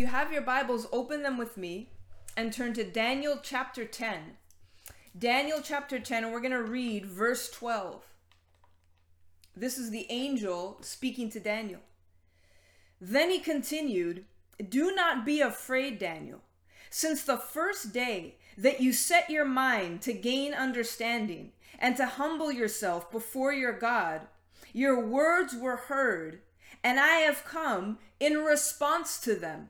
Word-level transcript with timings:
you 0.00 0.06
have 0.06 0.32
your 0.32 0.40
Bibles, 0.40 0.86
open 0.92 1.22
them 1.22 1.36
with 1.36 1.58
me 1.58 1.90
and 2.34 2.54
turn 2.54 2.72
to 2.72 2.84
Daniel 2.84 3.38
chapter 3.42 3.84
10. 3.84 4.38
Daniel 5.18 5.60
chapter 5.62 5.98
10, 5.98 6.24
and 6.24 6.32
we're 6.32 6.40
going 6.40 6.52
to 6.52 6.62
read 6.62 7.04
verse 7.04 7.50
12. 7.50 8.02
This 9.54 9.76
is 9.76 9.90
the 9.90 10.06
angel 10.08 10.78
speaking 10.80 11.28
to 11.32 11.38
Daniel. 11.38 11.80
Then 12.98 13.28
he 13.28 13.40
continued, 13.40 14.24
Do 14.66 14.94
not 14.94 15.26
be 15.26 15.42
afraid, 15.42 15.98
Daniel. 15.98 16.40
Since 16.88 17.24
the 17.24 17.36
first 17.36 17.92
day 17.92 18.36
that 18.56 18.80
you 18.80 18.94
set 18.94 19.28
your 19.28 19.44
mind 19.44 20.00
to 20.02 20.14
gain 20.14 20.54
understanding 20.54 21.52
and 21.78 21.94
to 21.98 22.06
humble 22.06 22.50
yourself 22.50 23.10
before 23.10 23.52
your 23.52 23.78
God, 23.78 24.22
your 24.72 25.04
words 25.04 25.54
were 25.54 25.76
heard, 25.76 26.40
and 26.82 26.98
I 26.98 27.16
have 27.16 27.44
come 27.44 27.98
in 28.18 28.38
response 28.38 29.20
to 29.20 29.34
them. 29.34 29.68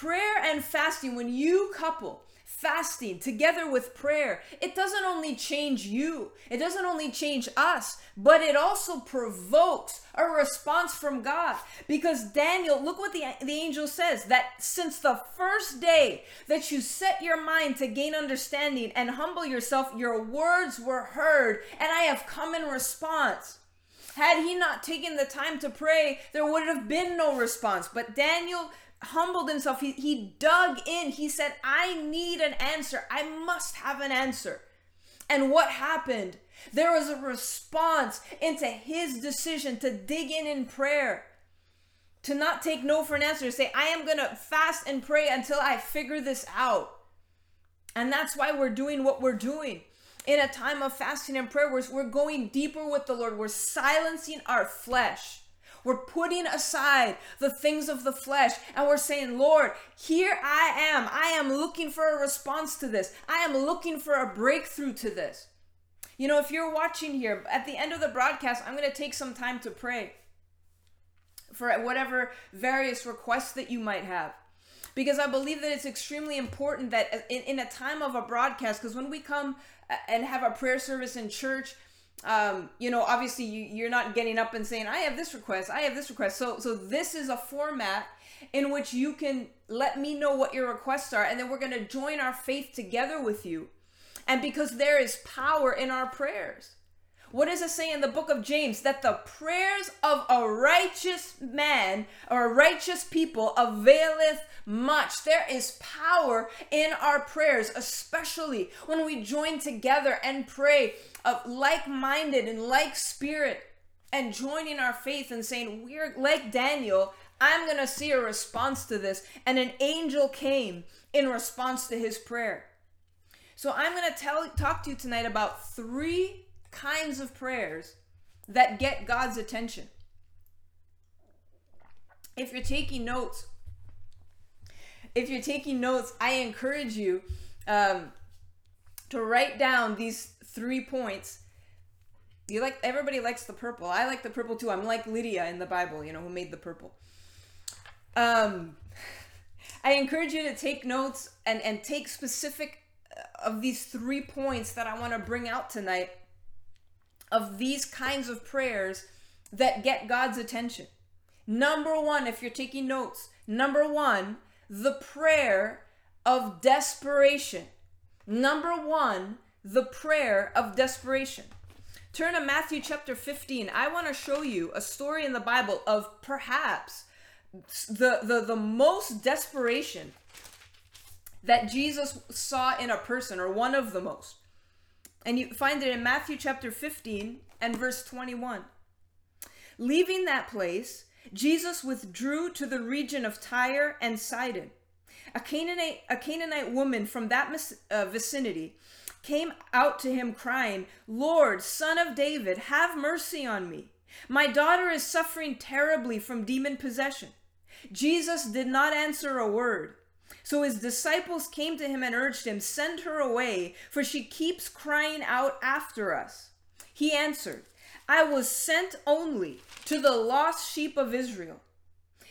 Prayer 0.00 0.42
and 0.42 0.64
fasting, 0.64 1.14
when 1.14 1.32
you 1.32 1.72
couple 1.72 2.20
fasting 2.44 3.20
together 3.20 3.70
with 3.70 3.94
prayer, 3.94 4.42
it 4.60 4.74
doesn't 4.74 5.04
only 5.04 5.36
change 5.36 5.86
you, 5.86 6.32
it 6.50 6.56
doesn't 6.56 6.84
only 6.84 7.12
change 7.12 7.48
us, 7.56 7.98
but 8.16 8.40
it 8.40 8.56
also 8.56 8.98
provokes 8.98 10.00
a 10.16 10.24
response 10.24 10.94
from 10.94 11.22
God. 11.22 11.54
Because 11.86 12.32
Daniel, 12.32 12.82
look 12.82 12.98
what 12.98 13.12
the, 13.12 13.22
the 13.40 13.52
angel 13.52 13.86
says 13.86 14.24
that 14.24 14.54
since 14.58 14.98
the 14.98 15.20
first 15.36 15.80
day 15.80 16.24
that 16.48 16.72
you 16.72 16.80
set 16.80 17.22
your 17.22 17.40
mind 17.40 17.76
to 17.76 17.86
gain 17.86 18.16
understanding 18.16 18.90
and 18.96 19.10
humble 19.10 19.46
yourself, 19.46 19.92
your 19.96 20.20
words 20.20 20.80
were 20.80 21.04
heard, 21.04 21.60
and 21.78 21.88
I 21.92 22.02
have 22.02 22.26
come 22.26 22.52
in 22.52 22.62
response. 22.64 23.60
Had 24.16 24.44
he 24.44 24.54
not 24.54 24.82
taken 24.82 25.16
the 25.16 25.24
time 25.24 25.58
to 25.60 25.70
pray, 25.70 26.20
there 26.32 26.46
would 26.46 26.64
have 26.64 26.88
been 26.88 27.16
no 27.16 27.36
response. 27.36 27.88
But 27.88 28.14
Daniel 28.14 28.70
humbled 29.02 29.48
himself. 29.48 29.80
He, 29.80 29.92
he 29.92 30.36
dug 30.38 30.78
in. 30.86 31.10
He 31.10 31.28
said, 31.28 31.54
I 31.62 32.00
need 32.02 32.40
an 32.40 32.54
answer. 32.54 33.04
I 33.10 33.22
must 33.22 33.76
have 33.76 34.00
an 34.00 34.12
answer. 34.12 34.60
And 35.28 35.50
what 35.50 35.70
happened? 35.70 36.36
There 36.72 36.92
was 36.92 37.08
a 37.08 37.20
response 37.20 38.20
into 38.40 38.66
his 38.66 39.20
decision 39.20 39.78
to 39.78 39.90
dig 39.90 40.30
in 40.30 40.46
in 40.46 40.66
prayer, 40.66 41.24
to 42.22 42.34
not 42.34 42.62
take 42.62 42.82
no 42.82 43.04
for 43.04 43.16
an 43.16 43.22
answer, 43.22 43.46
to 43.46 43.52
say, 43.52 43.70
I 43.74 43.86
am 43.86 44.04
going 44.04 44.18
to 44.18 44.36
fast 44.36 44.88
and 44.88 45.02
pray 45.02 45.28
until 45.30 45.58
I 45.60 45.76
figure 45.76 46.20
this 46.20 46.46
out. 46.54 46.90
And 47.96 48.12
that's 48.12 48.36
why 48.36 48.52
we're 48.52 48.70
doing 48.70 49.04
what 49.04 49.22
we're 49.22 49.34
doing. 49.34 49.82
In 50.26 50.40
a 50.40 50.48
time 50.48 50.82
of 50.82 50.96
fasting 50.96 51.36
and 51.36 51.50
prayer, 51.50 51.70
we're, 51.70 51.84
we're 51.92 52.08
going 52.08 52.48
deeper 52.48 52.88
with 52.88 53.06
the 53.06 53.14
Lord. 53.14 53.36
We're 53.36 53.48
silencing 53.48 54.40
our 54.46 54.64
flesh 54.64 55.42
we're 55.84 55.98
putting 55.98 56.46
aside 56.46 57.16
the 57.38 57.50
things 57.50 57.88
of 57.88 58.04
the 58.04 58.12
flesh 58.12 58.52
and 58.74 58.86
we're 58.86 58.96
saying, 58.96 59.38
Lord, 59.38 59.72
here 59.96 60.38
I 60.42 60.72
am. 60.76 61.08
I 61.12 61.34
am 61.38 61.52
looking 61.52 61.90
for 61.90 62.08
a 62.08 62.20
response 62.20 62.76
to 62.78 62.88
this. 62.88 63.14
I 63.28 63.38
am 63.38 63.56
looking 63.56 63.98
for 63.98 64.14
a 64.14 64.34
breakthrough 64.34 64.94
to 64.94 65.10
this. 65.10 65.48
You 66.16 66.28
know, 66.28 66.38
if 66.38 66.50
you're 66.50 66.72
watching 66.72 67.14
here, 67.14 67.44
at 67.50 67.66
the 67.66 67.76
end 67.76 67.92
of 67.92 68.00
the 68.00 68.08
broadcast, 68.08 68.62
I'm 68.66 68.76
going 68.76 68.88
to 68.88 68.96
take 68.96 69.14
some 69.14 69.34
time 69.34 69.60
to 69.60 69.70
pray 69.70 70.12
for 71.52 71.70
whatever 71.82 72.32
various 72.52 73.04
requests 73.04 73.52
that 73.52 73.70
you 73.70 73.78
might 73.78 74.04
have. 74.04 74.32
Because 74.94 75.18
I 75.18 75.26
believe 75.26 75.60
that 75.60 75.72
it's 75.72 75.86
extremely 75.86 76.38
important 76.38 76.92
that 76.92 77.26
in, 77.28 77.42
in 77.42 77.58
a 77.58 77.68
time 77.68 78.00
of 78.00 78.14
a 78.14 78.22
broadcast, 78.22 78.80
because 78.80 78.94
when 78.94 79.10
we 79.10 79.18
come 79.18 79.56
uh, 79.90 79.96
and 80.08 80.24
have 80.24 80.44
a 80.44 80.50
prayer 80.50 80.78
service 80.78 81.16
in 81.16 81.28
church, 81.28 81.74
um, 82.24 82.70
you 82.78 82.90
know, 82.90 83.02
obviously 83.02 83.44
you, 83.44 83.62
you're 83.62 83.90
not 83.90 84.14
getting 84.14 84.38
up 84.38 84.54
and 84.54 84.66
saying, 84.66 84.86
I 84.86 84.98
have 84.98 85.16
this 85.16 85.34
request, 85.34 85.70
I 85.70 85.80
have 85.80 85.94
this 85.94 86.10
request. 86.10 86.38
So, 86.38 86.58
so 86.58 86.74
this 86.74 87.14
is 87.14 87.28
a 87.28 87.36
format 87.36 88.06
in 88.52 88.70
which 88.70 88.92
you 88.92 89.12
can 89.14 89.48
let 89.68 89.98
me 89.98 90.14
know 90.14 90.34
what 90.34 90.54
your 90.54 90.68
requests 90.68 91.12
are, 91.12 91.24
and 91.24 91.38
then 91.38 91.48
we're 91.48 91.58
going 91.58 91.72
to 91.72 91.86
join 91.86 92.20
our 92.20 92.32
faith 92.32 92.72
together 92.74 93.22
with 93.22 93.44
you. 93.44 93.68
And 94.26 94.40
because 94.40 94.76
there 94.76 95.00
is 95.00 95.20
power 95.24 95.72
in 95.72 95.90
our 95.90 96.06
prayers. 96.06 96.72
What 97.30 97.46
does 97.46 97.62
it 97.62 97.70
say 97.70 97.92
in 97.92 98.00
the 98.00 98.06
book 98.06 98.30
of 98.30 98.42
James? 98.42 98.82
That 98.82 99.02
the 99.02 99.18
prayers 99.26 99.90
of 100.04 100.24
a 100.30 100.48
righteous 100.48 101.34
man 101.40 102.06
or 102.30 102.44
a 102.44 102.54
righteous 102.54 103.02
people 103.02 103.54
availeth 103.56 104.40
much. 104.66 105.24
There 105.24 105.44
is 105.50 105.78
power 105.80 106.48
in 106.70 106.92
our 107.00 107.20
prayers, 107.20 107.70
especially 107.74 108.70
when 108.86 109.04
we 109.04 109.22
join 109.22 109.58
together 109.58 110.18
and 110.22 110.46
pray 110.46 110.94
of 111.24 111.40
like 111.46 111.88
minded 111.88 112.48
and 112.48 112.62
like 112.62 112.96
spirit 112.96 113.62
and 114.12 114.32
joining 114.32 114.78
our 114.78 114.92
faith 114.92 115.30
and 115.30 115.44
saying, 115.44 115.84
We're 115.84 116.14
like 116.16 116.52
Daniel, 116.52 117.14
I'm 117.40 117.66
going 117.66 117.78
to 117.78 117.86
see 117.86 118.12
a 118.12 118.20
response 118.20 118.84
to 118.86 118.98
this. 118.98 119.26
And 119.44 119.58
an 119.58 119.72
angel 119.80 120.28
came 120.28 120.84
in 121.12 121.28
response 121.28 121.88
to 121.88 121.98
his 121.98 122.18
prayer. 122.18 122.66
So 123.56 123.72
I'm 123.74 123.92
going 123.92 124.12
to 124.12 124.18
tell 124.18 124.48
talk 124.50 124.82
to 124.84 124.90
you 124.90 124.96
tonight 124.96 125.26
about 125.26 125.74
three 125.74 126.46
kinds 126.70 127.20
of 127.20 127.34
prayers 127.34 127.96
that 128.48 128.78
get 128.78 129.06
God's 129.06 129.36
attention. 129.36 129.88
If 132.36 132.52
you're 132.52 132.62
taking 132.62 133.04
notes, 133.04 133.46
if 135.14 135.30
you're 135.30 135.42
taking 135.42 135.80
notes, 135.80 136.12
I 136.20 136.34
encourage 136.34 136.96
you 136.96 137.22
um, 137.68 138.12
to 139.10 139.22
write 139.22 139.58
down 139.58 139.96
these 139.96 140.32
three 140.44 140.84
points. 140.84 141.40
You 142.48 142.60
like 142.60 142.78
everybody 142.82 143.20
likes 143.20 143.44
the 143.44 143.52
purple. 143.52 143.88
I 143.88 144.06
like 144.06 144.22
the 144.22 144.30
purple 144.30 144.56
too. 144.56 144.70
I'm 144.70 144.84
like 144.84 145.06
Lydia 145.06 145.48
in 145.48 145.58
the 145.58 145.66
Bible, 145.66 146.04
you 146.04 146.12
know, 146.12 146.20
who 146.20 146.28
made 146.28 146.50
the 146.50 146.56
purple. 146.56 146.92
Um, 148.16 148.76
I 149.82 149.92
encourage 149.92 150.32
you 150.32 150.42
to 150.42 150.54
take 150.54 150.84
notes 150.84 151.30
and 151.46 151.62
and 151.62 151.82
take 151.82 152.08
specific 152.08 152.80
uh, 153.16 153.48
of 153.48 153.62
these 153.62 153.86
three 153.86 154.20
points 154.20 154.72
that 154.72 154.86
I 154.86 154.98
want 154.98 155.12
to 155.12 155.18
bring 155.18 155.48
out 155.48 155.70
tonight 155.70 156.10
of 157.32 157.58
these 157.58 157.84
kinds 157.84 158.28
of 158.28 158.44
prayers 158.44 159.06
that 159.52 159.82
get 159.82 160.08
God's 160.08 160.38
attention. 160.38 160.86
Number 161.46 162.00
1, 162.00 162.26
if 162.26 162.40
you're 162.42 162.50
taking 162.50 162.86
notes, 162.86 163.28
number 163.46 163.86
1, 163.86 164.38
the 164.68 164.98
prayer 165.00 165.82
of 166.24 166.60
desperation. 166.60 167.64
Number 168.26 168.72
1, 168.72 169.38
the 169.64 169.84
prayer 169.84 170.52
of 170.54 170.76
desperation. 170.76 171.44
Turn 172.12 172.34
to 172.34 172.40
Matthew 172.40 172.80
chapter 172.80 173.14
15. 173.14 173.70
I 173.74 173.88
want 173.88 174.06
to 174.06 174.14
show 174.14 174.42
you 174.42 174.70
a 174.74 174.80
story 174.80 175.24
in 175.24 175.32
the 175.32 175.40
Bible 175.40 175.82
of 175.86 176.22
perhaps 176.22 177.04
the, 177.88 178.20
the, 178.22 178.44
the 178.46 178.56
most 178.56 179.22
desperation 179.22 180.12
that 181.42 181.70
Jesus 181.70 182.20
saw 182.30 182.76
in 182.78 182.90
a 182.90 182.96
person, 182.96 183.38
or 183.38 183.52
one 183.52 183.74
of 183.74 183.92
the 183.92 184.00
most. 184.00 184.36
And 185.26 185.38
you 185.38 185.52
find 185.52 185.82
it 185.82 185.92
in 185.92 186.02
Matthew 186.02 186.36
chapter 186.36 186.70
15 186.70 187.38
and 187.60 187.76
verse 187.76 188.04
21. 188.04 188.64
Leaving 189.78 190.24
that 190.24 190.48
place, 190.48 191.04
Jesus 191.32 191.82
withdrew 191.82 192.52
to 192.52 192.66
the 192.66 192.80
region 192.80 193.24
of 193.24 193.40
Tyre 193.40 193.96
and 194.00 194.18
Sidon. 194.18 194.70
A 195.34 195.40
Canaanite, 195.40 196.02
a 196.08 196.16
Canaanite 196.16 196.72
woman 196.72 197.06
from 197.06 197.28
that 197.28 197.54
uh, 197.90 198.04
vicinity 198.04 198.76
came 199.22 199.52
out 199.72 199.98
to 200.00 200.14
him 200.14 200.32
crying, 200.32 200.86
Lord, 201.08 201.62
son 201.62 201.98
of 201.98 202.14
David, 202.14 202.58
have 202.58 202.96
mercy 202.96 203.44
on 203.44 203.70
me. 203.70 203.88
My 204.28 204.46
daughter 204.46 204.90
is 204.90 205.02
suffering 205.02 205.56
terribly 205.56 206.18
from 206.18 206.44
demon 206.44 206.76
possession. 206.76 207.30
Jesus 207.90 208.44
did 208.44 208.66
not 208.66 208.92
answer 208.92 209.38
a 209.38 209.50
word. 209.50 209.96
So 210.42 210.62
his 210.62 210.80
disciples 210.80 211.48
came 211.48 211.76
to 211.78 211.88
him 211.88 212.02
and 212.02 212.14
urged 212.14 212.46
him, 212.46 212.60
Send 212.60 213.00
her 213.00 213.18
away, 213.18 213.74
for 213.90 214.04
she 214.04 214.24
keeps 214.24 214.68
crying 214.68 215.22
out 215.22 215.58
after 215.62 216.14
us. 216.14 216.50
He 216.92 217.12
answered, 217.12 217.64
I 218.08 218.22
was 218.24 218.48
sent 218.48 218.96
only 219.06 219.60
to 219.86 220.00
the 220.00 220.12
lost 220.12 220.72
sheep 220.72 220.96
of 220.96 221.14
Israel. 221.14 221.60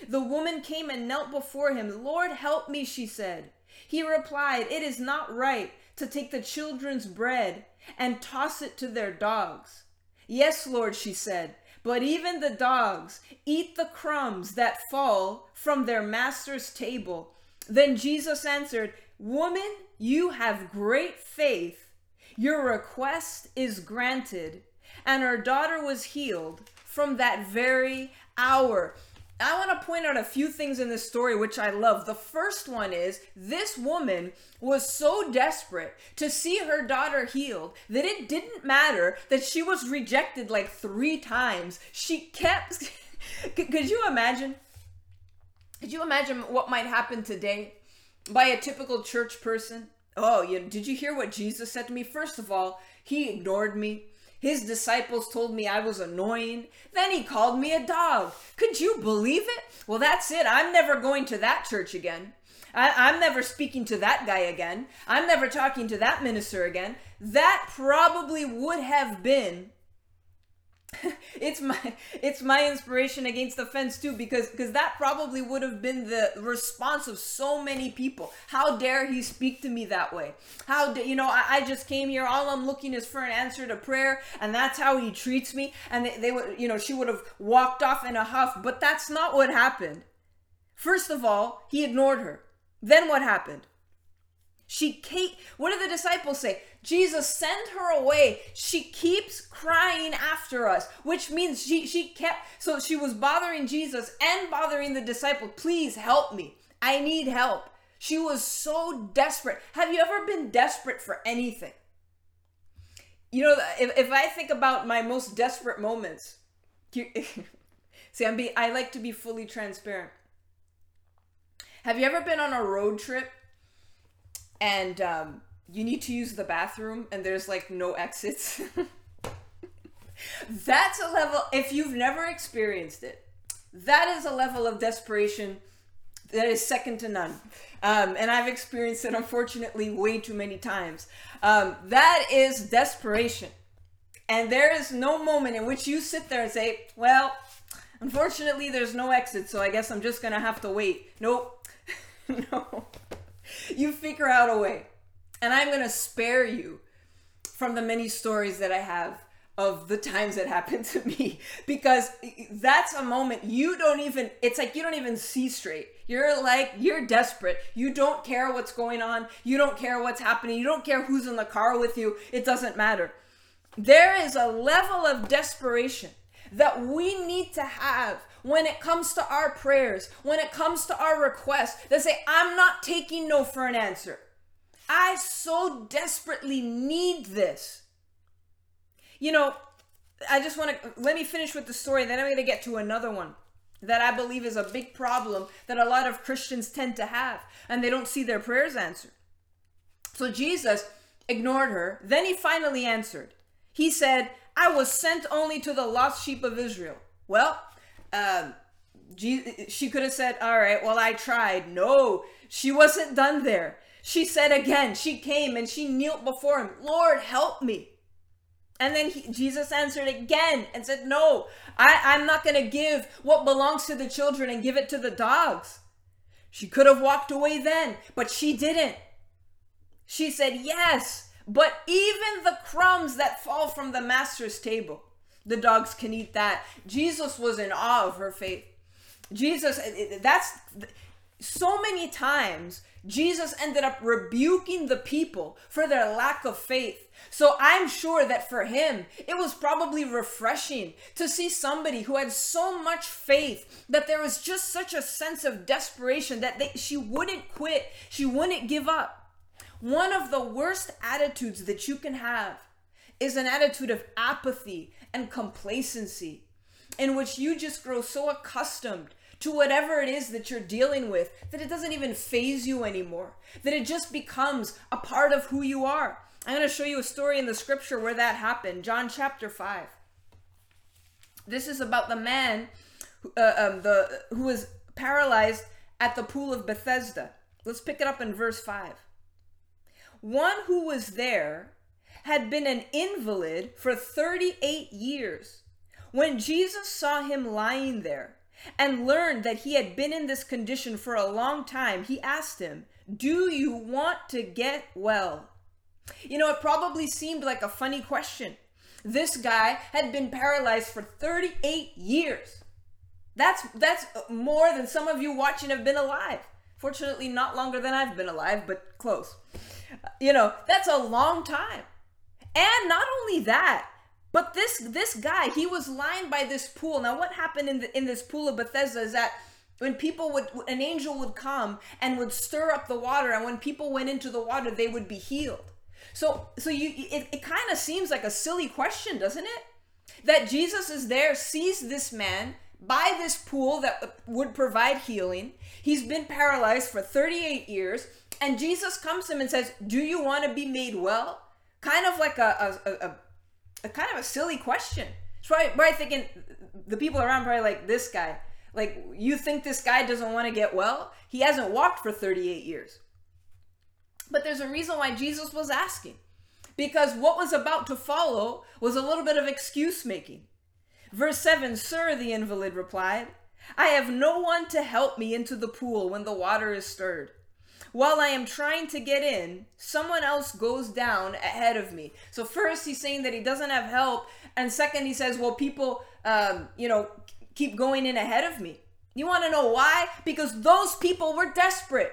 The 0.08 0.22
woman 0.22 0.62
came 0.62 0.90
and 0.90 1.08
knelt 1.08 1.32
before 1.32 1.74
him. 1.74 2.04
Lord, 2.04 2.32
help 2.32 2.70
me, 2.70 2.86
she 2.86 3.08
said. 3.08 3.52
He 3.88 4.08
replied, 4.08 4.68
It 4.70 4.84
is 4.84 5.00
not 5.00 5.36
right 5.36 5.72
to 5.96 6.08
take 6.08 6.32
the 6.32 6.42
children's 6.42 7.06
bread 7.06 7.66
and 7.98 8.22
toss 8.22 8.62
it 8.62 8.78
to 8.78 8.88
their 8.88 9.12
dogs. 9.12 9.84
Yes, 10.28 10.68
Lord, 10.68 10.96
she 10.96 11.14
said, 11.14 11.56
but 11.84 12.02
even 12.02 12.40
the 12.40 12.50
dogs 12.50 13.20
eat 13.46 13.76
the 13.76 13.90
crumbs 13.94 14.56
that 14.56 14.80
fall 14.90 15.50
from 15.54 15.86
their 15.86 16.02
master's 16.02 16.74
table. 16.74 17.34
Then 17.68 17.98
Jesus 17.98 18.46
answered, 18.46 18.94
Woman, 19.20 19.70
you 19.98 20.30
have 20.30 20.72
great 20.72 21.20
faith. 21.20 21.88
Your 22.38 22.66
request 22.66 23.50
is 23.56 23.80
granted. 23.80 24.64
And 25.06 25.24
her 25.24 25.38
daughter 25.38 25.84
was 25.84 26.04
healed 26.04 26.62
from 26.86 27.18
that 27.18 27.48
very 27.48 28.12
hour. 28.38 28.96
I 29.40 29.58
want 29.58 29.80
to 29.80 29.86
point 29.86 30.06
out 30.06 30.16
a 30.16 30.24
few 30.24 30.48
things 30.48 30.80
in 30.80 30.90
this 30.90 31.08
story 31.08 31.36
which 31.36 31.60
I 31.60 31.72
love. 31.72 32.06
The 32.06 32.16
first 32.16 32.70
one 32.70 32.94
is 32.94 33.20
this 33.36 33.78
woman 33.78 34.32
was 34.62 34.88
so 34.88 35.32
desperate 35.32 35.96
to 36.16 36.30
see 36.30 36.60
her 36.60 36.86
daughter 36.86 37.26
healed 37.26 37.74
that 37.90 38.06
it 38.06 38.30
didn't 38.30 38.64
matter 38.64 39.18
that 39.30 39.44
she 39.44 39.62
was 39.62 39.90
rejected 39.90 40.50
like 40.50 40.70
three 40.70 41.18
times. 41.18 41.80
She 41.92 42.28
kept. 42.28 42.92
Could 43.56 43.90
you 43.90 44.04
imagine? 44.08 44.56
Could 45.82 45.92
you 45.92 46.04
imagine 46.04 46.42
what 46.44 46.70
might 46.70 46.86
happen 46.86 47.24
today 47.24 47.74
by 48.30 48.46
a 48.46 48.62
typical 48.62 49.04
church 49.04 49.42
person? 49.42 49.88
Oh, 50.16 50.42
you 50.44 50.60
did 50.60 50.88
you 50.88 50.96
hear 50.96 51.16
what 51.16 51.32
Jesus 51.32 51.72
said 51.72 51.88
to 51.88 51.94
me? 51.94 52.04
First 52.04 52.40
of 52.40 52.52
all, 52.52 52.82
he 53.04 53.30
ignored 53.30 53.76
me. 53.76 54.06
His 54.44 54.66
disciples 54.66 55.30
told 55.30 55.56
me 55.56 55.70
I 55.70 55.80
was 55.80 56.02
annoying. 56.02 56.66
Then 56.92 57.12
he 57.12 57.24
called 57.24 57.58
me 57.62 57.72
a 57.72 57.88
dog. 57.88 58.34
Could 58.58 58.78
you 58.78 58.98
believe 58.98 59.44
it? 59.44 59.64
Well, 59.88 60.00
that's 60.00 60.32
it. 60.32 60.46
I'm 60.46 60.74
never 60.74 61.00
going 61.00 61.24
to 61.28 61.38
that 61.38 61.66
church 61.70 61.94
again. 61.94 62.34
I, 62.74 63.10
am 63.10 63.22
never 63.22 63.42
speaking 63.42 63.86
to 63.86 63.98
that 64.00 64.26
guy 64.28 64.40
again. 64.40 64.88
I'm 65.08 65.28
never 65.28 65.48
talking 65.48 65.88
to 65.88 65.98
that 66.00 66.24
minister 66.24 66.66
again. 66.66 66.98
That 67.22 67.68
probably 67.70 68.44
would 68.44 68.82
have 68.82 69.24
been 69.24 69.70
it's 71.40 71.62
my 71.62 71.94
it's 72.22 72.42
my 72.42 72.70
inspiration 72.70 73.26
against 73.26 73.60
offense 73.60 73.98
too 73.98 74.14
because 74.14 74.50
because 74.50 74.72
that 74.72 74.96
probably 74.98 75.42
would 75.42 75.62
have 75.62 75.82
been 75.82 76.10
the 76.10 76.32
response 76.38 77.08
of 77.08 77.18
so 77.18 77.64
many 77.64 77.92
people. 77.92 78.32
How 78.48 78.78
dare 78.78 79.12
he 79.12 79.22
speak 79.22 79.62
to 79.62 79.70
me 79.70 79.86
that 79.86 80.14
way? 80.14 80.34
How 80.68 80.94
you 80.94 81.16
know 81.16 81.28
I, 81.28 81.44
I 81.50 81.62
just 81.66 81.88
came 81.88 82.10
here 82.10 82.26
all 82.26 82.50
i'm 82.50 82.66
looking 82.66 82.94
is 82.94 83.06
for 83.06 83.24
an 83.24 83.32
answer 83.32 83.68
to 83.68 83.76
prayer 83.76 84.22
and 84.42 84.54
that's 84.54 84.80
how 84.80 84.98
he 84.98 85.12
treats 85.12 85.54
me. 85.54 85.74
And 85.90 86.06
they, 86.06 86.18
they 86.18 86.32
would 86.32 86.60
you 86.60 86.68
know 86.68 86.78
she 86.78 86.94
would 86.94 87.08
have 87.08 87.22
walked 87.40 87.84
off 87.84 88.06
in 88.06 88.16
a 88.16 88.24
huff 88.24 88.58
but 88.62 88.80
that's 88.80 89.10
not 89.10 89.34
what 89.36 89.50
happened. 89.50 90.04
First 90.76 91.10
of 91.10 91.24
all 91.24 91.64
he 91.70 91.84
ignored 91.84 92.20
her. 92.20 92.42
Then 92.82 93.08
what 93.08 93.22
happened 93.22 93.62
she 94.68 94.94
Kate, 94.94 95.36
what 95.58 95.72
do 95.72 95.80
the 95.80 95.90
disciples 95.90 96.40
say? 96.40 96.62
Jesus, 96.84 97.28
send 97.28 97.70
her 97.70 97.98
away. 97.98 98.42
She 98.54 98.84
keeps 98.84 99.42
crying 99.42 100.14
after 100.14 100.68
us, 100.68 100.90
which 101.04 101.30
means 101.30 101.66
she 101.66 101.88
she 101.88 102.10
kept 102.10 102.46
so 102.60 102.80
she 102.80 102.96
was 102.96 103.14
bothering 103.14 103.68
Jesus 103.68 104.16
and 104.22 104.50
bothering 104.50 104.94
the 104.94 105.02
disciple. 105.02 105.48
Please 105.48 105.96
help 105.96 106.34
me. 106.34 106.56
I 106.82 107.00
need 107.00 107.28
help. 107.28 107.70
She 108.00 108.18
was 108.18 108.44
so 108.44 109.10
desperate. 109.14 109.62
Have 109.74 109.94
you 109.94 110.02
ever 110.02 110.26
been 110.26 110.50
desperate 110.50 111.02
for 111.02 111.22
anything? 111.26 111.72
You 113.32 113.44
know, 113.44 113.56
if, 113.80 113.98
if 113.98 114.12
I 114.12 114.28
think 114.28 114.50
about 114.50 114.86
my 114.86 115.02
most 115.02 115.36
desperate 115.38 115.80
moments, 115.80 116.36
you, 116.94 117.06
see, 118.12 118.26
I'm 118.26 118.36
be 118.36 118.56
I 118.58 118.72
like 118.72 118.92
to 118.92 119.00
be 119.00 119.14
fully 119.14 119.46
transparent. 119.46 120.12
Have 121.84 121.98
you 121.98 122.06
ever 122.06 122.22
been 122.22 122.40
on 122.40 122.54
a 122.54 122.64
road 122.64 123.00
trip 123.00 123.32
and 124.64 125.02
um, 125.02 125.42
you 125.70 125.84
need 125.84 126.02
to 126.04 126.14
use 126.14 126.34
the 126.34 126.44
bathroom 126.46 127.06
and 127.12 127.24
there's 127.24 127.50
like 127.50 127.70
no 127.70 127.92
exits. 127.94 128.62
That's 130.50 131.02
a 131.02 131.12
level, 131.12 131.42
if 131.52 131.74
you've 131.74 131.94
never 131.94 132.24
experienced 132.24 133.04
it, 133.04 133.28
that 133.74 134.16
is 134.18 134.26
a 134.26 134.34
level 134.34 134.66
of 134.66 134.80
desperation 134.80 135.58
that 136.32 136.48
is 136.48 136.66
second 136.66 137.00
to 137.02 137.10
none. 137.10 137.42
Um, 137.84 138.16
and 138.18 138.32
I've 138.32 138.48
experienced 138.48 139.04
it 139.04 139.14
unfortunately 139.14 139.90
way 139.90 140.20
too 140.20 140.34
many 140.34 140.58
times. 140.58 141.08
Um, 141.42 141.76
that 141.88 142.28
is 142.32 142.70
desperation. 142.70 143.50
And 144.30 144.50
there 144.50 144.74
is 144.74 144.94
no 144.94 145.22
moment 145.22 145.58
in 145.58 145.66
which 145.66 145.88
you 145.88 146.00
sit 146.00 146.30
there 146.30 146.42
and 146.42 146.52
say, 146.52 146.88
well, 146.96 147.36
unfortunately, 148.00 148.70
there's 148.70 148.96
no 148.96 149.12
exit, 149.12 149.50
so 149.50 149.62
I 149.62 149.70
guess 149.70 149.92
I'm 149.92 150.02
just 150.02 150.22
to 150.22 150.40
have 150.40 150.62
to 150.62 150.70
wait. 150.70 151.12
Nope. 151.20 151.68
no 152.52 152.86
you 153.70 153.92
figure 153.92 154.28
out 154.28 154.50
a 154.50 154.58
way. 154.58 154.88
And 155.42 155.54
I'm 155.54 155.70
going 155.70 155.84
to 155.84 155.90
spare 155.90 156.46
you 156.46 156.80
from 157.44 157.76
the 157.76 157.82
many 157.82 158.08
stories 158.08 158.60
that 158.60 158.72
I 158.72 158.80
have 158.80 159.20
of 159.58 159.88
the 159.88 159.98
times 159.98 160.36
that 160.36 160.48
happened 160.48 160.86
to 160.86 161.06
me. 161.08 161.40
Because 161.68 162.12
that's 162.52 162.94
a 162.94 163.04
moment 163.04 163.44
you 163.44 163.78
don't 163.78 164.00
even 164.00 164.32
it's 164.42 164.58
like 164.58 164.76
you 164.76 164.84
don't 164.84 164.96
even 164.96 165.18
see 165.18 165.50
straight. 165.50 165.88
You're 166.08 166.42
like 166.42 166.74
you're 166.78 167.06
desperate. 167.06 167.58
You 167.76 167.94
don't 167.94 168.24
care 168.24 168.52
what's 168.52 168.74
going 168.74 169.02
on. 169.02 169.28
You 169.44 169.58
don't 169.58 169.78
care 169.78 170.02
what's 170.02 170.20
happening. 170.20 170.58
You 170.58 170.66
don't 170.66 170.84
care 170.84 171.04
who's 171.04 171.28
in 171.28 171.36
the 171.36 171.46
car 171.46 171.80
with 171.80 171.98
you. 171.98 172.18
It 172.32 172.46
doesn't 172.46 172.78
matter. 172.78 173.14
There 173.78 174.20
is 174.20 174.36
a 174.36 174.48
level 174.48 175.06
of 175.06 175.28
desperation 175.28 176.12
that 176.52 176.86
we 176.86 177.26
need 177.26 177.54
to 177.54 177.64
have 177.64 178.18
when 178.44 178.66
it 178.66 178.80
comes 178.80 179.14
to 179.14 179.28
our 179.28 179.50
prayers, 179.52 180.10
when 180.22 180.40
it 180.40 180.52
comes 180.52 180.86
to 180.86 181.02
our 181.02 181.22
requests, 181.22 181.86
that 181.88 182.02
say, 182.02 182.24
I'm 182.28 182.56
not 182.56 182.84
taking 182.84 183.28
no 183.28 183.44
for 183.44 183.66
an 183.68 183.76
answer. 183.76 184.20
I 184.88 185.16
so 185.16 185.88
desperately 185.90 186.62
need 186.62 187.28
this. 187.28 187.84
You 189.20 189.32
know, 189.32 189.56
I 190.30 190.42
just 190.42 190.58
want 190.58 190.82
to 190.82 190.94
let 190.98 191.16
me 191.16 191.24
finish 191.24 191.56
with 191.56 191.66
the 191.66 191.74
story, 191.74 192.06
then 192.06 192.20
I'm 192.20 192.26
going 192.26 192.38
to 192.38 192.44
get 192.44 192.64
to 192.64 192.76
another 192.76 193.10
one 193.10 193.36
that 193.82 194.02
I 194.02 194.16
believe 194.16 194.46
is 194.46 194.56
a 194.56 194.64
big 194.64 194.94
problem 194.94 195.48
that 195.68 195.78
a 195.78 195.90
lot 195.90 196.08
of 196.08 196.24
Christians 196.24 196.70
tend 196.70 196.96
to 196.98 197.06
have, 197.06 197.42
and 197.68 197.84
they 197.84 197.90
don't 197.90 198.08
see 198.08 198.24
their 198.24 198.40
prayers 198.40 198.76
answered. 198.76 199.12
So 200.14 200.32
Jesus 200.32 200.86
ignored 201.28 201.70
her. 201.70 202.00
Then 202.04 202.26
he 202.26 202.34
finally 202.34 202.86
answered. 202.86 203.34
He 203.72 203.92
said, 203.92 204.32
I 204.56 204.74
was 204.74 204.92
sent 204.92 205.26
only 205.32 205.60
to 205.62 205.74
the 205.74 205.88
lost 205.88 206.24
sheep 206.24 206.44
of 206.44 206.60
Israel. 206.60 206.98
Well, 207.28 207.62
um, 208.14 208.54
she 209.18 209.90
could 209.90 210.04
have 210.04 210.14
said, 210.14 210.38
All 210.42 210.60
right, 210.60 210.84
well, 210.84 210.98
I 210.98 211.14
tried. 211.14 211.72
No, 211.72 212.24
she 212.48 212.72
wasn't 212.72 213.16
done 213.16 213.44
there. 213.44 213.80
She 214.02 214.26
said 214.26 214.52
again, 214.52 214.96
she 214.96 215.18
came 215.20 215.56
and 215.56 215.68
she 215.68 215.88
knelt 215.88 216.26
before 216.26 216.60
him, 216.60 216.72
Lord, 216.82 217.20
help 217.22 217.62
me. 217.62 217.90
And 218.80 218.94
then 218.96 219.12
he, 219.12 219.32
Jesus 219.32 219.72
answered 219.72 220.08
again 220.08 220.68
and 220.74 220.86
said, 220.86 221.06
No, 221.06 221.48
I, 221.78 222.02
I'm 222.04 222.26
not 222.26 222.44
going 222.44 222.62
to 222.62 222.70
give 222.70 223.08
what 223.24 223.46
belongs 223.46 223.86
to 223.86 223.96
the 223.96 224.10
children 224.10 224.50
and 224.50 224.64
give 224.64 224.78
it 224.78 224.90
to 224.90 224.98
the 224.98 225.12
dogs. 225.12 225.80
She 226.52 226.68
could 226.68 226.86
have 226.86 227.02
walked 227.02 227.32
away 227.32 227.60
then, 227.60 227.96
but 228.14 228.30
she 228.30 228.56
didn't. 228.56 228.96
She 230.06 230.30
said, 230.30 230.60
Yes, 230.62 231.32
but 231.48 231.74
even 231.88 232.44
the 232.44 232.58
crumbs 232.66 233.16
that 233.16 233.44
fall 233.44 233.68
from 233.70 233.92
the 233.92 234.02
master's 234.02 234.60
table, 234.60 235.04
the 235.46 235.58
dogs 235.58 235.94
can 235.94 236.14
eat 236.14 236.34
that. 236.34 236.64
Jesus 236.88 237.38
was 237.38 237.60
in 237.60 237.72
awe 237.72 238.08
of 238.08 238.18
her 238.18 238.32
faith. 238.32 238.66
Jesus, 239.32 239.80
that's 240.22 240.58
so 241.40 241.82
many 241.82 242.08
times 242.08 242.82
Jesus 243.06 243.54
ended 243.62 243.84
up 243.84 243.98
rebuking 244.02 244.88
the 244.88 244.96
people 244.96 245.58
for 245.68 245.88
their 245.88 246.16
lack 246.16 246.46
of 246.46 246.58
faith. 246.58 247.10
So 247.30 247.56
I'm 247.60 247.90
sure 247.90 248.26
that 248.26 248.50
for 248.50 248.64
him, 248.64 249.06
it 249.18 249.38
was 249.38 249.54
probably 249.54 250.06
refreshing 250.06 250.94
to 251.16 251.28
see 251.28 251.50
somebody 251.50 252.04
who 252.04 252.16
had 252.16 252.32
so 252.32 252.82
much 252.82 253.06
faith 253.06 253.86
that 253.90 254.08
there 254.08 254.22
was 254.22 254.42
just 254.42 254.72
such 254.72 254.94
a 254.94 255.02
sense 255.02 255.44
of 255.44 255.66
desperation 255.66 256.40
that 256.40 256.60
they, 256.60 256.72
she 256.76 256.96
wouldn't 256.96 257.54
quit, 257.54 257.92
she 258.10 258.26
wouldn't 258.26 258.70
give 258.70 258.88
up. 258.88 259.32
One 259.82 260.14
of 260.14 260.32
the 260.32 260.42
worst 260.42 260.92
attitudes 261.02 261.66
that 261.66 261.90
you 261.90 261.98
can 261.98 262.14
have 262.14 262.58
is 263.20 263.36
an 263.36 263.48
attitude 263.48 263.90
of 263.90 264.04
apathy 264.16 264.94
and 265.14 265.30
complacency, 265.30 266.44
in 266.98 267.16
which 267.16 267.38
you 267.38 267.58
just 267.58 267.84
grow 267.84 268.02
so 268.02 268.30
accustomed 268.30 269.10
to 269.40 269.52
whatever 269.52 270.02
it 270.02 270.10
is 270.10 270.30
that 270.30 270.50
you're 270.50 270.60
dealing 270.60 271.10
with 271.10 271.30
that 271.52 271.62
it 271.62 271.70
doesn't 271.70 271.92
even 271.92 272.14
faze 272.14 272.66
you 272.66 272.84
anymore, 272.84 273.34
that 273.64 273.74
it 273.74 273.86
just 273.86 274.12
becomes 274.12 274.80
a 274.92 274.98
part 274.98 275.32
of 275.34 275.46
who 275.48 275.62
you 275.62 275.86
are. 275.86 276.20
I'm 276.46 276.56
going 276.56 276.68
to 276.68 276.74
show 276.74 276.86
you 276.86 277.00
a 277.00 277.04
story 277.04 277.40
in 277.40 277.46
the 277.46 277.54
scripture 277.54 278.00
where 278.00 278.14
that 278.14 278.36
happened. 278.36 278.84
John 278.84 279.10
chapter 279.10 279.50
5. 279.50 279.88
This 281.46 281.68
is 281.68 281.80
about 281.82 282.10
the 282.10 282.16
man 282.16 282.70
uh, 283.38 283.54
um, 283.58 283.82
the, 283.82 284.24
who 284.30 284.44
was 284.44 284.68
paralyzed 284.96 285.64
at 286.00 286.16
the 286.16 286.24
pool 286.24 286.54
of 286.54 286.66
Bethesda. 286.66 287.32
Let's 287.66 287.82
pick 287.82 288.02
it 288.02 288.08
up 288.08 288.22
in 288.22 288.34
verse 288.34 288.60
5. 288.60 288.94
One 290.22 290.56
who 290.68 290.86
was 290.86 291.08
there 291.08 291.74
had 292.24 292.50
been 292.50 292.68
an 292.68 292.86
invalid 292.92 293.72
for 293.78 293.96
38 293.96 294.92
years. 294.92 295.62
When 296.12 296.40
Jesus 296.40 296.88
saw 296.88 297.24
him 297.24 297.48
lying 297.48 298.02
there 298.02 298.36
and 298.78 299.08
learned 299.08 299.44
that 299.44 299.60
he 299.60 299.76
had 299.76 299.96
been 299.96 300.14
in 300.14 300.28
this 300.28 300.44
condition 300.44 300.98
for 300.98 301.16
a 301.16 301.30
long 301.30 301.66
time, 301.66 302.04
he 302.04 302.22
asked 302.22 302.60
him, 302.60 302.86
Do 303.14 303.52
you 303.52 303.72
want 303.72 304.18
to 304.30 304.44
get 304.44 304.86
well? 304.96 305.50
You 306.22 306.38
know, 306.38 306.50
it 306.50 306.62
probably 306.62 307.08
seemed 307.08 307.44
like 307.44 307.62
a 307.62 307.70
funny 307.70 308.02
question. 308.02 308.58
This 309.04 309.38
guy 309.38 309.80
had 309.92 310.12
been 310.12 310.30
paralyzed 310.30 310.88
for 310.88 311.02
38 311.02 311.98
years. 311.98 312.64
That's 313.36 313.64
that's 313.74 314.06
more 314.30 314.72
than 314.72 314.88
some 314.88 315.08
of 315.08 315.22
you 315.22 315.34
watching 315.34 315.72
have 315.72 315.84
been 315.84 315.98
alive. 315.98 316.40
Fortunately, 316.78 317.28
not 317.28 317.56
longer 317.56 317.80
than 317.80 317.94
I've 317.94 318.16
been 318.16 318.30
alive, 318.30 318.64
but 318.68 318.98
close. 318.98 319.36
You 320.20 320.34
know, 320.34 320.54
that's 320.68 320.88
a 320.88 320.98
long 320.98 321.44
time. 321.44 321.84
And 322.56 322.90
not 322.90 323.06
only 323.22 323.44
that, 323.46 323.88
but 324.32 324.54
this 324.54 324.80
this 324.80 325.16
guy, 325.16 325.50
he 325.50 325.66
was 325.66 325.88
lying 325.88 326.30
by 326.30 326.44
this 326.44 326.68
pool. 326.68 327.02
Now, 327.02 327.18
what 327.18 327.34
happened 327.34 327.70
in 327.70 327.80
the, 327.80 327.98
in 327.98 328.06
this 328.06 328.22
pool 328.22 328.50
of 328.50 328.58
Bethesda 328.58 329.02
is 329.02 329.14
that 329.14 329.34
when 329.78 329.96
people 329.96 330.32
would 330.32 330.48
an 330.68 330.82
angel 330.82 331.18
would 331.20 331.36
come 331.36 331.80
and 332.02 332.18
would 332.18 332.34
stir 332.34 332.72
up 332.72 332.88
the 332.88 333.00
water, 333.00 333.32
and 333.32 333.46
when 333.46 333.58
people 333.58 333.92
went 333.92 334.10
into 334.10 334.30
the 334.30 334.42
water, 334.42 334.72
they 334.72 334.88
would 334.88 335.08
be 335.08 335.18
healed. 335.18 335.64
So, 336.14 336.48
so 336.58 336.70
you 336.70 336.94
it, 336.96 337.28
it 337.32 337.44
kind 337.44 337.72
of 337.72 337.78
seems 337.78 338.12
like 338.12 338.24
a 338.24 338.32
silly 338.32 338.68
question, 338.68 339.20
doesn't 339.20 339.46
it? 339.46 340.26
That 340.26 340.50
Jesus 340.50 340.90
is 340.90 341.08
there, 341.08 341.36
sees 341.36 341.82
this 341.82 342.12
man 342.12 342.56
by 342.86 343.16
this 343.18 343.38
pool 343.38 343.82
that 343.82 344.00
uh, 344.02 344.08
would 344.28 344.54
provide 344.54 344.98
healing. 344.98 345.54
He's 345.82 346.04
been 346.04 346.26
paralyzed 346.26 346.90
for 346.90 347.02
38 347.02 347.70
years. 347.70 348.08
And 348.42 348.60
Jesus 348.60 348.98
comes 348.98 349.28
to 349.28 349.34
him 349.34 349.42
and 349.42 349.50
says, 349.50 349.72
Do 349.86 350.00
you 350.00 350.22
want 350.24 350.44
to 350.44 350.54
be 350.54 350.66
made 350.66 350.96
well? 350.96 351.43
Kind 351.84 352.06
of 352.06 352.18
like 352.18 352.38
a, 352.38 352.80
a, 352.86 353.08
a, 353.08 353.16
a 353.84 353.90
kind 353.90 354.08
of 354.14 354.20
a 354.20 354.24
silly 354.24 354.56
question. 354.56 355.06
It's 355.40 355.50
probably, 355.50 355.92
thinking 355.94 356.24
the 356.88 356.96
people 356.96 357.20
around 357.22 357.44
probably 357.44 357.62
like 357.62 357.88
this 357.88 358.08
guy. 358.08 358.38
Like, 358.74 359.04
you 359.14 359.38
think 359.38 359.64
this 359.64 359.84
guy 359.84 360.06
doesn't 360.06 360.32
want 360.32 360.48
to 360.48 360.54
get 360.54 360.74
well? 360.74 361.12
He 361.28 361.42
hasn't 361.42 361.72
walked 361.72 362.00
for 362.00 362.14
38 362.14 362.64
years. 362.64 363.00
But 364.32 364.46
there's 364.46 364.62
a 364.62 364.70
reason 364.70 364.98
why 364.98 365.14
Jesus 365.14 365.52
was 365.52 365.70
asking. 365.70 366.16
Because 366.78 367.16
what 367.16 367.36
was 367.36 367.52
about 367.52 367.86
to 367.88 367.98
follow 367.98 368.64
was 368.80 368.96
a 368.96 369.02
little 369.02 369.26
bit 369.26 369.38
of 369.38 369.46
excuse 369.46 370.06
making. 370.06 370.44
Verse 371.12 371.38
7 371.40 371.76
Sir, 371.76 372.16
the 372.16 372.32
invalid 372.32 372.76
replied, 372.76 373.28
I 373.78 373.88
have 373.88 374.10
no 374.10 374.40
one 374.40 374.70
to 374.70 374.82
help 374.82 375.18
me 375.18 375.36
into 375.36 375.58
the 375.58 375.68
pool 375.68 376.10
when 376.10 376.24
the 376.24 376.34
water 376.34 376.74
is 376.74 376.86
stirred. 376.86 377.32
While 377.94 378.20
I 378.20 378.30
am 378.30 378.46
trying 378.46 378.88
to 378.88 379.00
get 379.00 379.24
in, 379.24 379.68
someone 379.78 380.24
else 380.24 380.52
goes 380.52 380.90
down 380.90 381.36
ahead 381.36 381.78
of 381.78 381.94
me. 381.94 382.12
So, 382.32 382.44
first, 382.44 382.86
he's 382.86 383.00
saying 383.00 383.22
that 383.24 383.34
he 383.34 383.40
doesn't 383.40 383.70
have 383.70 383.90
help. 383.90 384.26
And 384.58 384.74
second, 384.74 385.06
he 385.06 385.14
says, 385.14 385.38
Well, 385.38 385.54
people, 385.54 386.04
um, 386.26 386.68
you 386.76 386.90
know, 386.90 387.08
keep 387.56 387.76
going 387.76 388.06
in 388.06 388.18
ahead 388.18 388.52
of 388.52 388.60
me. 388.60 388.80
You 389.14 389.28
want 389.28 389.44
to 389.46 389.52
know 389.52 389.70
why? 389.70 390.08
Because 390.26 390.62
those 390.62 390.96
people 390.96 391.36
were 391.36 391.54
desperate. 391.54 392.12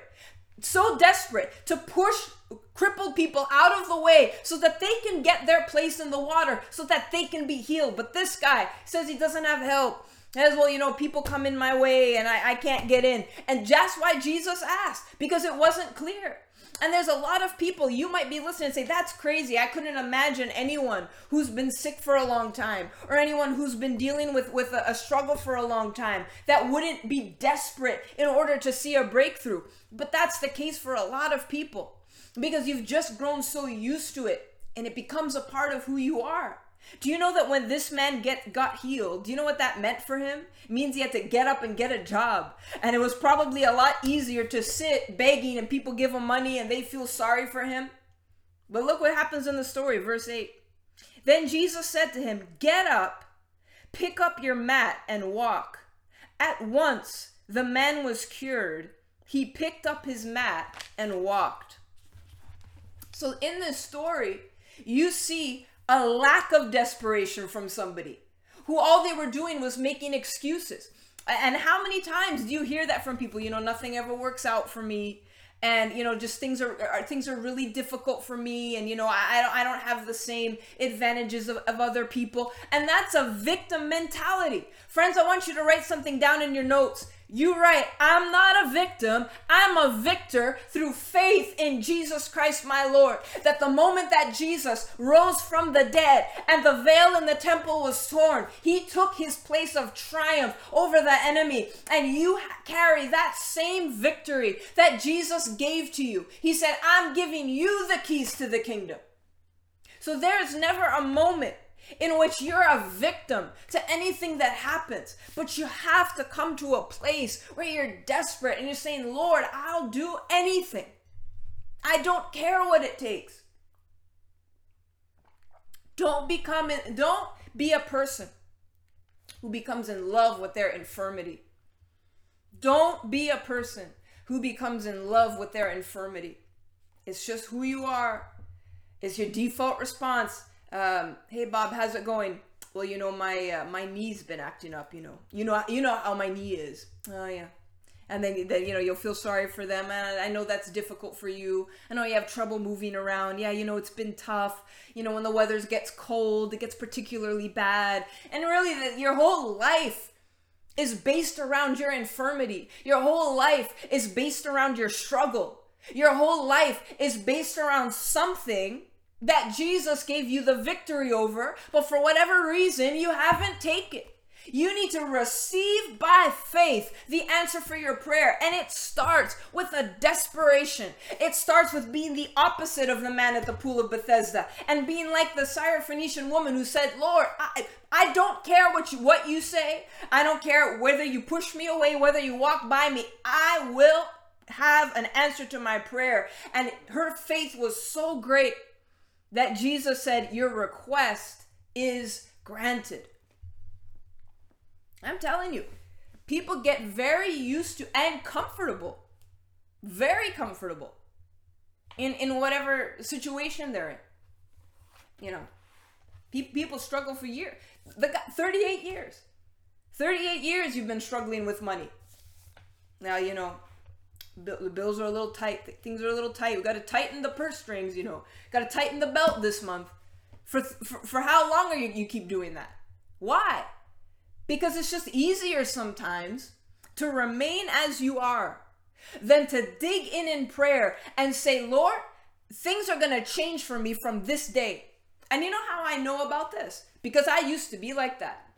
So 0.60 0.98
desperate 0.98 1.50
to 1.64 1.78
push 1.78 2.28
crippled 2.74 3.16
people 3.16 3.46
out 3.50 3.78
of 3.80 3.88
the 3.88 3.98
way 3.98 4.32
so 4.42 4.58
that 4.58 4.80
they 4.80 4.92
can 5.06 5.22
get 5.22 5.46
their 5.46 5.62
place 5.66 6.00
in 6.00 6.10
the 6.10 6.20
water 6.20 6.60
so 6.70 6.84
that 6.84 7.10
they 7.10 7.24
can 7.24 7.46
be 7.46 7.56
healed. 7.56 7.96
But 7.96 8.12
this 8.12 8.36
guy 8.36 8.68
says 8.84 9.08
he 9.08 9.16
doesn't 9.16 9.44
have 9.44 9.60
help. 9.60 10.06
As 10.36 10.56
well, 10.56 10.70
you 10.70 10.78
know, 10.78 10.92
people 10.92 11.22
come 11.22 11.44
in 11.44 11.56
my 11.56 11.76
way 11.76 12.16
and 12.16 12.28
I, 12.28 12.50
I 12.50 12.54
can't 12.54 12.88
get 12.88 13.04
in. 13.04 13.24
And 13.48 13.66
that's 13.66 13.96
why 13.96 14.20
Jesus 14.20 14.62
asked, 14.62 15.18
because 15.18 15.44
it 15.44 15.56
wasn't 15.56 15.96
clear. 15.96 16.38
And 16.82 16.92
there's 16.92 17.08
a 17.08 17.18
lot 17.18 17.42
of 17.42 17.58
people 17.58 17.90
you 17.90 18.10
might 18.10 18.30
be 18.30 18.40
listening 18.40 18.66
and 18.66 18.74
say, 18.74 18.84
That's 18.84 19.12
crazy. 19.12 19.58
I 19.58 19.66
couldn't 19.66 19.98
imagine 19.98 20.50
anyone 20.50 21.08
who's 21.28 21.50
been 21.50 21.70
sick 21.70 21.98
for 21.98 22.16
a 22.16 22.24
long 22.24 22.52
time 22.52 22.90
or 23.08 23.16
anyone 23.16 23.54
who's 23.54 23.74
been 23.74 23.98
dealing 23.98 24.32
with, 24.32 24.52
with 24.52 24.72
a, 24.72 24.88
a 24.88 24.94
struggle 24.94 25.36
for 25.36 25.56
a 25.56 25.66
long 25.66 25.92
time 25.92 26.24
that 26.46 26.70
wouldn't 26.70 27.08
be 27.08 27.36
desperate 27.38 28.02
in 28.16 28.28
order 28.28 28.56
to 28.56 28.72
see 28.72 28.94
a 28.94 29.04
breakthrough. 29.04 29.62
But 29.92 30.12
that's 30.12 30.38
the 30.38 30.48
case 30.48 30.78
for 30.78 30.94
a 30.94 31.04
lot 31.04 31.34
of 31.34 31.48
people 31.48 31.96
because 32.38 32.66
you've 32.66 32.86
just 32.86 33.18
grown 33.18 33.42
so 33.42 33.66
used 33.66 34.14
to 34.14 34.26
it 34.26 34.54
and 34.76 34.86
it 34.86 34.94
becomes 34.94 35.34
a 35.34 35.40
part 35.40 35.74
of 35.74 35.84
who 35.84 35.96
you 35.96 36.20
are. 36.20 36.60
Do 36.98 37.08
you 37.08 37.18
know 37.18 37.32
that 37.34 37.48
when 37.48 37.68
this 37.68 37.92
man 37.92 38.20
get 38.20 38.52
got 38.52 38.80
healed, 38.80 39.24
do 39.24 39.30
you 39.30 39.36
know 39.36 39.44
what 39.44 39.58
that 39.58 39.80
meant 39.80 40.02
for 40.02 40.18
him? 40.18 40.40
It 40.64 40.70
means 40.70 40.94
he 40.94 41.02
had 41.02 41.12
to 41.12 41.22
get 41.22 41.46
up 41.46 41.62
and 41.62 41.76
get 41.76 41.92
a 41.92 42.02
job. 42.02 42.54
And 42.82 42.96
it 42.96 42.98
was 42.98 43.14
probably 43.14 43.64
a 43.64 43.72
lot 43.72 43.94
easier 44.02 44.44
to 44.44 44.62
sit 44.62 45.16
begging 45.16 45.56
and 45.56 45.70
people 45.70 45.92
give 45.92 46.12
him 46.12 46.26
money 46.26 46.58
and 46.58 46.70
they 46.70 46.82
feel 46.82 47.06
sorry 47.06 47.46
for 47.46 47.64
him. 47.64 47.90
But 48.68 48.84
look 48.84 49.00
what 49.00 49.14
happens 49.14 49.46
in 49.46 49.56
the 49.56 49.64
story, 49.64 49.98
verse 49.98 50.28
8. 50.28 50.50
Then 51.24 51.48
Jesus 51.48 51.86
said 51.86 52.12
to 52.12 52.20
him, 52.20 52.46
Get 52.58 52.86
up, 52.86 53.24
pick 53.92 54.20
up 54.20 54.42
your 54.42 54.54
mat, 54.54 54.98
and 55.08 55.32
walk. 55.32 55.78
At 56.38 56.62
once 56.62 57.32
the 57.48 57.64
man 57.64 58.04
was 58.04 58.26
cured. 58.26 58.90
He 59.26 59.44
picked 59.44 59.86
up 59.86 60.06
his 60.06 60.24
mat 60.24 60.84
and 60.96 61.22
walked. 61.22 61.78
So 63.12 63.34
in 63.40 63.60
this 63.60 63.76
story, 63.76 64.40
you 64.84 65.10
see 65.10 65.66
a 65.90 66.06
lack 66.06 66.52
of 66.52 66.70
desperation 66.70 67.48
from 67.48 67.68
somebody 67.68 68.20
who 68.66 68.78
all 68.78 69.02
they 69.02 69.12
were 69.12 69.30
doing 69.30 69.60
was 69.60 69.76
making 69.76 70.14
excuses. 70.14 70.90
And 71.26 71.56
how 71.56 71.82
many 71.82 72.00
times 72.00 72.44
do 72.44 72.52
you 72.52 72.62
hear 72.62 72.86
that 72.86 73.04
from 73.04 73.16
people? 73.16 73.40
You 73.40 73.50
know, 73.50 73.58
nothing 73.58 73.96
ever 73.96 74.14
works 74.14 74.46
out 74.46 74.70
for 74.70 74.82
me. 74.82 75.22
And 75.62 75.92
you 75.92 76.04
know 76.04 76.16
just 76.16 76.40
things 76.40 76.62
are, 76.62 76.80
are, 76.80 77.02
things 77.02 77.28
are 77.28 77.36
really 77.36 77.66
difficult 77.66 78.24
for 78.24 78.34
me. 78.34 78.76
And 78.76 78.88
you 78.88 78.96
know 78.96 79.06
I, 79.06 79.26
I 79.30 79.42
don't 79.42 79.56
i 79.56 79.62
don't 79.62 79.80
have 79.80 80.06
the 80.06 80.14
same 80.14 80.56
advantages 80.78 81.50
of, 81.50 81.58
of 81.58 81.80
other 81.80 82.06
people. 82.06 82.52
And 82.72 82.88
that's 82.88 83.14
a 83.14 83.28
victim 83.36 83.90
mentality. 83.90 84.64
Friends 84.88 85.18
i 85.18 85.22
want 85.22 85.46
you 85.46 85.54
to 85.56 85.62
write 85.62 85.84
something 85.84 86.18
down 86.18 86.40
in 86.40 86.54
your 86.54 86.64
notes 86.64 87.08
you 87.32 87.60
right. 87.60 87.86
I'm 88.00 88.32
not 88.32 88.66
a 88.66 88.72
victim. 88.72 89.26
I'm 89.48 89.76
a 89.76 89.96
victor 89.96 90.58
through 90.68 90.92
faith 90.92 91.54
in 91.58 91.80
Jesus 91.82 92.28
Christ 92.28 92.64
my 92.64 92.84
Lord. 92.84 93.18
That 93.44 93.60
the 93.60 93.68
moment 93.68 94.10
that 94.10 94.34
Jesus 94.36 94.90
rose 94.98 95.40
from 95.40 95.72
the 95.72 95.84
dead 95.84 96.26
and 96.48 96.64
the 96.64 96.82
veil 96.82 97.16
in 97.16 97.26
the 97.26 97.34
temple 97.34 97.82
was 97.82 98.08
torn, 98.08 98.46
he 98.62 98.84
took 98.84 99.14
his 99.14 99.36
place 99.36 99.76
of 99.76 99.94
triumph 99.94 100.56
over 100.72 101.00
the 101.00 101.24
enemy. 101.24 101.68
And 101.90 102.08
you 102.08 102.40
carry 102.64 103.06
that 103.08 103.36
same 103.38 103.92
victory 103.92 104.56
that 104.76 105.00
Jesus 105.00 105.48
gave 105.48 105.92
to 105.92 106.04
you. 106.04 106.26
He 106.40 106.52
said, 106.52 106.76
I'm 106.84 107.14
giving 107.14 107.48
you 107.48 107.86
the 107.86 107.98
keys 107.98 108.34
to 108.38 108.48
the 108.48 108.58
kingdom. 108.58 108.98
So 110.00 110.18
there's 110.18 110.54
never 110.54 110.84
a 110.84 111.02
moment 111.02 111.54
in 111.98 112.18
which 112.18 112.40
you're 112.40 112.68
a 112.68 112.88
victim 112.88 113.46
to 113.70 113.90
anything 113.90 114.38
that 114.38 114.52
happens. 114.52 115.16
But 115.34 115.58
you 115.58 115.66
have 115.66 116.14
to 116.16 116.24
come 116.24 116.56
to 116.56 116.74
a 116.74 116.82
place 116.82 117.42
where 117.54 117.66
you're 117.66 118.02
desperate 118.06 118.58
and 118.58 118.66
you're 118.66 118.76
saying, 118.76 119.14
Lord, 119.14 119.44
I'll 119.52 119.88
do 119.88 120.16
anything. 120.30 120.86
I 121.82 122.02
don't 122.02 122.32
care 122.32 122.62
what 122.64 122.84
it 122.84 122.98
takes. 122.98 123.42
Don't 125.96 126.28
become 126.28 126.70
don't 126.94 127.28
be 127.54 127.72
a 127.72 127.80
person 127.80 128.28
who 129.40 129.50
becomes 129.50 129.88
in 129.88 130.10
love 130.10 130.40
with 130.40 130.54
their 130.54 130.68
infirmity. 130.68 131.42
Don't 132.60 133.10
be 133.10 133.30
a 133.30 133.36
person 133.36 133.88
who 134.26 134.40
becomes 134.40 134.86
in 134.86 135.08
love 135.10 135.38
with 135.38 135.52
their 135.52 135.70
infirmity. 135.70 136.38
It's 137.06 137.26
just 137.26 137.46
who 137.46 137.62
you 137.62 137.84
are. 137.84 138.28
It's 139.00 139.18
your 139.18 139.28
default 139.28 139.80
response 139.80 140.44
um, 140.72 141.16
hey 141.28 141.44
Bob, 141.46 141.72
how's 141.72 141.94
it 141.94 142.04
going? 142.04 142.40
Well, 142.74 142.84
you 142.84 142.98
know 142.98 143.10
my 143.10 143.50
uh, 143.50 143.64
my 143.70 143.84
knee's 143.84 144.22
been 144.22 144.40
acting 144.40 144.74
up. 144.74 144.94
You 144.94 145.02
know, 145.02 145.18
you 145.32 145.44
know 145.44 145.62
you 145.68 145.80
know 145.80 145.96
how 145.96 146.14
my 146.14 146.28
knee 146.28 146.52
is. 146.52 146.86
Oh 147.12 147.26
yeah. 147.26 147.46
And 148.08 148.24
then, 148.24 148.48
then 148.48 148.66
you 148.66 148.74
know 148.74 148.80
you'll 148.80 148.96
feel 148.96 149.14
sorry 149.14 149.46
for 149.48 149.66
them, 149.66 149.90
and 149.90 150.20
I 150.20 150.28
know 150.28 150.44
that's 150.44 150.70
difficult 150.70 151.16
for 151.16 151.28
you. 151.28 151.68
I 151.90 151.94
know 151.94 152.04
you 152.04 152.14
have 152.14 152.26
trouble 152.26 152.58
moving 152.58 152.94
around. 152.96 153.38
Yeah, 153.38 153.50
you 153.50 153.64
know 153.64 153.76
it's 153.76 153.90
been 153.90 154.14
tough. 154.14 154.62
You 154.94 155.02
know 155.02 155.14
when 155.14 155.22
the 155.22 155.30
weather 155.30 155.60
gets 155.60 155.90
cold, 155.90 156.52
it 156.54 156.60
gets 156.60 156.74
particularly 156.74 157.48
bad, 157.48 158.04
and 158.32 158.44
really 158.44 158.74
the, 158.74 159.00
your 159.00 159.14
whole 159.14 159.54
life 159.56 160.12
is 160.76 160.94
based 160.94 161.38
around 161.38 161.78
your 161.78 161.92
infirmity. 161.92 162.68
Your 162.84 163.00
whole 163.00 163.36
life 163.36 163.74
is 163.90 164.08
based 164.08 164.46
around 164.46 164.78
your 164.78 164.88
struggle. 164.88 165.60
Your 165.94 166.14
whole 166.14 166.46
life 166.46 166.94
is 166.98 167.16
based 167.16 167.58
around 167.58 167.92
something 167.92 168.82
that 169.22 169.54
Jesus 169.56 170.02
gave 170.02 170.28
you 170.28 170.44
the 170.44 170.62
victory 170.62 171.12
over, 171.12 171.56
but 171.72 171.88
for 171.88 172.02
whatever 172.02 172.48
reason, 172.48 172.96
you 172.96 173.10
haven't 173.12 173.60
taken. 173.60 174.02
You 174.46 174.74
need 174.74 174.90
to 174.92 175.00
receive 175.00 175.98
by 175.98 176.32
faith 176.34 176.92
the 177.08 177.22
answer 177.30 177.60
for 177.60 177.76
your 177.76 177.96
prayer. 177.96 178.38
And 178.42 178.54
it 178.54 178.70
starts 178.70 179.36
with 179.52 179.72
a 179.72 179.94
desperation. 180.00 180.92
It 181.20 181.34
starts 181.34 181.72
with 181.72 181.92
being 181.92 182.14
the 182.14 182.30
opposite 182.36 182.88
of 182.88 183.02
the 183.02 183.10
man 183.10 183.36
at 183.36 183.46
the 183.46 183.52
pool 183.52 183.80
of 183.80 183.90
Bethesda 183.90 184.48
and 184.66 184.86
being 184.86 185.10
like 185.10 185.34
the 185.34 185.42
Syrophoenician 185.42 186.30
woman 186.30 186.54
who 186.54 186.64
said, 186.64 186.94
Lord, 186.98 187.26
I, 187.38 187.66
I 187.92 188.12
don't 188.12 188.42
care 188.42 188.70
what 188.72 188.92
you, 188.92 188.98
what 188.98 189.28
you 189.28 189.40
say. 189.40 189.84
I 190.10 190.22
don't 190.22 190.42
care 190.42 190.78
whether 190.78 191.04
you 191.04 191.20
push 191.20 191.54
me 191.54 191.66
away, 191.66 191.96
whether 191.96 192.18
you 192.18 192.34
walk 192.34 192.68
by 192.68 192.88
me. 192.88 193.04
I 193.24 193.70
will 193.72 194.04
have 194.48 194.96
an 194.96 195.06
answer 195.14 195.44
to 195.46 195.60
my 195.60 195.78
prayer. 195.78 196.28
And 196.54 196.72
her 196.88 197.14
faith 197.14 197.54
was 197.56 197.80
so 197.80 198.20
great 198.20 198.54
that 199.32 199.56
Jesus 199.56 200.02
said, 200.02 200.32
Your 200.32 200.54
request 200.54 201.44
is 201.74 202.28
granted. 202.44 203.08
I'm 205.02 205.18
telling 205.18 205.54
you, 205.54 205.64
people 206.26 206.60
get 206.60 206.82
very 206.82 207.32
used 207.32 207.78
to 207.78 207.96
and 207.96 208.22
comfortable, 208.22 209.04
very 209.82 210.30
comfortable 210.30 210.94
in, 211.96 212.14
in 212.14 212.36
whatever 212.36 212.94
situation 213.00 213.72
they're 213.72 213.90
in. 213.90 215.24
You 215.24 215.32
know, 215.32 215.46
pe- 216.32 216.42
people 216.42 216.78
struggle 216.78 217.14
for 217.14 217.26
years. 217.26 217.54
The 217.96 218.08
guy, 218.08 218.20
38 218.36 218.82
years. 218.82 219.20
38 219.94 220.40
years 220.40 220.76
you've 220.76 220.86
been 220.86 221.00
struggling 221.00 221.44
with 221.44 221.60
money. 221.60 221.88
Now, 223.00 223.16
you 223.16 223.34
know, 223.34 223.56
the 224.36 224.70
bills 224.70 224.98
are 225.00 225.04
a 225.04 225.10
little 225.10 225.30
tight. 225.30 225.82
Things 225.82 226.02
are 226.02 226.08
a 226.08 226.14
little 226.14 226.32
tight. 226.32 226.56
We 226.56 226.62
got 226.62 226.74
to 226.74 226.80
tighten 226.80 227.22
the 227.22 227.28
purse 227.28 227.58
strings. 227.58 227.96
You 227.96 228.04
know, 228.04 228.24
got 228.52 228.60
to 228.60 228.78
tighten 228.78 229.00
the 229.00 229.06
belt 229.06 229.42
this 229.42 229.62
month. 229.62 229.88
For, 230.44 230.62
for 230.62 230.98
for 231.06 231.20
how 231.20 231.50
long 231.50 231.72
are 231.72 231.76
you 231.76 231.92
you 231.92 232.06
keep 232.06 232.28
doing 232.28 232.54
that? 232.54 232.70
Why? 233.18 233.64
Because 234.46 234.76
it's 234.76 234.90
just 234.90 235.08
easier 235.08 235.64
sometimes 235.64 236.52
to 236.96 237.06
remain 237.08 237.66
as 237.70 238.00
you 238.00 238.18
are 238.18 238.62
than 239.22 239.46
to 239.48 239.68
dig 239.78 240.08
in 240.12 240.26
in 240.28 240.46
prayer 240.46 240.96
and 241.16 241.34
say, 241.34 241.66
Lord, 241.66 241.98
things 242.52 242.88
are 242.88 242.98
gonna 242.98 243.24
change 243.24 243.62
for 243.62 243.78
me 243.78 243.94
from 243.94 244.24
this 244.24 244.48
day. 244.48 244.86
And 245.30 245.44
you 245.44 245.50
know 245.50 245.62
how 245.68 245.84
I 245.84 245.98
know 245.98 246.26
about 246.26 246.50
this? 246.50 246.86
Because 247.02 247.28
I 247.28 247.40
used 247.40 247.70
to 247.70 247.76
be 247.76 247.92
like 247.92 248.18
that. 248.18 248.50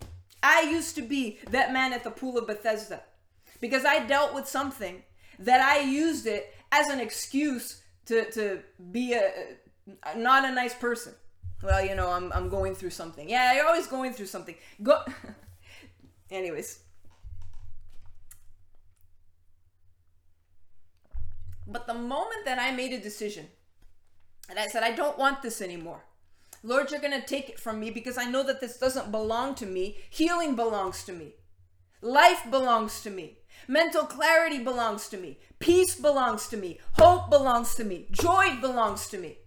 I 0.42 0.62
used 0.62 0.94
to 0.96 1.02
be 1.02 1.38
that 1.50 1.72
man 1.72 1.92
at 1.92 2.02
the 2.02 2.10
pool 2.10 2.38
of 2.38 2.46
Bethesda 2.46 3.02
because 3.60 3.84
I 3.84 4.04
dealt 4.04 4.34
with 4.34 4.48
something 4.48 5.02
that 5.38 5.60
I 5.60 5.80
used 5.80 6.26
it 6.26 6.54
as 6.70 6.88
an 6.88 7.00
excuse 7.00 7.82
to, 8.06 8.30
to 8.32 8.60
be 8.90 9.14
a, 9.14 9.30
not 10.16 10.44
a 10.44 10.52
nice 10.52 10.74
person. 10.74 11.14
Well, 11.62 11.84
you 11.84 11.94
know, 11.94 12.08
I'm, 12.10 12.32
I'm 12.32 12.48
going 12.48 12.74
through 12.74 12.90
something. 12.90 13.28
Yeah, 13.28 13.54
you're 13.54 13.66
always 13.66 13.86
going 13.86 14.12
through 14.12 14.26
something. 14.26 14.56
Go. 14.82 15.00
Anyways. 16.30 16.80
But 21.66 21.86
the 21.86 21.94
moment 21.94 22.44
that 22.44 22.58
I 22.58 22.72
made 22.72 22.92
a 22.92 23.00
decision 23.00 23.46
and 24.50 24.58
I 24.58 24.66
said, 24.66 24.82
I 24.82 24.92
don't 24.92 25.18
want 25.18 25.42
this 25.42 25.62
anymore. 25.62 26.04
Lord, 26.64 26.90
you're 26.90 27.00
going 27.00 27.18
to 27.18 27.26
take 27.26 27.48
it 27.48 27.58
from 27.58 27.80
me 27.80 27.90
because 27.90 28.18
I 28.18 28.24
know 28.24 28.42
that 28.44 28.60
this 28.60 28.78
doesn't 28.78 29.10
belong 29.10 29.54
to 29.56 29.66
me. 29.66 29.96
Healing 30.10 30.54
belongs 30.54 31.04
to 31.04 31.12
me. 31.12 31.34
Life 32.00 32.44
belongs 32.50 33.00
to 33.02 33.10
me. 33.10 33.38
Mental 33.68 34.04
clarity 34.04 34.58
belongs 34.58 35.08
to 35.08 35.16
me. 35.16 35.38
Peace 35.58 35.94
belongs 35.94 36.48
to 36.48 36.56
me. 36.56 36.80
Hope 36.94 37.30
belongs 37.30 37.74
to 37.76 37.84
me. 37.84 38.06
Joy 38.10 38.56
belongs 38.60 39.06
to 39.08 39.18
me. 39.18 39.38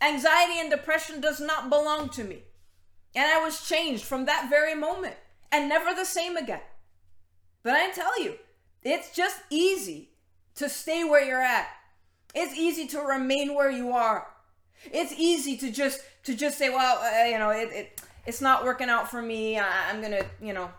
Anxiety 0.00 0.58
and 0.58 0.70
depression 0.70 1.20
does 1.20 1.40
not 1.40 1.68
belong 1.68 2.08
to 2.10 2.24
me. 2.24 2.44
And 3.14 3.26
I 3.30 3.42
was 3.42 3.68
changed 3.68 4.04
from 4.04 4.24
that 4.26 4.48
very 4.48 4.74
moment 4.74 5.16
and 5.52 5.68
never 5.68 5.94
the 5.94 6.04
same 6.04 6.36
again. 6.36 6.60
But 7.62 7.74
I 7.74 7.90
tell 7.90 8.22
you, 8.22 8.36
it's 8.82 9.14
just 9.14 9.40
easy 9.50 10.10
to 10.54 10.68
stay 10.68 11.04
where 11.04 11.24
you're 11.24 11.42
at. 11.42 11.68
It's 12.34 12.54
easy 12.56 12.86
to 12.88 13.00
remain 13.00 13.54
where 13.54 13.70
you 13.70 13.92
are. 13.92 14.26
It's 14.84 15.12
easy 15.18 15.56
to 15.58 15.70
just 15.70 16.00
to 16.24 16.34
just 16.34 16.56
say, 16.56 16.70
well, 16.70 16.98
uh, 16.98 17.26
you 17.26 17.38
know, 17.38 17.50
it, 17.50 17.70
it 17.72 18.00
it's 18.26 18.40
not 18.40 18.64
working 18.64 18.88
out 18.88 19.10
for 19.10 19.20
me. 19.20 19.58
I, 19.58 19.90
I'm 19.90 20.00
gonna, 20.00 20.22
you 20.40 20.52
know, 20.52 20.70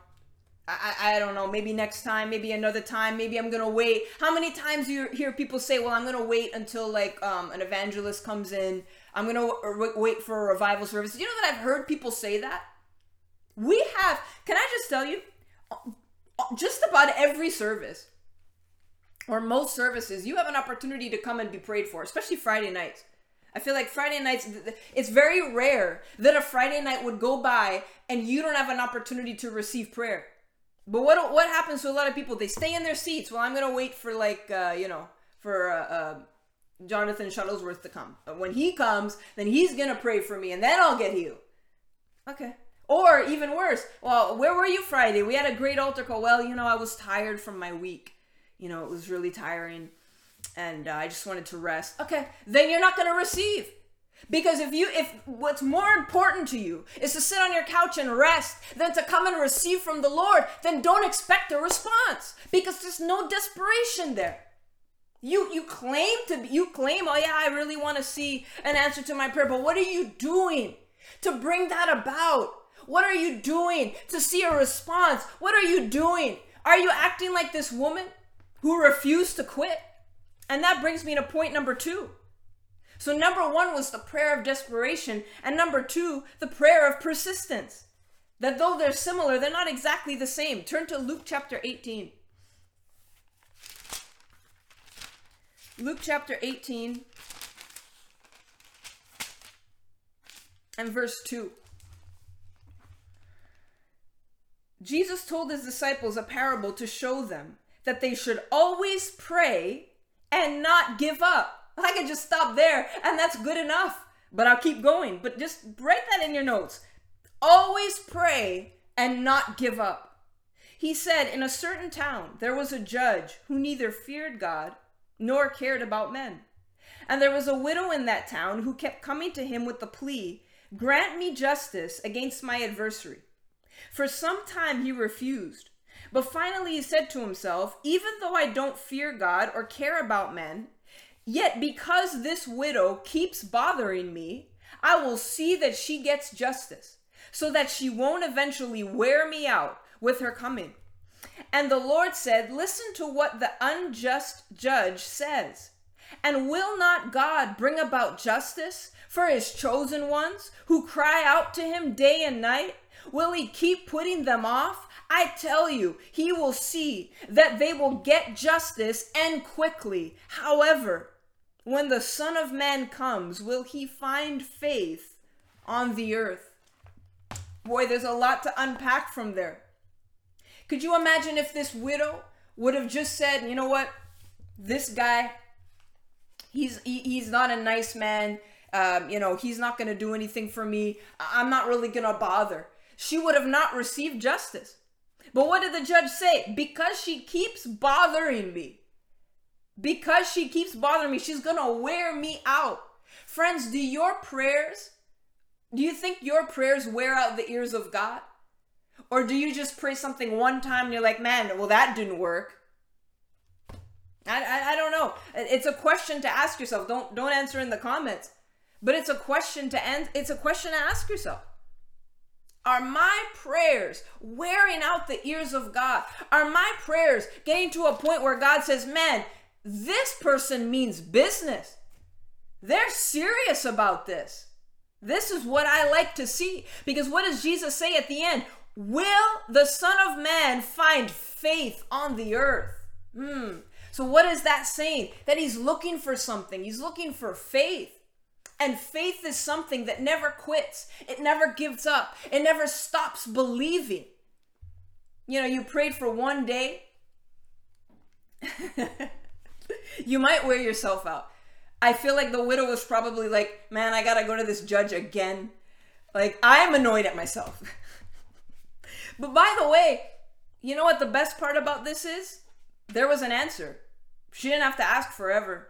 I, 0.67 1.15
I 1.15 1.19
don't 1.19 1.35
know, 1.35 1.47
maybe 1.47 1.73
next 1.73 2.03
time, 2.03 2.29
maybe 2.29 2.51
another 2.51 2.81
time, 2.81 3.17
maybe 3.17 3.37
I'm 3.37 3.49
gonna 3.49 3.69
wait. 3.69 4.03
How 4.19 4.33
many 4.33 4.51
times 4.51 4.87
you 4.87 5.09
hear 5.11 5.31
people 5.31 5.59
say, 5.59 5.79
well, 5.79 5.89
I'm 5.89 6.05
gonna 6.05 6.23
wait 6.23 6.53
until 6.53 6.89
like 6.89 7.21
um, 7.23 7.51
an 7.51 7.61
evangelist 7.61 8.23
comes 8.23 8.51
in, 8.51 8.83
I'm 9.13 9.25
gonna 9.25 9.49
w- 9.63 9.93
wait 9.95 10.21
for 10.21 10.49
a 10.49 10.53
revival 10.53 10.85
service. 10.85 11.17
You 11.17 11.25
know 11.25 11.31
that 11.41 11.53
I've 11.53 11.61
heard 11.61 11.87
people 11.87 12.11
say 12.11 12.39
that? 12.41 12.63
We 13.55 13.83
have, 13.97 14.21
can 14.45 14.55
I 14.55 14.67
just 14.77 14.89
tell 14.89 15.05
you, 15.05 15.21
just 16.55 16.83
about 16.87 17.13
every 17.17 17.49
service 17.49 18.07
or 19.27 19.41
most 19.41 19.75
services, 19.75 20.25
you 20.25 20.37
have 20.37 20.47
an 20.47 20.55
opportunity 20.55 21.09
to 21.09 21.17
come 21.17 21.39
and 21.39 21.51
be 21.51 21.57
prayed 21.57 21.87
for, 21.87 22.03
especially 22.03 22.37
Friday 22.37 22.69
nights. 22.69 23.03
I 23.53 23.59
feel 23.59 23.73
like 23.73 23.87
Friday 23.87 24.23
nights, 24.23 24.47
it's 24.95 25.09
very 25.09 25.53
rare 25.53 26.03
that 26.19 26.35
a 26.37 26.41
Friday 26.41 26.81
night 26.81 27.03
would 27.03 27.19
go 27.19 27.41
by 27.41 27.83
and 28.09 28.23
you 28.23 28.41
don't 28.41 28.55
have 28.55 28.69
an 28.69 28.79
opportunity 28.79 29.33
to 29.35 29.51
receive 29.51 29.91
prayer. 29.91 30.25
But 30.87 31.03
what 31.03 31.33
what 31.33 31.47
happens 31.47 31.81
to 31.83 31.91
a 31.91 31.93
lot 31.93 32.07
of 32.07 32.15
people? 32.15 32.35
They 32.35 32.47
stay 32.47 32.73
in 32.73 32.83
their 32.83 32.95
seats. 32.95 33.31
Well, 33.31 33.41
I'm 33.41 33.53
gonna 33.53 33.73
wait 33.73 33.93
for 33.93 34.13
like 34.13 34.49
uh, 34.51 34.75
you 34.77 34.87
know 34.87 35.07
for 35.39 35.71
uh, 35.71 35.83
uh, 35.83 36.15
Jonathan 36.85 37.27
Shuttlesworth 37.27 37.81
to 37.83 37.89
come. 37.89 38.17
When 38.37 38.53
he 38.53 38.73
comes, 38.73 39.17
then 39.35 39.47
he's 39.47 39.75
gonna 39.75 39.95
pray 39.95 40.19
for 40.19 40.37
me, 40.37 40.51
and 40.51 40.63
then 40.63 40.79
I'll 40.79 40.97
get 40.97 41.13
healed. 41.13 41.37
Okay. 42.27 42.55
Or 42.87 43.21
even 43.21 43.55
worse, 43.55 43.85
well, 44.01 44.37
where 44.37 44.53
were 44.53 44.65
you 44.65 44.81
Friday? 44.81 45.23
We 45.23 45.35
had 45.35 45.49
a 45.49 45.55
great 45.55 45.79
altar 45.79 46.03
call. 46.03 46.21
Well, 46.21 46.43
you 46.43 46.55
know, 46.55 46.65
I 46.65 46.75
was 46.75 46.97
tired 46.97 47.39
from 47.39 47.57
my 47.57 47.71
week. 47.71 48.11
You 48.57 48.67
know, 48.67 48.83
it 48.83 48.89
was 48.89 49.09
really 49.09 49.31
tiring, 49.31 49.89
and 50.57 50.89
uh, 50.89 50.95
I 50.95 51.07
just 51.07 51.25
wanted 51.25 51.45
to 51.47 51.57
rest. 51.57 52.01
Okay, 52.01 52.27
then 52.45 52.69
you're 52.69 52.81
not 52.81 52.97
gonna 52.97 53.15
receive. 53.15 53.69
Because 54.29 54.59
if 54.59 54.73
you 54.73 54.87
if 54.91 55.13
what's 55.25 55.61
more 55.61 55.89
important 55.93 56.47
to 56.49 56.59
you 56.59 56.85
is 57.01 57.13
to 57.13 57.21
sit 57.21 57.39
on 57.39 57.53
your 57.53 57.63
couch 57.63 57.97
and 57.97 58.17
rest 58.17 58.57
than 58.75 58.93
to 58.93 59.03
come 59.03 59.27
and 59.27 59.41
receive 59.41 59.79
from 59.79 60.01
the 60.01 60.09
Lord, 60.09 60.45
then 60.63 60.81
don't 60.81 61.05
expect 61.05 61.51
a 61.51 61.57
response 61.57 62.35
because 62.51 62.81
there's 62.81 62.99
no 62.99 63.27
desperation 63.27 64.15
there. 64.15 64.45
You 65.21 65.53
you 65.53 65.63
claim 65.63 66.17
to 66.27 66.47
you 66.47 66.67
claim, 66.67 67.07
"Oh 67.07 67.15
yeah, 67.15 67.33
I 67.35 67.47
really 67.47 67.77
want 67.77 67.97
to 67.97 68.03
see 68.03 68.45
an 68.63 68.75
answer 68.75 69.01
to 69.03 69.15
my 69.15 69.29
prayer." 69.29 69.47
But 69.47 69.61
what 69.61 69.77
are 69.77 69.81
you 69.81 70.11
doing 70.17 70.75
to 71.21 71.33
bring 71.33 71.67
that 71.69 71.89
about? 71.89 72.53
What 72.85 73.03
are 73.03 73.15
you 73.15 73.39
doing 73.39 73.95
to 74.07 74.19
see 74.19 74.43
a 74.43 74.55
response? 74.55 75.23
What 75.39 75.53
are 75.53 75.61
you 75.63 75.87
doing? 75.87 76.37
Are 76.65 76.77
you 76.77 76.89
acting 76.91 77.33
like 77.33 77.51
this 77.51 77.71
woman 77.71 78.05
who 78.61 78.81
refused 78.81 79.35
to 79.37 79.43
quit? 79.43 79.79
And 80.49 80.63
that 80.63 80.81
brings 80.81 81.03
me 81.03 81.15
to 81.15 81.23
point 81.23 81.53
number 81.53 81.75
2 81.75 82.09
so, 83.01 83.17
number 83.17 83.41
one 83.51 83.73
was 83.73 83.89
the 83.89 83.97
prayer 83.97 84.37
of 84.37 84.45
desperation, 84.45 85.23
and 85.43 85.57
number 85.57 85.81
two, 85.81 86.23
the 86.37 86.45
prayer 86.45 86.87
of 86.87 86.99
persistence. 86.99 87.85
That 88.39 88.59
though 88.59 88.77
they're 88.77 88.93
similar, 88.93 89.39
they're 89.39 89.49
not 89.49 89.67
exactly 89.67 90.15
the 90.15 90.27
same. 90.27 90.61
Turn 90.61 90.85
to 90.85 90.99
Luke 90.99 91.23
chapter 91.25 91.59
18. 91.63 92.11
Luke 95.79 95.97
chapter 95.99 96.37
18 96.43 97.01
and 100.77 100.89
verse 100.89 101.23
2. 101.25 101.49
Jesus 104.83 105.25
told 105.25 105.49
his 105.49 105.65
disciples 105.65 106.17
a 106.17 106.21
parable 106.21 106.71
to 106.73 106.85
show 106.85 107.25
them 107.25 107.57
that 107.83 107.99
they 107.99 108.13
should 108.13 108.43
always 108.51 109.09
pray 109.09 109.87
and 110.31 110.61
not 110.61 110.99
give 110.99 111.23
up. 111.23 111.60
I 111.77 111.91
can 111.93 112.07
just 112.07 112.25
stop 112.25 112.55
there 112.55 112.87
and 113.03 113.17
that's 113.17 113.41
good 113.41 113.57
enough. 113.57 114.05
But 114.31 114.47
I'll 114.47 114.57
keep 114.57 114.81
going. 114.81 115.19
But 115.21 115.39
just 115.39 115.59
write 115.79 116.03
that 116.09 116.25
in 116.25 116.33
your 116.33 116.43
notes. 116.43 116.81
Always 117.41 117.99
pray 117.99 118.75
and 118.95 119.23
not 119.23 119.57
give 119.57 119.79
up. 119.79 120.19
He 120.77 120.93
said, 120.93 121.31
In 121.31 121.43
a 121.43 121.49
certain 121.49 121.89
town 121.89 122.37
there 122.39 122.55
was 122.55 122.71
a 122.71 122.79
judge 122.79 123.39
who 123.47 123.59
neither 123.59 123.91
feared 123.91 124.39
God 124.39 124.73
nor 125.19 125.49
cared 125.49 125.81
about 125.81 126.13
men. 126.13 126.41
And 127.07 127.21
there 127.21 127.31
was 127.31 127.47
a 127.47 127.57
widow 127.57 127.91
in 127.91 128.05
that 128.05 128.27
town 128.27 128.63
who 128.63 128.73
kept 128.73 129.01
coming 129.01 129.31
to 129.33 129.45
him 129.45 129.65
with 129.65 129.79
the 129.79 129.87
plea, 129.87 130.43
Grant 130.75 131.17
me 131.17 131.35
justice 131.35 131.99
against 132.05 132.43
my 132.43 132.61
adversary. 132.61 133.19
For 133.91 134.07
some 134.07 134.45
time 134.45 134.85
he 134.85 134.91
refused. 134.91 135.69
But 136.11 136.31
finally 136.31 136.71
he 136.71 136.81
said 136.81 137.09
to 137.11 137.19
himself, 137.19 137.77
Even 137.83 138.11
though 138.19 138.33
I 138.33 138.47
don't 138.47 138.77
fear 138.77 139.11
God 139.11 139.51
or 139.53 139.63
care 139.63 139.99
about 139.99 140.33
men, 140.33 140.67
Yet 141.31 141.61
because 141.61 142.23
this 142.23 142.45
widow 142.45 142.95
keeps 143.05 143.41
bothering 143.41 144.13
me, 144.13 144.49
I 144.83 145.01
will 145.01 145.15
see 145.15 145.55
that 145.55 145.77
she 145.77 146.03
gets 146.03 146.31
justice, 146.31 146.97
so 147.31 147.49
that 147.53 147.69
she 147.69 147.89
won't 147.89 148.25
eventually 148.25 148.83
wear 148.83 149.29
me 149.29 149.47
out 149.47 149.79
with 150.01 150.19
her 150.19 150.31
coming. 150.31 150.73
And 151.53 151.71
the 151.71 151.77
Lord 151.79 152.15
said, 152.15 152.51
Listen 152.51 152.93
to 152.95 153.07
what 153.07 153.39
the 153.39 153.51
unjust 153.61 154.43
judge 154.53 154.99
says. 154.99 155.69
And 156.21 156.49
will 156.49 156.77
not 156.77 157.13
God 157.13 157.55
bring 157.55 157.79
about 157.79 158.21
justice 158.21 158.91
for 159.07 159.27
his 159.27 159.53
chosen 159.53 160.09
ones 160.09 160.51
who 160.65 160.85
cry 160.85 161.23
out 161.25 161.53
to 161.53 161.61
him 161.61 161.93
day 161.93 162.25
and 162.25 162.41
night? 162.41 162.75
Will 163.09 163.31
he 163.31 163.47
keep 163.47 163.87
putting 163.87 164.25
them 164.25 164.45
off? 164.45 164.85
I 165.09 165.31
tell 165.37 165.69
you, 165.69 165.97
he 166.11 166.33
will 166.33 166.53
see 166.53 167.13
that 167.29 167.57
they 167.57 167.71
will 167.71 167.95
get 167.95 168.35
justice 168.35 169.09
and 169.15 169.45
quickly. 169.45 170.17
However, 170.27 171.10
when 171.63 171.89
the 171.89 172.01
Son 172.01 172.37
of 172.37 172.51
Man 172.51 172.87
comes, 172.87 173.41
will 173.41 173.63
he 173.63 173.85
find 173.85 174.41
faith 174.41 175.15
on 175.65 175.95
the 175.95 176.15
earth? 176.15 176.49
Boy, 177.63 177.85
there's 177.85 178.03
a 178.03 178.11
lot 178.11 178.43
to 178.43 178.53
unpack 178.57 179.13
from 179.13 179.35
there. 179.35 179.61
Could 180.67 180.83
you 180.83 180.95
imagine 180.95 181.37
if 181.37 181.53
this 181.53 181.75
widow 181.75 182.23
would 182.57 182.73
have 182.73 182.89
just 182.89 183.15
said, 183.15 183.47
you 183.47 183.55
know 183.55 183.67
what? 183.67 183.89
This 184.57 184.89
guy, 184.89 185.31
he's 186.51 186.81
he, 186.83 186.99
he's 186.99 187.29
not 187.29 187.51
a 187.51 187.61
nice 187.61 187.95
man. 187.95 188.39
Um, 188.73 189.09
you 189.09 189.19
know, 189.19 189.35
he's 189.35 189.59
not 189.59 189.77
going 189.77 189.87
to 189.89 189.95
do 189.95 190.13
anything 190.13 190.49
for 190.49 190.65
me. 190.65 190.99
I'm 191.19 191.49
not 191.49 191.67
really 191.67 191.89
going 191.89 192.11
to 192.11 192.17
bother. 192.17 192.67
She 192.95 193.17
would 193.17 193.35
have 193.35 193.47
not 193.47 193.75
received 193.75 194.21
justice. 194.21 194.77
But 195.33 195.47
what 195.47 195.61
did 195.61 195.73
the 195.73 195.85
judge 195.85 196.09
say? 196.09 196.53
Because 196.55 197.01
she 197.01 197.19
keeps 197.19 197.65
bothering 197.65 198.53
me 198.53 198.80
because 199.79 200.31
she 200.31 200.49
keeps 200.49 200.75
bothering 200.75 201.11
me, 201.11 201.19
she's 201.19 201.41
gonna 201.41 201.71
wear 201.71 202.15
me 202.15 202.41
out. 202.45 202.79
Friends, 203.25 203.71
do 203.71 203.79
your 203.79 204.15
prayers, 204.15 204.91
do 205.73 205.81
you 205.81 205.93
think 205.93 206.19
your 206.21 206.45
prayers 206.45 206.85
wear 206.87 207.13
out 207.13 207.37
the 207.37 207.49
ears 207.49 207.73
of 207.73 207.91
God? 207.91 208.21
Or 209.09 209.25
do 209.25 209.35
you 209.35 209.53
just 209.53 209.77
pray 209.77 209.95
something 209.95 210.37
one 210.37 210.61
time 210.61 210.85
and 210.85 210.93
you're 210.93 211.01
like, 211.01 211.21
man, 211.21 211.57
well, 211.57 211.67
that 211.67 211.95
didn't 211.95 212.19
work? 212.19 212.53
I, 214.27 214.43
I, 214.43 214.71
I 214.71 214.75
don't 214.75 214.91
know. 214.91 215.13
It's 215.35 215.65
a 215.65 215.73
question 215.73 216.21
to 216.21 216.29
ask 216.29 216.59
yourself. 216.59 216.87
Don't 216.87 217.15
don't 217.15 217.33
answer 217.33 217.59
in 217.59 217.69
the 217.69 217.77
comments. 217.77 218.31
But 218.81 218.95
it's 218.95 219.09
a 219.09 219.15
question 219.15 219.69
to 219.69 219.87
end. 219.87 220.09
It's 220.13 220.29
a 220.29 220.35
question 220.35 220.71
to 220.71 220.77
ask 220.77 221.09
yourself. 221.09 221.41
Are 222.65 222.81
my 222.81 223.23
prayers 223.33 224.03
wearing 224.19 224.81
out 224.83 225.07
the 225.07 225.25
ears 225.27 225.53
of 225.53 225.73
God? 225.73 226.03
Are 226.31 226.49
my 226.49 226.73
prayers 226.79 227.25
getting 227.43 227.71
to 227.71 227.85
a 227.85 227.95
point 227.95 228.21
where 228.21 228.39
God 228.39 228.63
says, 228.63 228.85
man, 228.85 229.25
this 229.63 230.15
person 230.19 230.69
means 230.71 231.01
business. 231.01 231.77
They're 232.61 232.89
serious 232.89 233.65
about 233.65 234.05
this. 234.05 234.47
This 235.01 235.31
is 235.31 235.45
what 235.45 235.65
I 235.65 235.89
like 235.89 236.13
to 236.15 236.27
see. 236.27 236.65
Because 236.85 237.09
what 237.09 237.25
does 237.25 237.41
Jesus 237.41 237.75
say 237.75 237.95
at 237.95 238.07
the 238.07 238.23
end? 238.23 238.45
will 238.75 239.41
the 239.49 239.65
Son 239.65 239.95
of 240.09 240.21
Man 240.21 240.61
find 240.61 241.09
faith 241.09 241.83
on 241.91 242.15
the 242.15 242.35
earth? 242.35 242.85
Hmm. 243.15 243.57
So, 243.91 244.05
what 244.05 244.25
is 244.25 244.43
that 244.43 244.67
saying? 244.67 245.09
That 245.25 245.37
he's 245.37 245.57
looking 245.57 245.97
for 245.99 246.15
something, 246.15 246.63
he's 246.63 246.79
looking 246.79 247.13
for 247.13 247.33
faith. 247.33 247.97
And 248.59 248.77
faith 248.77 249.25
is 249.25 249.37
something 249.37 249.85
that 249.85 250.03
never 250.03 250.29
quits, 250.29 250.87
it 251.07 251.19
never 251.19 251.51
gives 251.51 251.85
up, 251.85 252.15
it 252.31 252.43
never 252.43 252.67
stops 252.67 253.25
believing. 253.25 254.05
You 255.27 255.41
know, 255.41 255.47
you 255.47 255.63
prayed 255.63 255.95
for 255.95 256.11
one 256.11 256.45
day, 256.45 256.83
you 260.05 260.19
might 260.19 260.45
wear 260.45 260.57
yourself 260.57 261.05
out. 261.05 261.27
I 261.81 261.93
feel 261.93 262.15
like 262.15 262.31
the 262.31 262.43
widow 262.43 262.65
was 262.65 262.83
probably 262.83 263.27
like, 263.27 263.61
man, 263.71 263.93
I 263.93 264.03
gotta 264.03 264.25
go 264.25 264.35
to 264.35 264.43
this 264.43 264.61
judge 264.61 264.93
again. 264.93 265.49
Like, 266.13 266.37
I'm 266.43 266.75
annoyed 266.75 267.05
at 267.05 267.15
myself. 267.15 267.61
but 269.19 269.33
by 269.33 269.55
the 269.59 269.69
way, 269.69 270.01
you 270.61 270.75
know 270.75 270.83
what 270.83 270.99
the 270.99 271.05
best 271.05 271.39
part 271.39 271.57
about 271.57 271.85
this 271.85 272.05
is? 272.05 272.41
There 272.87 273.07
was 273.07 273.21
an 273.21 273.31
answer. 273.31 273.79
She 274.31 274.49
didn't 274.49 274.63
have 274.63 274.77
to 274.77 274.83
ask 274.83 275.11
forever. 275.11 275.69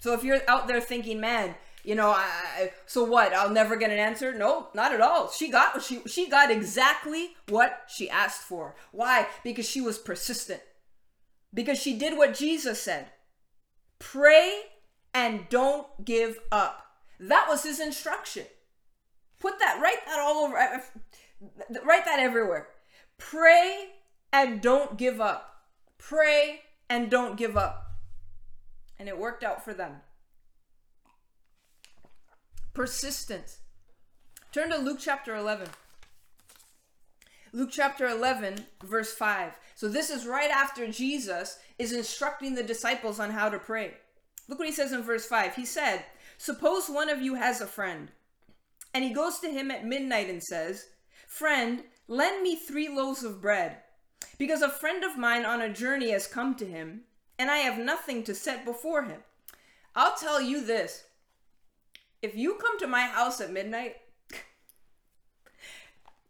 So 0.00 0.12
if 0.12 0.22
you're 0.22 0.40
out 0.48 0.68
there 0.68 0.80
thinking, 0.80 1.20
man, 1.20 1.54
you 1.82 1.94
know, 1.94 2.10
I, 2.10 2.72
so 2.86 3.04
what? 3.04 3.32
I'll 3.32 3.50
never 3.50 3.76
get 3.76 3.90
an 3.90 3.98
answer? 3.98 4.34
No, 4.34 4.68
not 4.74 4.92
at 4.92 5.00
all. 5.00 5.30
She 5.30 5.50
got 5.50 5.82
she 5.82 6.00
she 6.06 6.28
got 6.28 6.50
exactly 6.50 7.36
what 7.48 7.84
she 7.88 8.10
asked 8.10 8.42
for. 8.42 8.74
Why? 8.90 9.28
Because 9.44 9.68
she 9.68 9.80
was 9.80 9.96
persistent. 9.96 10.60
Because 11.56 11.80
she 11.80 11.98
did 11.98 12.18
what 12.18 12.34
Jesus 12.34 12.80
said. 12.82 13.06
Pray 13.98 14.60
and 15.14 15.48
don't 15.48 16.04
give 16.04 16.38
up. 16.52 16.86
That 17.18 17.46
was 17.48 17.62
his 17.62 17.80
instruction. 17.80 18.44
Put 19.38 19.58
that, 19.58 19.80
write 19.82 20.04
that 20.04 20.20
all 20.20 20.44
over, 20.44 20.54
uh, 20.54 20.76
uh, 20.76 21.80
write 21.82 22.04
that 22.04 22.20
everywhere. 22.20 22.68
Pray 23.16 23.86
and 24.34 24.60
don't 24.60 24.98
give 24.98 25.18
up. 25.18 25.62
Pray 25.96 26.60
and 26.90 27.10
don't 27.10 27.38
give 27.38 27.56
up. 27.56 27.86
And 28.98 29.08
it 29.08 29.18
worked 29.18 29.42
out 29.42 29.64
for 29.64 29.72
them. 29.72 30.02
Persistence. 32.74 33.60
Turn 34.52 34.68
to 34.68 34.76
Luke 34.76 34.98
chapter 35.00 35.34
11. 35.34 35.68
Luke 37.56 37.70
chapter 37.72 38.06
11, 38.06 38.66
verse 38.84 39.14
5. 39.14 39.58
So, 39.76 39.88
this 39.88 40.10
is 40.10 40.26
right 40.26 40.50
after 40.50 40.86
Jesus 40.88 41.58
is 41.78 41.90
instructing 41.90 42.54
the 42.54 42.62
disciples 42.62 43.18
on 43.18 43.30
how 43.30 43.48
to 43.48 43.58
pray. 43.58 43.94
Look 44.46 44.58
what 44.58 44.68
he 44.68 44.74
says 44.74 44.92
in 44.92 45.02
verse 45.02 45.24
5. 45.24 45.54
He 45.54 45.64
said, 45.64 46.04
Suppose 46.36 46.90
one 46.90 47.08
of 47.08 47.22
you 47.22 47.36
has 47.36 47.62
a 47.62 47.66
friend, 47.66 48.10
and 48.92 49.02
he 49.02 49.14
goes 49.14 49.38
to 49.38 49.48
him 49.48 49.70
at 49.70 49.86
midnight 49.86 50.28
and 50.28 50.42
says, 50.42 50.84
Friend, 51.28 51.82
lend 52.08 52.42
me 52.42 52.56
three 52.56 52.90
loaves 52.90 53.24
of 53.24 53.40
bread, 53.40 53.78
because 54.36 54.60
a 54.60 54.68
friend 54.68 55.02
of 55.02 55.16
mine 55.16 55.46
on 55.46 55.62
a 55.62 55.72
journey 55.72 56.10
has 56.10 56.26
come 56.26 56.56
to 56.56 56.66
him, 56.66 57.04
and 57.38 57.50
I 57.50 57.56
have 57.60 57.78
nothing 57.78 58.22
to 58.24 58.34
set 58.34 58.66
before 58.66 59.04
him. 59.04 59.20
I'll 59.94 60.14
tell 60.14 60.42
you 60.42 60.62
this 60.62 61.04
if 62.20 62.36
you 62.36 62.58
come 62.60 62.78
to 62.80 62.86
my 62.86 63.06
house 63.06 63.40
at 63.40 63.50
midnight, 63.50 63.96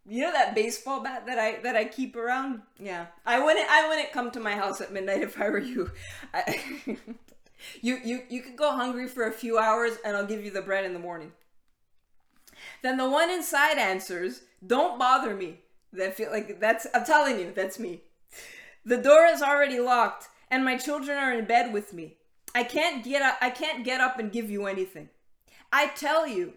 you 0.08 0.22
know 0.22 0.32
that 0.32 0.54
baseball 0.54 1.02
bat 1.02 1.26
that 1.26 1.38
I 1.38 1.60
that 1.62 1.76
I 1.76 1.84
keep 1.84 2.16
around? 2.16 2.62
Yeah, 2.78 3.06
I 3.24 3.42
wouldn't 3.42 3.68
I 3.68 3.88
wouldn't 3.88 4.12
come 4.12 4.30
to 4.32 4.40
my 4.40 4.52
house 4.52 4.80
at 4.80 4.92
midnight 4.92 5.22
if 5.22 5.40
I 5.40 5.48
were 5.48 5.58
you. 5.58 5.90
I, 6.32 6.60
you 7.80 7.98
you 8.04 8.22
you 8.28 8.42
could 8.42 8.56
go 8.56 8.72
hungry 8.72 9.08
for 9.08 9.24
a 9.24 9.32
few 9.32 9.58
hours, 9.58 9.98
and 10.04 10.16
I'll 10.16 10.26
give 10.26 10.44
you 10.44 10.50
the 10.50 10.62
bread 10.62 10.84
in 10.84 10.92
the 10.92 10.98
morning. 10.98 11.32
Then 12.82 12.96
the 12.96 13.10
one 13.10 13.30
inside 13.30 13.78
answers, 13.78 14.42
"Don't 14.64 14.98
bother 14.98 15.34
me." 15.34 15.60
That 15.92 16.16
feel 16.16 16.30
like 16.30 16.60
that's 16.60 16.86
I'm 16.94 17.04
telling 17.04 17.38
you, 17.38 17.52
that's 17.54 17.78
me. 17.78 18.02
The 18.84 18.98
door 18.98 19.26
is 19.26 19.42
already 19.42 19.80
locked, 19.80 20.28
and 20.50 20.64
my 20.64 20.76
children 20.76 21.18
are 21.18 21.32
in 21.32 21.46
bed 21.46 21.72
with 21.72 21.92
me. 21.92 22.16
I 22.54 22.62
can't 22.62 23.04
get 23.04 23.22
up. 23.22 23.38
I 23.40 23.50
can't 23.50 23.84
get 23.84 24.00
up 24.00 24.18
and 24.18 24.32
give 24.32 24.50
you 24.50 24.66
anything. 24.66 25.08
I 25.72 25.88
tell 25.88 26.26
you, 26.26 26.54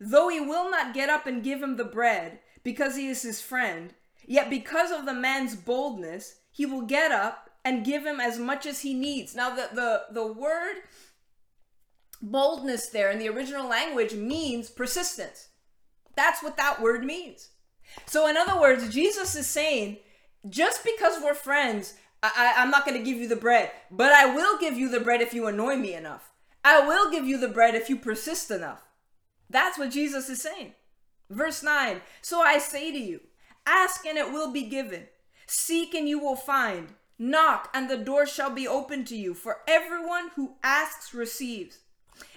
though 0.00 0.28
he 0.28 0.40
will 0.40 0.70
not 0.70 0.94
get 0.94 1.10
up 1.10 1.26
and 1.26 1.42
give 1.42 1.62
him 1.62 1.76
the 1.76 1.84
bread 1.84 2.38
because 2.64 2.96
he 2.96 3.08
is 3.08 3.22
his 3.22 3.40
friend, 3.40 3.94
yet 4.26 4.50
because 4.50 4.90
of 4.90 5.06
the 5.06 5.14
man's 5.14 5.54
boldness, 5.54 6.36
he 6.50 6.66
will 6.66 6.82
get 6.82 7.12
up 7.12 7.50
and 7.64 7.84
give 7.84 8.04
him 8.04 8.20
as 8.20 8.38
much 8.38 8.66
as 8.66 8.80
he 8.80 8.94
needs. 8.94 9.34
Now, 9.36 9.54
the, 9.54 9.68
the, 9.72 10.02
the 10.10 10.26
word 10.26 10.76
boldness 12.20 12.86
there 12.88 13.10
in 13.10 13.18
the 13.18 13.28
original 13.28 13.68
language 13.68 14.14
means 14.14 14.70
persistence. 14.70 15.48
That's 16.16 16.42
what 16.42 16.56
that 16.56 16.80
word 16.80 17.04
means. 17.04 17.50
So, 18.06 18.26
in 18.26 18.36
other 18.36 18.60
words, 18.60 18.92
Jesus 18.92 19.34
is 19.34 19.46
saying, 19.46 19.98
just 20.48 20.84
because 20.84 21.22
we're 21.22 21.34
friends, 21.34 21.94
I, 22.22 22.54
am 22.56 22.70
not 22.70 22.86
going 22.86 22.96
to 22.96 23.04
give 23.04 23.20
you 23.20 23.28
the 23.28 23.36
bread, 23.36 23.70
but 23.90 24.12
I 24.12 24.34
will 24.34 24.58
give 24.58 24.78
you 24.78 24.88
the 24.88 25.00
bread 25.00 25.20
if 25.20 25.34
you 25.34 25.46
annoy 25.46 25.76
me 25.76 25.94
enough. 25.94 26.32
I 26.64 26.86
will 26.86 27.10
give 27.10 27.26
you 27.26 27.38
the 27.38 27.48
bread 27.48 27.74
if 27.74 27.90
you 27.90 27.96
persist 27.96 28.50
enough. 28.50 28.86
That's 29.50 29.78
what 29.78 29.90
Jesus 29.90 30.30
is 30.30 30.40
saying. 30.40 30.72
Verse 31.30 31.62
9 31.62 32.00
So 32.22 32.40
I 32.40 32.58
say 32.58 32.92
to 32.92 32.98
you, 32.98 33.20
ask 33.66 34.04
and 34.06 34.18
it 34.18 34.32
will 34.32 34.52
be 34.52 34.62
given, 34.62 35.04
seek 35.46 35.94
and 35.94 36.08
you 36.08 36.18
will 36.18 36.36
find, 36.36 36.94
knock 37.18 37.70
and 37.72 37.88
the 37.88 37.96
door 37.96 38.26
shall 38.26 38.50
be 38.50 38.68
opened 38.68 39.06
to 39.08 39.16
you. 39.16 39.34
For 39.34 39.58
everyone 39.66 40.30
who 40.36 40.56
asks 40.62 41.14
receives, 41.14 41.78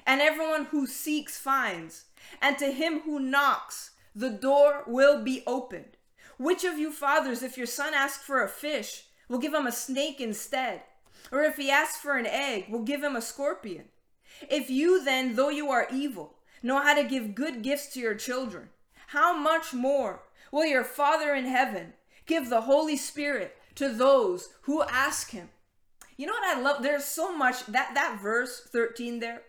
and 0.05 0.21
everyone 0.21 0.65
who 0.65 0.87
seeks 0.87 1.37
finds, 1.37 2.05
and 2.41 2.57
to 2.57 2.71
him 2.71 3.01
who 3.01 3.19
knocks, 3.19 3.91
the 4.15 4.29
door 4.29 4.83
will 4.87 5.23
be 5.23 5.43
opened. 5.45 5.97
Which 6.37 6.63
of 6.63 6.77
you 6.77 6.91
fathers, 6.91 7.43
if 7.43 7.57
your 7.57 7.67
son 7.67 7.93
asks 7.93 8.23
for 8.23 8.43
a 8.43 8.49
fish, 8.49 9.05
will 9.27 9.39
give 9.39 9.53
him 9.53 9.67
a 9.67 9.71
snake 9.71 10.21
instead? 10.21 10.81
Or 11.31 11.41
if 11.41 11.57
he 11.57 11.69
asks 11.69 11.99
for 11.99 12.17
an 12.17 12.27
egg, 12.27 12.65
will 12.69 12.83
give 12.83 13.03
him 13.03 13.15
a 13.15 13.21
scorpion? 13.21 13.85
If 14.49 14.69
you 14.69 15.03
then, 15.03 15.35
though 15.35 15.49
you 15.49 15.69
are 15.69 15.87
evil, 15.91 16.35
know 16.61 16.79
how 16.79 16.93
to 16.93 17.03
give 17.03 17.35
good 17.35 17.61
gifts 17.63 17.93
to 17.93 17.99
your 17.99 18.15
children, 18.15 18.69
how 19.07 19.37
much 19.37 19.73
more 19.73 20.23
will 20.51 20.65
your 20.65 20.83
Father 20.83 21.33
in 21.33 21.45
heaven 21.45 21.93
give 22.25 22.49
the 22.49 22.61
Holy 22.61 22.97
Spirit 22.97 23.55
to 23.75 23.89
those 23.89 24.49
who 24.63 24.83
ask 24.83 25.31
him? 25.31 25.49
You 26.17 26.25
know 26.25 26.33
what 26.33 26.57
I 26.57 26.59
love? 26.59 26.83
There's 26.83 27.05
so 27.05 27.35
much 27.35 27.65
that 27.67 27.91
that 27.93 28.19
verse 28.21 28.61
13 28.69 29.19
there. 29.19 29.43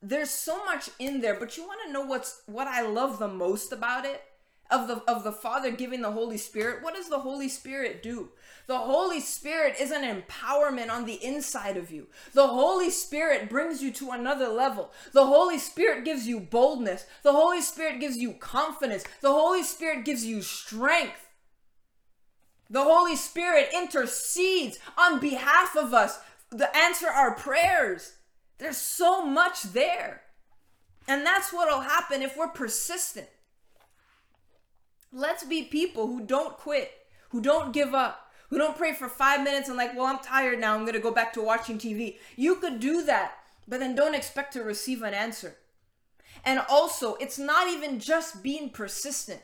There's 0.00 0.30
so 0.30 0.64
much 0.64 0.90
in 0.98 1.20
there, 1.20 1.38
but 1.38 1.56
you 1.56 1.64
want 1.66 1.80
to 1.86 1.92
know 1.92 2.04
what's 2.04 2.42
what 2.46 2.66
I 2.66 2.82
love 2.82 3.18
the 3.18 3.28
most 3.28 3.72
about 3.72 4.04
it? 4.06 4.22
Of 4.70 4.88
the 4.88 5.02
of 5.10 5.22
the 5.22 5.32
Father 5.32 5.70
giving 5.70 6.00
the 6.00 6.12
Holy 6.12 6.38
Spirit. 6.38 6.82
What 6.82 6.94
does 6.94 7.10
the 7.10 7.20
Holy 7.20 7.48
Spirit 7.48 8.02
do? 8.02 8.30
The 8.66 8.78
Holy 8.78 9.20
Spirit 9.20 9.76
is 9.80 9.90
an 9.90 10.02
empowerment 10.02 10.90
on 10.90 11.04
the 11.04 11.22
inside 11.24 11.76
of 11.76 11.90
you. 11.90 12.08
The 12.32 12.46
Holy 12.46 12.90
Spirit 12.90 13.50
brings 13.50 13.82
you 13.82 13.90
to 13.92 14.10
another 14.10 14.48
level. 14.48 14.92
The 15.12 15.26
Holy 15.26 15.58
Spirit 15.58 16.04
gives 16.04 16.26
you 16.26 16.40
boldness. 16.40 17.06
The 17.22 17.32
Holy 17.32 17.60
Spirit 17.60 18.00
gives 18.00 18.16
you 18.16 18.34
confidence. 18.34 19.04
The 19.20 19.32
Holy 19.32 19.62
Spirit 19.62 20.04
gives 20.04 20.24
you 20.24 20.42
strength. 20.42 21.28
The 22.70 22.84
Holy 22.84 23.16
Spirit 23.16 23.68
intercedes 23.74 24.78
on 24.96 25.18
behalf 25.18 25.76
of 25.76 25.92
us 25.92 26.20
to 26.56 26.76
answer 26.76 27.08
our 27.08 27.34
prayers. 27.34 28.14
There's 28.58 28.76
so 28.76 29.26
much 29.26 29.62
there. 29.62 30.22
And 31.08 31.26
that's 31.26 31.52
what'll 31.52 31.80
happen 31.80 32.22
if 32.22 32.36
we're 32.36 32.48
persistent. 32.48 33.26
Let's 35.12 35.44
be 35.44 35.64
people 35.64 36.06
who 36.06 36.24
don't 36.24 36.56
quit, 36.56 36.90
who 37.30 37.40
don't 37.40 37.72
give 37.72 37.94
up, 37.94 38.21
who 38.52 38.58
don't 38.58 38.76
pray 38.76 38.92
for 38.92 39.08
five 39.08 39.42
minutes 39.42 39.70
and 39.70 39.78
like, 39.78 39.96
well, 39.96 40.04
I'm 40.04 40.18
tired 40.18 40.60
now. 40.60 40.74
I'm 40.74 40.82
going 40.82 40.92
to 40.92 41.00
go 41.00 41.10
back 41.10 41.32
to 41.32 41.40
watching 41.40 41.78
TV. 41.78 42.18
You 42.36 42.56
could 42.56 42.80
do 42.80 43.02
that, 43.06 43.38
but 43.66 43.80
then 43.80 43.94
don't 43.94 44.14
expect 44.14 44.52
to 44.52 44.62
receive 44.62 45.00
an 45.00 45.14
answer. 45.14 45.56
And 46.44 46.60
also, 46.68 47.14
it's 47.14 47.38
not 47.38 47.68
even 47.68 47.98
just 47.98 48.42
being 48.42 48.68
persistent. 48.68 49.40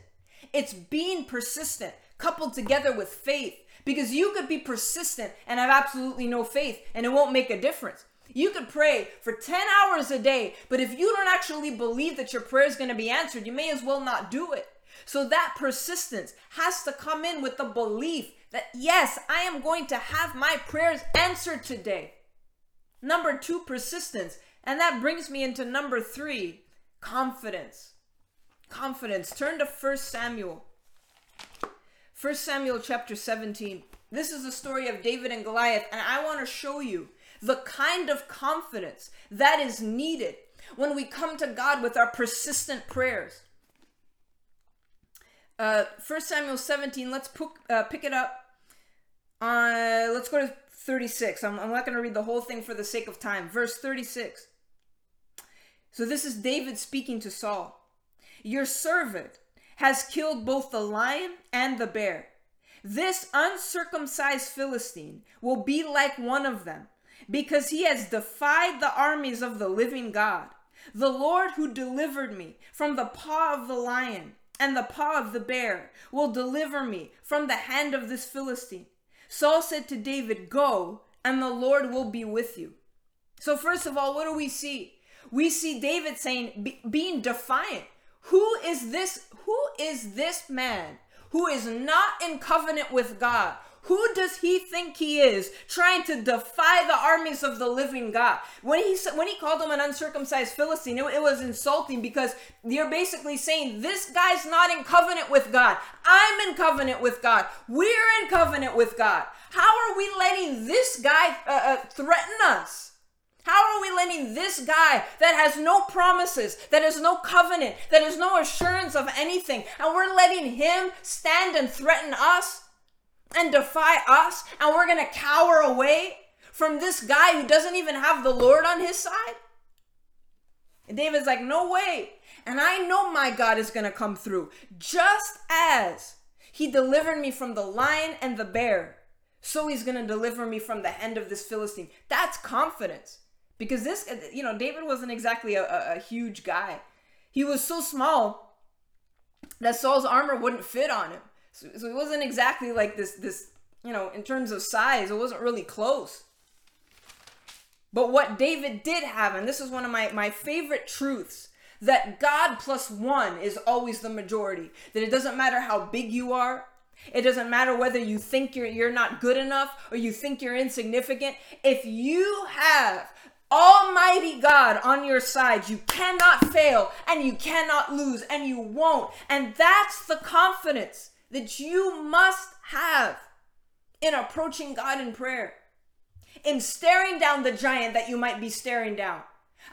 It's 0.53 0.75
being 0.75 1.25
persistent 1.25 1.95
coupled 2.19 2.53
together 2.53 2.95
with 2.95 3.07
faith. 3.07 3.55
Because 3.83 4.13
you 4.13 4.31
could 4.33 4.47
be 4.47 4.59
persistent 4.59 5.31
and 5.47 5.59
have 5.59 5.71
absolutely 5.71 6.27
no 6.27 6.43
faith, 6.43 6.79
and 6.93 7.03
it 7.03 7.09
won't 7.09 7.33
make 7.33 7.49
a 7.49 7.59
difference. 7.59 8.05
You 8.31 8.51
could 8.51 8.69
pray 8.69 9.07
for 9.21 9.33
10 9.33 9.59
hours 9.81 10.11
a 10.11 10.19
day, 10.19 10.53
but 10.69 10.79
if 10.79 10.95
you 10.99 11.11
don't 11.15 11.33
actually 11.33 11.71
believe 11.71 12.15
that 12.17 12.31
your 12.31 12.43
prayer 12.43 12.67
is 12.67 12.75
going 12.75 12.91
to 12.91 12.95
be 12.95 13.09
answered, 13.09 13.47
you 13.47 13.53
may 13.53 13.71
as 13.71 13.81
well 13.81 14.01
not 14.01 14.29
do 14.29 14.51
it. 14.51 14.67
So 15.05 15.27
that 15.27 15.55
persistence 15.57 16.33
has 16.51 16.83
to 16.83 16.91
come 16.91 17.25
in 17.25 17.41
with 17.41 17.57
the 17.57 17.63
belief 17.63 18.33
that 18.51 18.65
yes, 18.73 19.19
I 19.29 19.41
am 19.41 19.61
going 19.61 19.87
to 19.87 19.97
have 19.97 20.35
my 20.35 20.57
prayers 20.67 21.01
answered 21.15 21.63
today. 21.63 22.13
Number 23.01 23.37
two, 23.37 23.59
persistence. 23.65 24.39
And 24.63 24.79
that 24.79 25.01
brings 25.01 25.29
me 25.29 25.43
into 25.43 25.63
number 25.65 26.01
three, 26.01 26.61
confidence. 27.01 27.93
Confidence. 28.69 29.31
Turn 29.31 29.59
to 29.59 29.65
1 29.65 29.97
Samuel. 29.97 30.65
1 32.21 32.35
Samuel 32.35 32.79
chapter 32.79 33.15
17. 33.15 33.83
This 34.11 34.31
is 34.31 34.43
the 34.43 34.51
story 34.51 34.87
of 34.87 35.01
David 35.01 35.31
and 35.31 35.43
Goliath, 35.43 35.85
and 35.91 36.01
I 36.01 36.23
want 36.23 36.39
to 36.39 36.45
show 36.45 36.79
you 36.79 37.09
the 37.41 37.57
kind 37.57 38.09
of 38.09 38.27
confidence 38.27 39.11
that 39.31 39.59
is 39.59 39.81
needed 39.81 40.35
when 40.75 40.95
we 40.95 41.05
come 41.05 41.37
to 41.37 41.47
God 41.47 41.81
with 41.81 41.95
our 41.95 42.07
persistent 42.07 42.87
prayers. 42.87 43.43
Uh, 45.59 45.83
1 46.07 46.21
Samuel 46.21 46.57
17, 46.57 47.11
let's 47.11 47.27
pick, 47.27 47.49
uh, 47.69 47.83
pick 47.83 48.05
it 48.05 48.13
up. 48.13 48.45
Uh, 49.41 50.07
let's 50.13 50.29
go 50.29 50.39
to 50.39 50.53
36. 50.71 51.43
I'm, 51.43 51.59
I'm 51.59 51.69
not 51.69 51.85
going 51.85 51.97
to 51.97 52.01
read 52.01 52.13
the 52.13 52.23
whole 52.23 52.39
thing 52.39 52.61
for 52.61 52.73
the 52.73 52.85
sake 52.85 53.09
of 53.09 53.19
time. 53.19 53.49
Verse 53.49 53.77
36. 53.77 54.47
So 55.91 56.05
this 56.05 56.23
is 56.23 56.35
David 56.35 56.77
speaking 56.77 57.19
to 57.19 57.29
Saul. 57.29 57.89
Your 58.41 58.65
servant 58.65 59.39
has 59.77 60.05
killed 60.05 60.45
both 60.45 60.71
the 60.71 60.79
lion 60.79 61.31
and 61.51 61.77
the 61.77 61.87
bear. 61.87 62.27
This 62.81 63.27
uncircumcised 63.33 64.47
Philistine 64.47 65.23
will 65.41 65.61
be 65.63 65.83
like 65.83 66.17
one 66.17 66.45
of 66.45 66.63
them, 66.63 66.87
because 67.29 67.69
he 67.69 67.83
has 67.83 68.09
defied 68.09 68.79
the 68.79 68.97
armies 68.97 69.41
of 69.41 69.59
the 69.59 69.67
living 69.67 70.13
God. 70.13 70.47
The 70.95 71.09
Lord 71.09 71.51
who 71.51 71.73
delivered 71.73 72.37
me 72.37 72.57
from 72.71 72.95
the 72.95 73.05
paw 73.05 73.53
of 73.53 73.67
the 73.67 73.75
lion 73.75 74.35
and 74.59 74.75
the 74.75 74.83
paw 74.83 75.19
of 75.19 75.33
the 75.33 75.39
bear 75.39 75.91
will 76.11 76.31
deliver 76.31 76.83
me 76.83 77.11
from 77.23 77.47
the 77.47 77.55
hand 77.55 77.93
of 77.93 78.09
this 78.09 78.25
Philistine. 78.25 78.87
Saul 79.27 79.61
said 79.61 79.87
to 79.87 79.95
David, 79.95 80.49
Go, 80.49 81.01
and 81.23 81.41
the 81.41 81.49
Lord 81.49 81.91
will 81.91 82.09
be 82.09 82.25
with 82.25 82.57
you. 82.57 82.73
So, 83.39 83.55
first 83.55 83.85
of 83.85 83.97
all, 83.97 84.13
what 84.13 84.25
do 84.25 84.35
we 84.35 84.49
see? 84.49 84.95
We 85.31 85.49
see 85.49 85.79
David 85.79 86.17
saying, 86.17 86.63
be, 86.63 86.81
being 86.89 87.21
defiant. 87.21 87.85
Who 88.23 88.55
is 88.65 88.91
this? 88.91 89.27
Who 89.45 89.57
is 89.79 90.15
this 90.15 90.49
man 90.49 90.97
who 91.31 91.47
is 91.47 91.65
not 91.65 92.21
in 92.23 92.39
covenant 92.39 92.91
with 92.91 93.19
God? 93.19 93.55
Who 93.83 94.13
does 94.13 94.37
he 94.37 94.59
think 94.59 94.97
he 94.97 95.19
is 95.19 95.51
trying 95.67 96.03
to 96.03 96.21
defy 96.21 96.85
the 96.85 96.97
armies 96.97 97.43
of 97.43 97.59
the 97.59 97.67
living 97.67 98.11
God? 98.11 98.39
When 98.61 98.79
he 98.83 98.97
when 99.15 99.27
he 99.27 99.37
called 99.37 99.61
him 99.61 99.71
an 99.71 99.79
uncircumcised 99.79 100.53
Philistine, 100.53 100.97
it, 100.97 101.05
it 101.05 101.21
was 101.21 101.41
insulting 101.41 102.01
because 102.01 102.35
you're 102.63 102.89
basically 102.89 103.37
saying 103.37 103.81
this 103.81 104.11
guy's 104.11 104.45
not 104.45 104.69
in 104.69 104.83
covenant 104.83 105.31
with 105.31 105.51
God. 105.51 105.77
I'm 106.05 106.49
in 106.49 106.55
covenant 106.55 107.01
with 107.01 107.21
God. 107.21 107.45
We're 107.67 108.21
in 108.21 108.29
covenant 108.29 108.75
with 108.75 108.97
God. 108.97 109.23
How 109.51 109.61
are 109.61 109.97
we 109.97 110.09
letting 110.17 110.67
this 110.67 110.99
guy 111.01 111.37
uh, 111.47 111.61
uh, 111.63 111.77
threaten 111.89 112.35
us? 112.45 112.89
How 113.43 113.75
are 113.75 113.81
we 113.81 113.89
letting 113.91 114.35
this 114.35 114.59
guy 114.59 115.03
that 115.19 115.33
has 115.33 115.57
no 115.57 115.81
promises, 115.81 116.57
that 116.69 116.83
has 116.83 117.01
no 117.01 117.15
covenant, 117.17 117.75
that 117.89 118.03
has 118.03 118.17
no 118.17 118.37
assurance 118.37 118.95
of 118.95 119.09
anything, 119.17 119.63
and 119.79 119.95
we're 119.95 120.13
letting 120.13 120.53
him 120.53 120.91
stand 121.01 121.55
and 121.55 121.69
threaten 121.69 122.13
us? 122.13 122.68
And 123.35 123.51
defy 123.51 123.97
us, 124.07 124.43
and 124.59 124.73
we're 124.73 124.87
going 124.87 125.05
to 125.05 125.13
cower 125.13 125.57
away 125.57 126.17
from 126.51 126.79
this 126.79 127.03
guy 127.03 127.39
who 127.39 127.47
doesn't 127.47 127.75
even 127.75 127.95
have 127.95 128.23
the 128.23 128.33
Lord 128.33 128.65
on 128.65 128.79
his 128.79 128.97
side? 128.97 129.35
And 130.87 130.97
David's 130.97 131.27
like, 131.27 131.41
No 131.41 131.69
way. 131.69 132.11
And 132.45 132.59
I 132.59 132.79
know 132.79 133.11
my 133.11 133.31
God 133.31 133.57
is 133.57 133.69
going 133.69 133.83
to 133.83 133.91
come 133.91 134.15
through. 134.15 134.49
Just 134.77 135.37
as 135.49 136.15
he 136.51 136.71
delivered 136.71 137.19
me 137.19 137.31
from 137.31 137.53
the 137.53 137.65
lion 137.65 138.15
and 138.21 138.37
the 138.37 138.45
bear, 138.45 138.97
so 139.41 139.67
he's 139.67 139.83
going 139.83 139.95
to 139.95 140.07
deliver 140.07 140.45
me 140.45 140.59
from 140.59 140.81
the 140.81 140.89
hand 140.89 141.17
of 141.17 141.29
this 141.29 141.43
Philistine. 141.43 141.89
That's 142.07 142.37
confidence. 142.37 143.19
Because 143.57 143.83
this, 143.83 144.09
you 144.33 144.41
know, 144.41 144.57
David 144.57 144.85
wasn't 144.85 145.11
exactly 145.11 145.55
a, 145.55 145.63
a, 145.63 145.97
a 145.97 145.99
huge 145.99 146.43
guy. 146.43 146.79
He 147.29 147.43
was 147.43 147.63
so 147.63 147.81
small 147.81 148.57
that 149.59 149.75
Saul's 149.75 150.05
armor 150.05 150.35
wouldn't 150.35 150.63
fit 150.63 150.89
on 150.89 151.11
him. 151.11 151.21
So, 151.51 151.67
so 151.77 151.87
it 151.87 151.95
wasn't 151.95 152.23
exactly 152.23 152.71
like 152.71 152.95
this 152.95 153.13
this 153.13 153.51
you 153.83 153.91
know 153.91 154.09
in 154.13 154.23
terms 154.23 154.51
of 154.51 154.61
size, 154.61 155.11
it 155.11 155.17
wasn't 155.17 155.41
really 155.41 155.63
close. 155.63 156.23
But 157.91 158.11
what 158.11 158.37
David 158.37 158.83
did 158.83 159.03
have, 159.03 159.35
and 159.35 159.47
this 159.47 159.59
is 159.59 159.71
one 159.71 159.83
of 159.83 159.91
my, 159.91 160.11
my 160.11 160.29
favorite 160.29 160.87
truths, 160.87 161.49
that 161.81 162.19
God 162.19 162.59
plus 162.59 162.91
one 162.91 163.39
is 163.39 163.57
always 163.65 164.01
the 164.01 164.09
majority. 164.09 164.69
That 164.93 165.01
it 165.01 165.09
doesn't 165.09 165.37
matter 165.37 165.59
how 165.59 165.85
big 165.85 166.11
you 166.11 166.33
are, 166.33 166.65
it 167.13 167.21
doesn't 167.21 167.49
matter 167.49 167.75
whether 167.75 167.97
you 167.97 168.17
think 168.17 168.55
you're 168.55 168.67
you're 168.67 168.91
not 168.91 169.21
good 169.21 169.37
enough 169.37 169.87
or 169.89 169.97
you 169.97 170.11
think 170.11 170.41
you're 170.41 170.55
insignificant. 170.55 171.35
If 171.63 171.85
you 171.85 172.45
have 172.49 173.11
Almighty 173.51 174.39
God 174.39 174.79
on 174.83 175.05
your 175.05 175.19
side, 175.19 175.69
you 175.69 175.77
cannot 175.87 176.51
fail 176.51 176.91
and 177.07 177.23
you 177.23 177.33
cannot 177.33 177.93
lose 177.93 178.21
and 178.23 178.45
you 178.45 178.59
won't. 178.59 179.11
And 179.29 179.55
that's 179.55 180.05
the 180.05 180.17
confidence 180.17 181.11
that 181.31 181.59
you 181.59 182.03
must 182.03 182.49
have 182.69 183.17
in 184.01 184.13
approaching 184.13 184.73
God 184.73 185.01
in 185.01 185.13
prayer, 185.13 185.53
in 186.43 186.61
staring 186.61 187.19
down 187.19 187.43
the 187.43 187.51
giant 187.51 187.93
that 187.93 188.09
you 188.09 188.17
might 188.17 188.39
be 188.39 188.49
staring 188.49 188.95
down. 188.95 189.21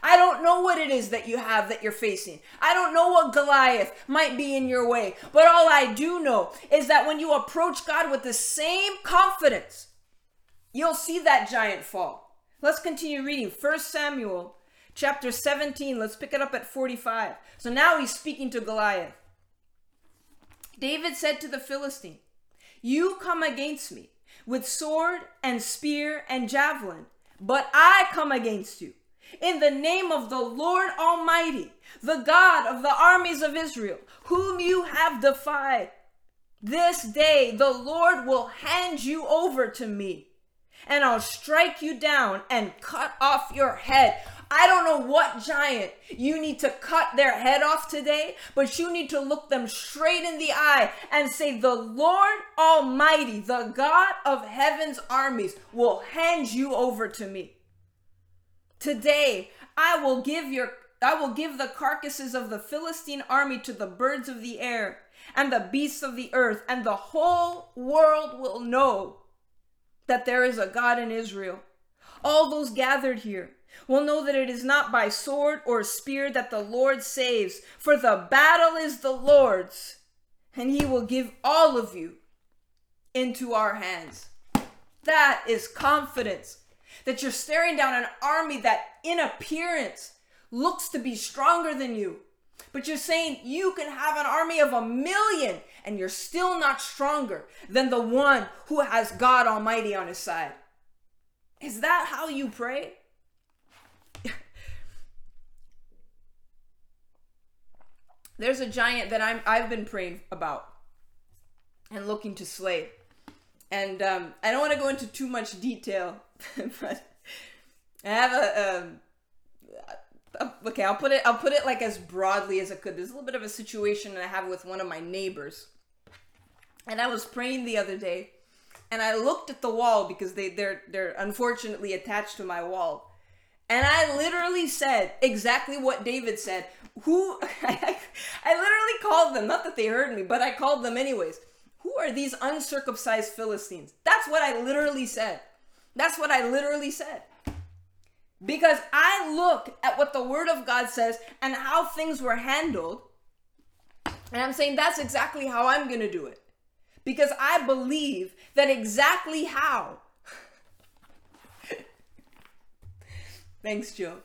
I 0.03 0.15
don't 0.15 0.43
know 0.43 0.61
what 0.61 0.77
it 0.77 0.89
is 0.91 1.09
that 1.09 1.27
you 1.27 1.37
have 1.37 1.69
that 1.69 1.81
you're 1.81 1.91
facing. 1.91 2.39
I 2.61 2.73
don't 2.73 2.93
know 2.93 3.09
what 3.09 3.33
Goliath 3.33 3.93
might 4.07 4.37
be 4.37 4.55
in 4.55 4.67
your 4.67 4.87
way. 4.87 5.15
But 5.31 5.47
all 5.47 5.69
I 5.69 5.93
do 5.93 6.21
know 6.21 6.51
is 6.71 6.87
that 6.87 7.07
when 7.07 7.19
you 7.19 7.33
approach 7.33 7.85
God 7.85 8.11
with 8.11 8.23
the 8.23 8.33
same 8.33 8.93
confidence, 9.03 9.87
you'll 10.73 10.93
see 10.93 11.19
that 11.19 11.49
giant 11.49 11.83
fall. 11.83 12.41
Let's 12.61 12.79
continue 12.79 13.23
reading 13.23 13.49
1 13.49 13.79
Samuel 13.79 14.57
chapter 14.93 15.31
17. 15.31 15.97
Let's 15.97 16.15
pick 16.15 16.33
it 16.33 16.41
up 16.41 16.53
at 16.53 16.65
45. 16.67 17.35
So 17.57 17.71
now 17.71 17.99
he's 17.99 18.13
speaking 18.13 18.49
to 18.51 18.61
Goliath. 18.61 19.13
David 20.79 21.15
said 21.15 21.41
to 21.41 21.47
the 21.47 21.59
Philistine, 21.59 22.19
You 22.81 23.17
come 23.19 23.43
against 23.43 23.91
me 23.91 24.11
with 24.45 24.67
sword 24.67 25.21
and 25.43 25.61
spear 25.61 26.23
and 26.29 26.49
javelin, 26.49 27.07
but 27.39 27.69
I 27.73 28.05
come 28.11 28.31
against 28.31 28.81
you 28.81 28.93
in 29.41 29.59
the 29.59 29.71
name 29.71 30.11
of 30.11 30.29
the 30.29 30.41
Lord 30.41 30.91
Almighty, 30.99 31.73
the 32.01 32.17
God 32.17 32.67
of 32.67 32.81
the 32.81 32.93
armies 32.93 33.41
of 33.41 33.55
Israel, 33.55 33.99
whom 34.25 34.59
you 34.59 34.83
have 34.83 35.21
defied. 35.21 35.91
This 36.61 37.03
day 37.03 37.53
the 37.55 37.71
Lord 37.71 38.25
will 38.25 38.47
hand 38.47 39.03
you 39.03 39.27
over 39.27 39.67
to 39.67 39.87
me, 39.87 40.27
and 40.87 41.03
I'll 41.03 41.19
strike 41.19 41.81
you 41.81 41.99
down 41.99 42.41
and 42.49 42.79
cut 42.81 43.15
off 43.19 43.51
your 43.53 43.75
head. 43.75 44.21
I 44.49 44.65
don't 44.67 44.85
know 44.85 45.05
what 45.11 45.43
giant 45.43 45.91
you 46.09 46.41
need 46.41 46.59
to 46.59 46.69
cut 46.69 47.09
their 47.15 47.37
head 47.39 47.61
off 47.63 47.89
today, 47.89 48.35
but 48.55 48.79
you 48.79 48.91
need 48.91 49.09
to 49.09 49.19
look 49.19 49.49
them 49.49 49.67
straight 49.67 50.23
in 50.23 50.37
the 50.37 50.51
eye 50.51 50.91
and 51.11 51.29
say, 51.29 51.59
The 51.59 51.75
Lord 51.75 52.39
Almighty, 52.57 53.39
the 53.39 53.73
God 53.75 54.13
of 54.25 54.45
heaven's 54.45 54.99
armies, 55.09 55.55
will 55.73 55.99
hand 55.99 56.53
you 56.53 56.73
over 56.73 57.07
to 57.09 57.27
me. 57.27 57.57
Today, 58.79 59.51
I 59.75 60.01
will 60.01 60.21
give 60.21 60.45
your 60.51 60.71
I 61.01 61.13
will 61.13 61.29
give 61.29 61.57
the 61.57 61.67
carcasses 61.67 62.33
of 62.33 62.49
the 62.49 62.57
Philistine 62.57 63.23
army 63.29 63.59
to 63.59 63.73
the 63.73 63.85
birds 63.85 64.27
of 64.27 64.41
the 64.41 64.59
air 64.59 64.99
and 65.35 65.53
the 65.53 65.69
beasts 65.71 66.01
of 66.01 66.15
the 66.15 66.31
earth, 66.33 66.63
and 66.67 66.83
the 66.83 66.95
whole 66.95 67.71
world 67.75 68.39
will 68.39 68.59
know 68.59 69.17
that 70.07 70.25
there 70.25 70.43
is 70.43 70.57
a 70.57 70.65
God 70.65 70.97
in 70.97 71.11
Israel. 71.11 71.59
All 72.23 72.49
those 72.49 72.71
gathered 72.71 73.19
here 73.19 73.51
will 73.87 74.03
know 74.03 74.25
that 74.25 74.35
it 74.35 74.49
is 74.49 74.63
not 74.63 74.91
by 74.91 75.09
sword 75.09 75.61
or 75.65 75.83
spear 75.83 76.31
that 76.31 76.51
the 76.51 76.61
Lord 76.61 77.03
saves, 77.03 77.61
for 77.77 77.97
the 77.97 78.27
battle 78.29 78.77
is 78.77 78.99
the 78.99 79.11
Lord's, 79.11 79.97
and 80.55 80.71
he 80.71 80.85
will 80.85 81.05
give 81.05 81.31
all 81.43 81.77
of 81.77 81.95
you 81.95 82.15
into 83.13 83.53
our 83.53 83.75
hands. 83.75 84.29
That 85.03 85.43
is 85.47 85.67
confidence. 85.67 86.59
That 87.05 87.21
you're 87.21 87.31
staring 87.31 87.77
down 87.77 87.93
an 87.93 88.09
army 88.21 88.59
that, 88.61 88.81
in 89.03 89.19
appearance, 89.19 90.13
looks 90.51 90.89
to 90.89 90.99
be 90.99 91.15
stronger 91.15 91.73
than 91.73 91.95
you. 91.95 92.17
But 92.73 92.87
you're 92.87 92.97
saying 92.97 93.39
you 93.43 93.73
can 93.73 93.91
have 93.91 94.17
an 94.17 94.25
army 94.25 94.59
of 94.59 94.73
a 94.73 94.81
million 94.81 95.61
and 95.85 95.97
you're 95.97 96.09
still 96.09 96.59
not 96.59 96.81
stronger 96.81 97.45
than 97.69 97.89
the 97.89 98.01
one 98.01 98.47
who 98.65 98.81
has 98.81 99.11
God 99.11 99.47
Almighty 99.47 99.95
on 99.95 100.07
his 100.07 100.17
side. 100.17 100.51
Is 101.61 101.81
that 101.81 102.07
how 102.09 102.27
you 102.27 102.49
pray? 102.49 102.93
There's 108.37 108.59
a 108.59 108.69
giant 108.69 109.09
that 109.09 109.21
I'm 109.21 109.41
I've 109.45 109.69
been 109.69 109.85
praying 109.85 110.21
about 110.31 110.67
and 111.91 112.07
looking 112.07 112.35
to 112.35 112.45
slay. 112.45 112.89
And 113.71 114.01
um, 114.01 114.33
I 114.43 114.51
don't 114.51 114.61
want 114.61 114.73
to 114.73 114.79
go 114.79 114.89
into 114.89 115.07
too 115.07 115.27
much 115.27 115.59
detail, 115.59 116.15
but 116.81 117.17
I 118.03 118.09
have 118.09 118.31
a, 118.31 118.85
um, 120.41 120.49
okay. 120.65 120.83
I'll 120.83 120.95
put 120.95 121.11
it. 121.11 121.21
I'll 121.25 121.37
put 121.37 121.53
it 121.53 121.65
like 121.65 121.81
as 121.81 121.97
broadly 121.97 122.59
as 122.59 122.71
I 122.71 122.75
could. 122.75 122.95
There's 122.95 123.09
a 123.09 123.13
little 123.13 123.25
bit 123.25 123.35
of 123.35 123.43
a 123.43 123.49
situation 123.49 124.13
that 124.13 124.23
I 124.23 124.27
have 124.27 124.47
with 124.47 124.63
one 124.65 124.79
of 124.79 124.87
my 124.87 124.99
neighbors, 124.99 125.67
and 126.87 127.01
I 127.01 127.07
was 127.07 127.25
praying 127.25 127.65
the 127.65 127.77
other 127.77 127.97
day, 127.97 128.31
and 128.89 129.01
I 129.01 129.15
looked 129.15 129.49
at 129.49 129.61
the 129.61 129.69
wall 129.69 130.07
because 130.07 130.33
they 130.33 130.49
they're 130.49 130.83
they're 130.89 131.15
unfortunately 131.17 131.93
attached 131.93 132.37
to 132.37 132.43
my 132.43 132.63
wall, 132.63 133.06
and 133.69 133.85
I 133.85 134.15
literally 134.15 134.67
said 134.67 135.13
exactly 135.21 135.77
what 135.77 136.05
David 136.05 136.39
said 136.39 136.65
who 137.03 137.39
I, 137.63 137.97
literally 138.45 138.99
called 139.01 139.35
them 139.35 139.47
not 139.47 139.63
that 139.63 139.75
they 139.75 139.87
heard 139.87 140.15
me 140.15 140.23
but 140.23 140.41
i 140.41 140.51
called 140.51 140.83
them 140.83 140.97
anyways 140.97 141.39
who 141.79 141.93
are 141.99 142.11
these 142.11 142.33
uncircumcised 142.41 143.33
philistines 143.33 143.93
that's 144.03 144.27
what 144.27 144.41
i 144.41 144.59
literally 144.63 145.05
said 145.05 145.39
that's 145.95 146.17
what 146.17 146.31
i 146.31 146.49
literally 146.49 146.89
said 146.89 147.21
because 148.43 148.79
i 148.91 149.31
look 149.35 149.77
at 149.83 149.97
what 149.99 150.11
the 150.11 150.23
word 150.23 150.47
of 150.49 150.65
god 150.65 150.89
says 150.89 151.19
and 151.41 151.53
how 151.53 151.85
things 151.85 152.19
were 152.21 152.35
handled 152.37 153.01
And 154.31 154.41
I'm 154.41 154.53
saying 154.53 154.75
that's 154.75 154.99
exactly 154.99 155.47
how 155.47 155.67
I'm 155.67 155.87
going 155.87 156.01
to 156.01 156.11
do 156.11 156.25
it. 156.25 156.41
Because 157.03 157.31
I 157.39 157.65
believe 157.65 158.33
that 158.55 158.69
exactly 158.69 159.45
how. 159.45 159.99
Thanks, 163.67 163.91
Joe. 163.91 164.19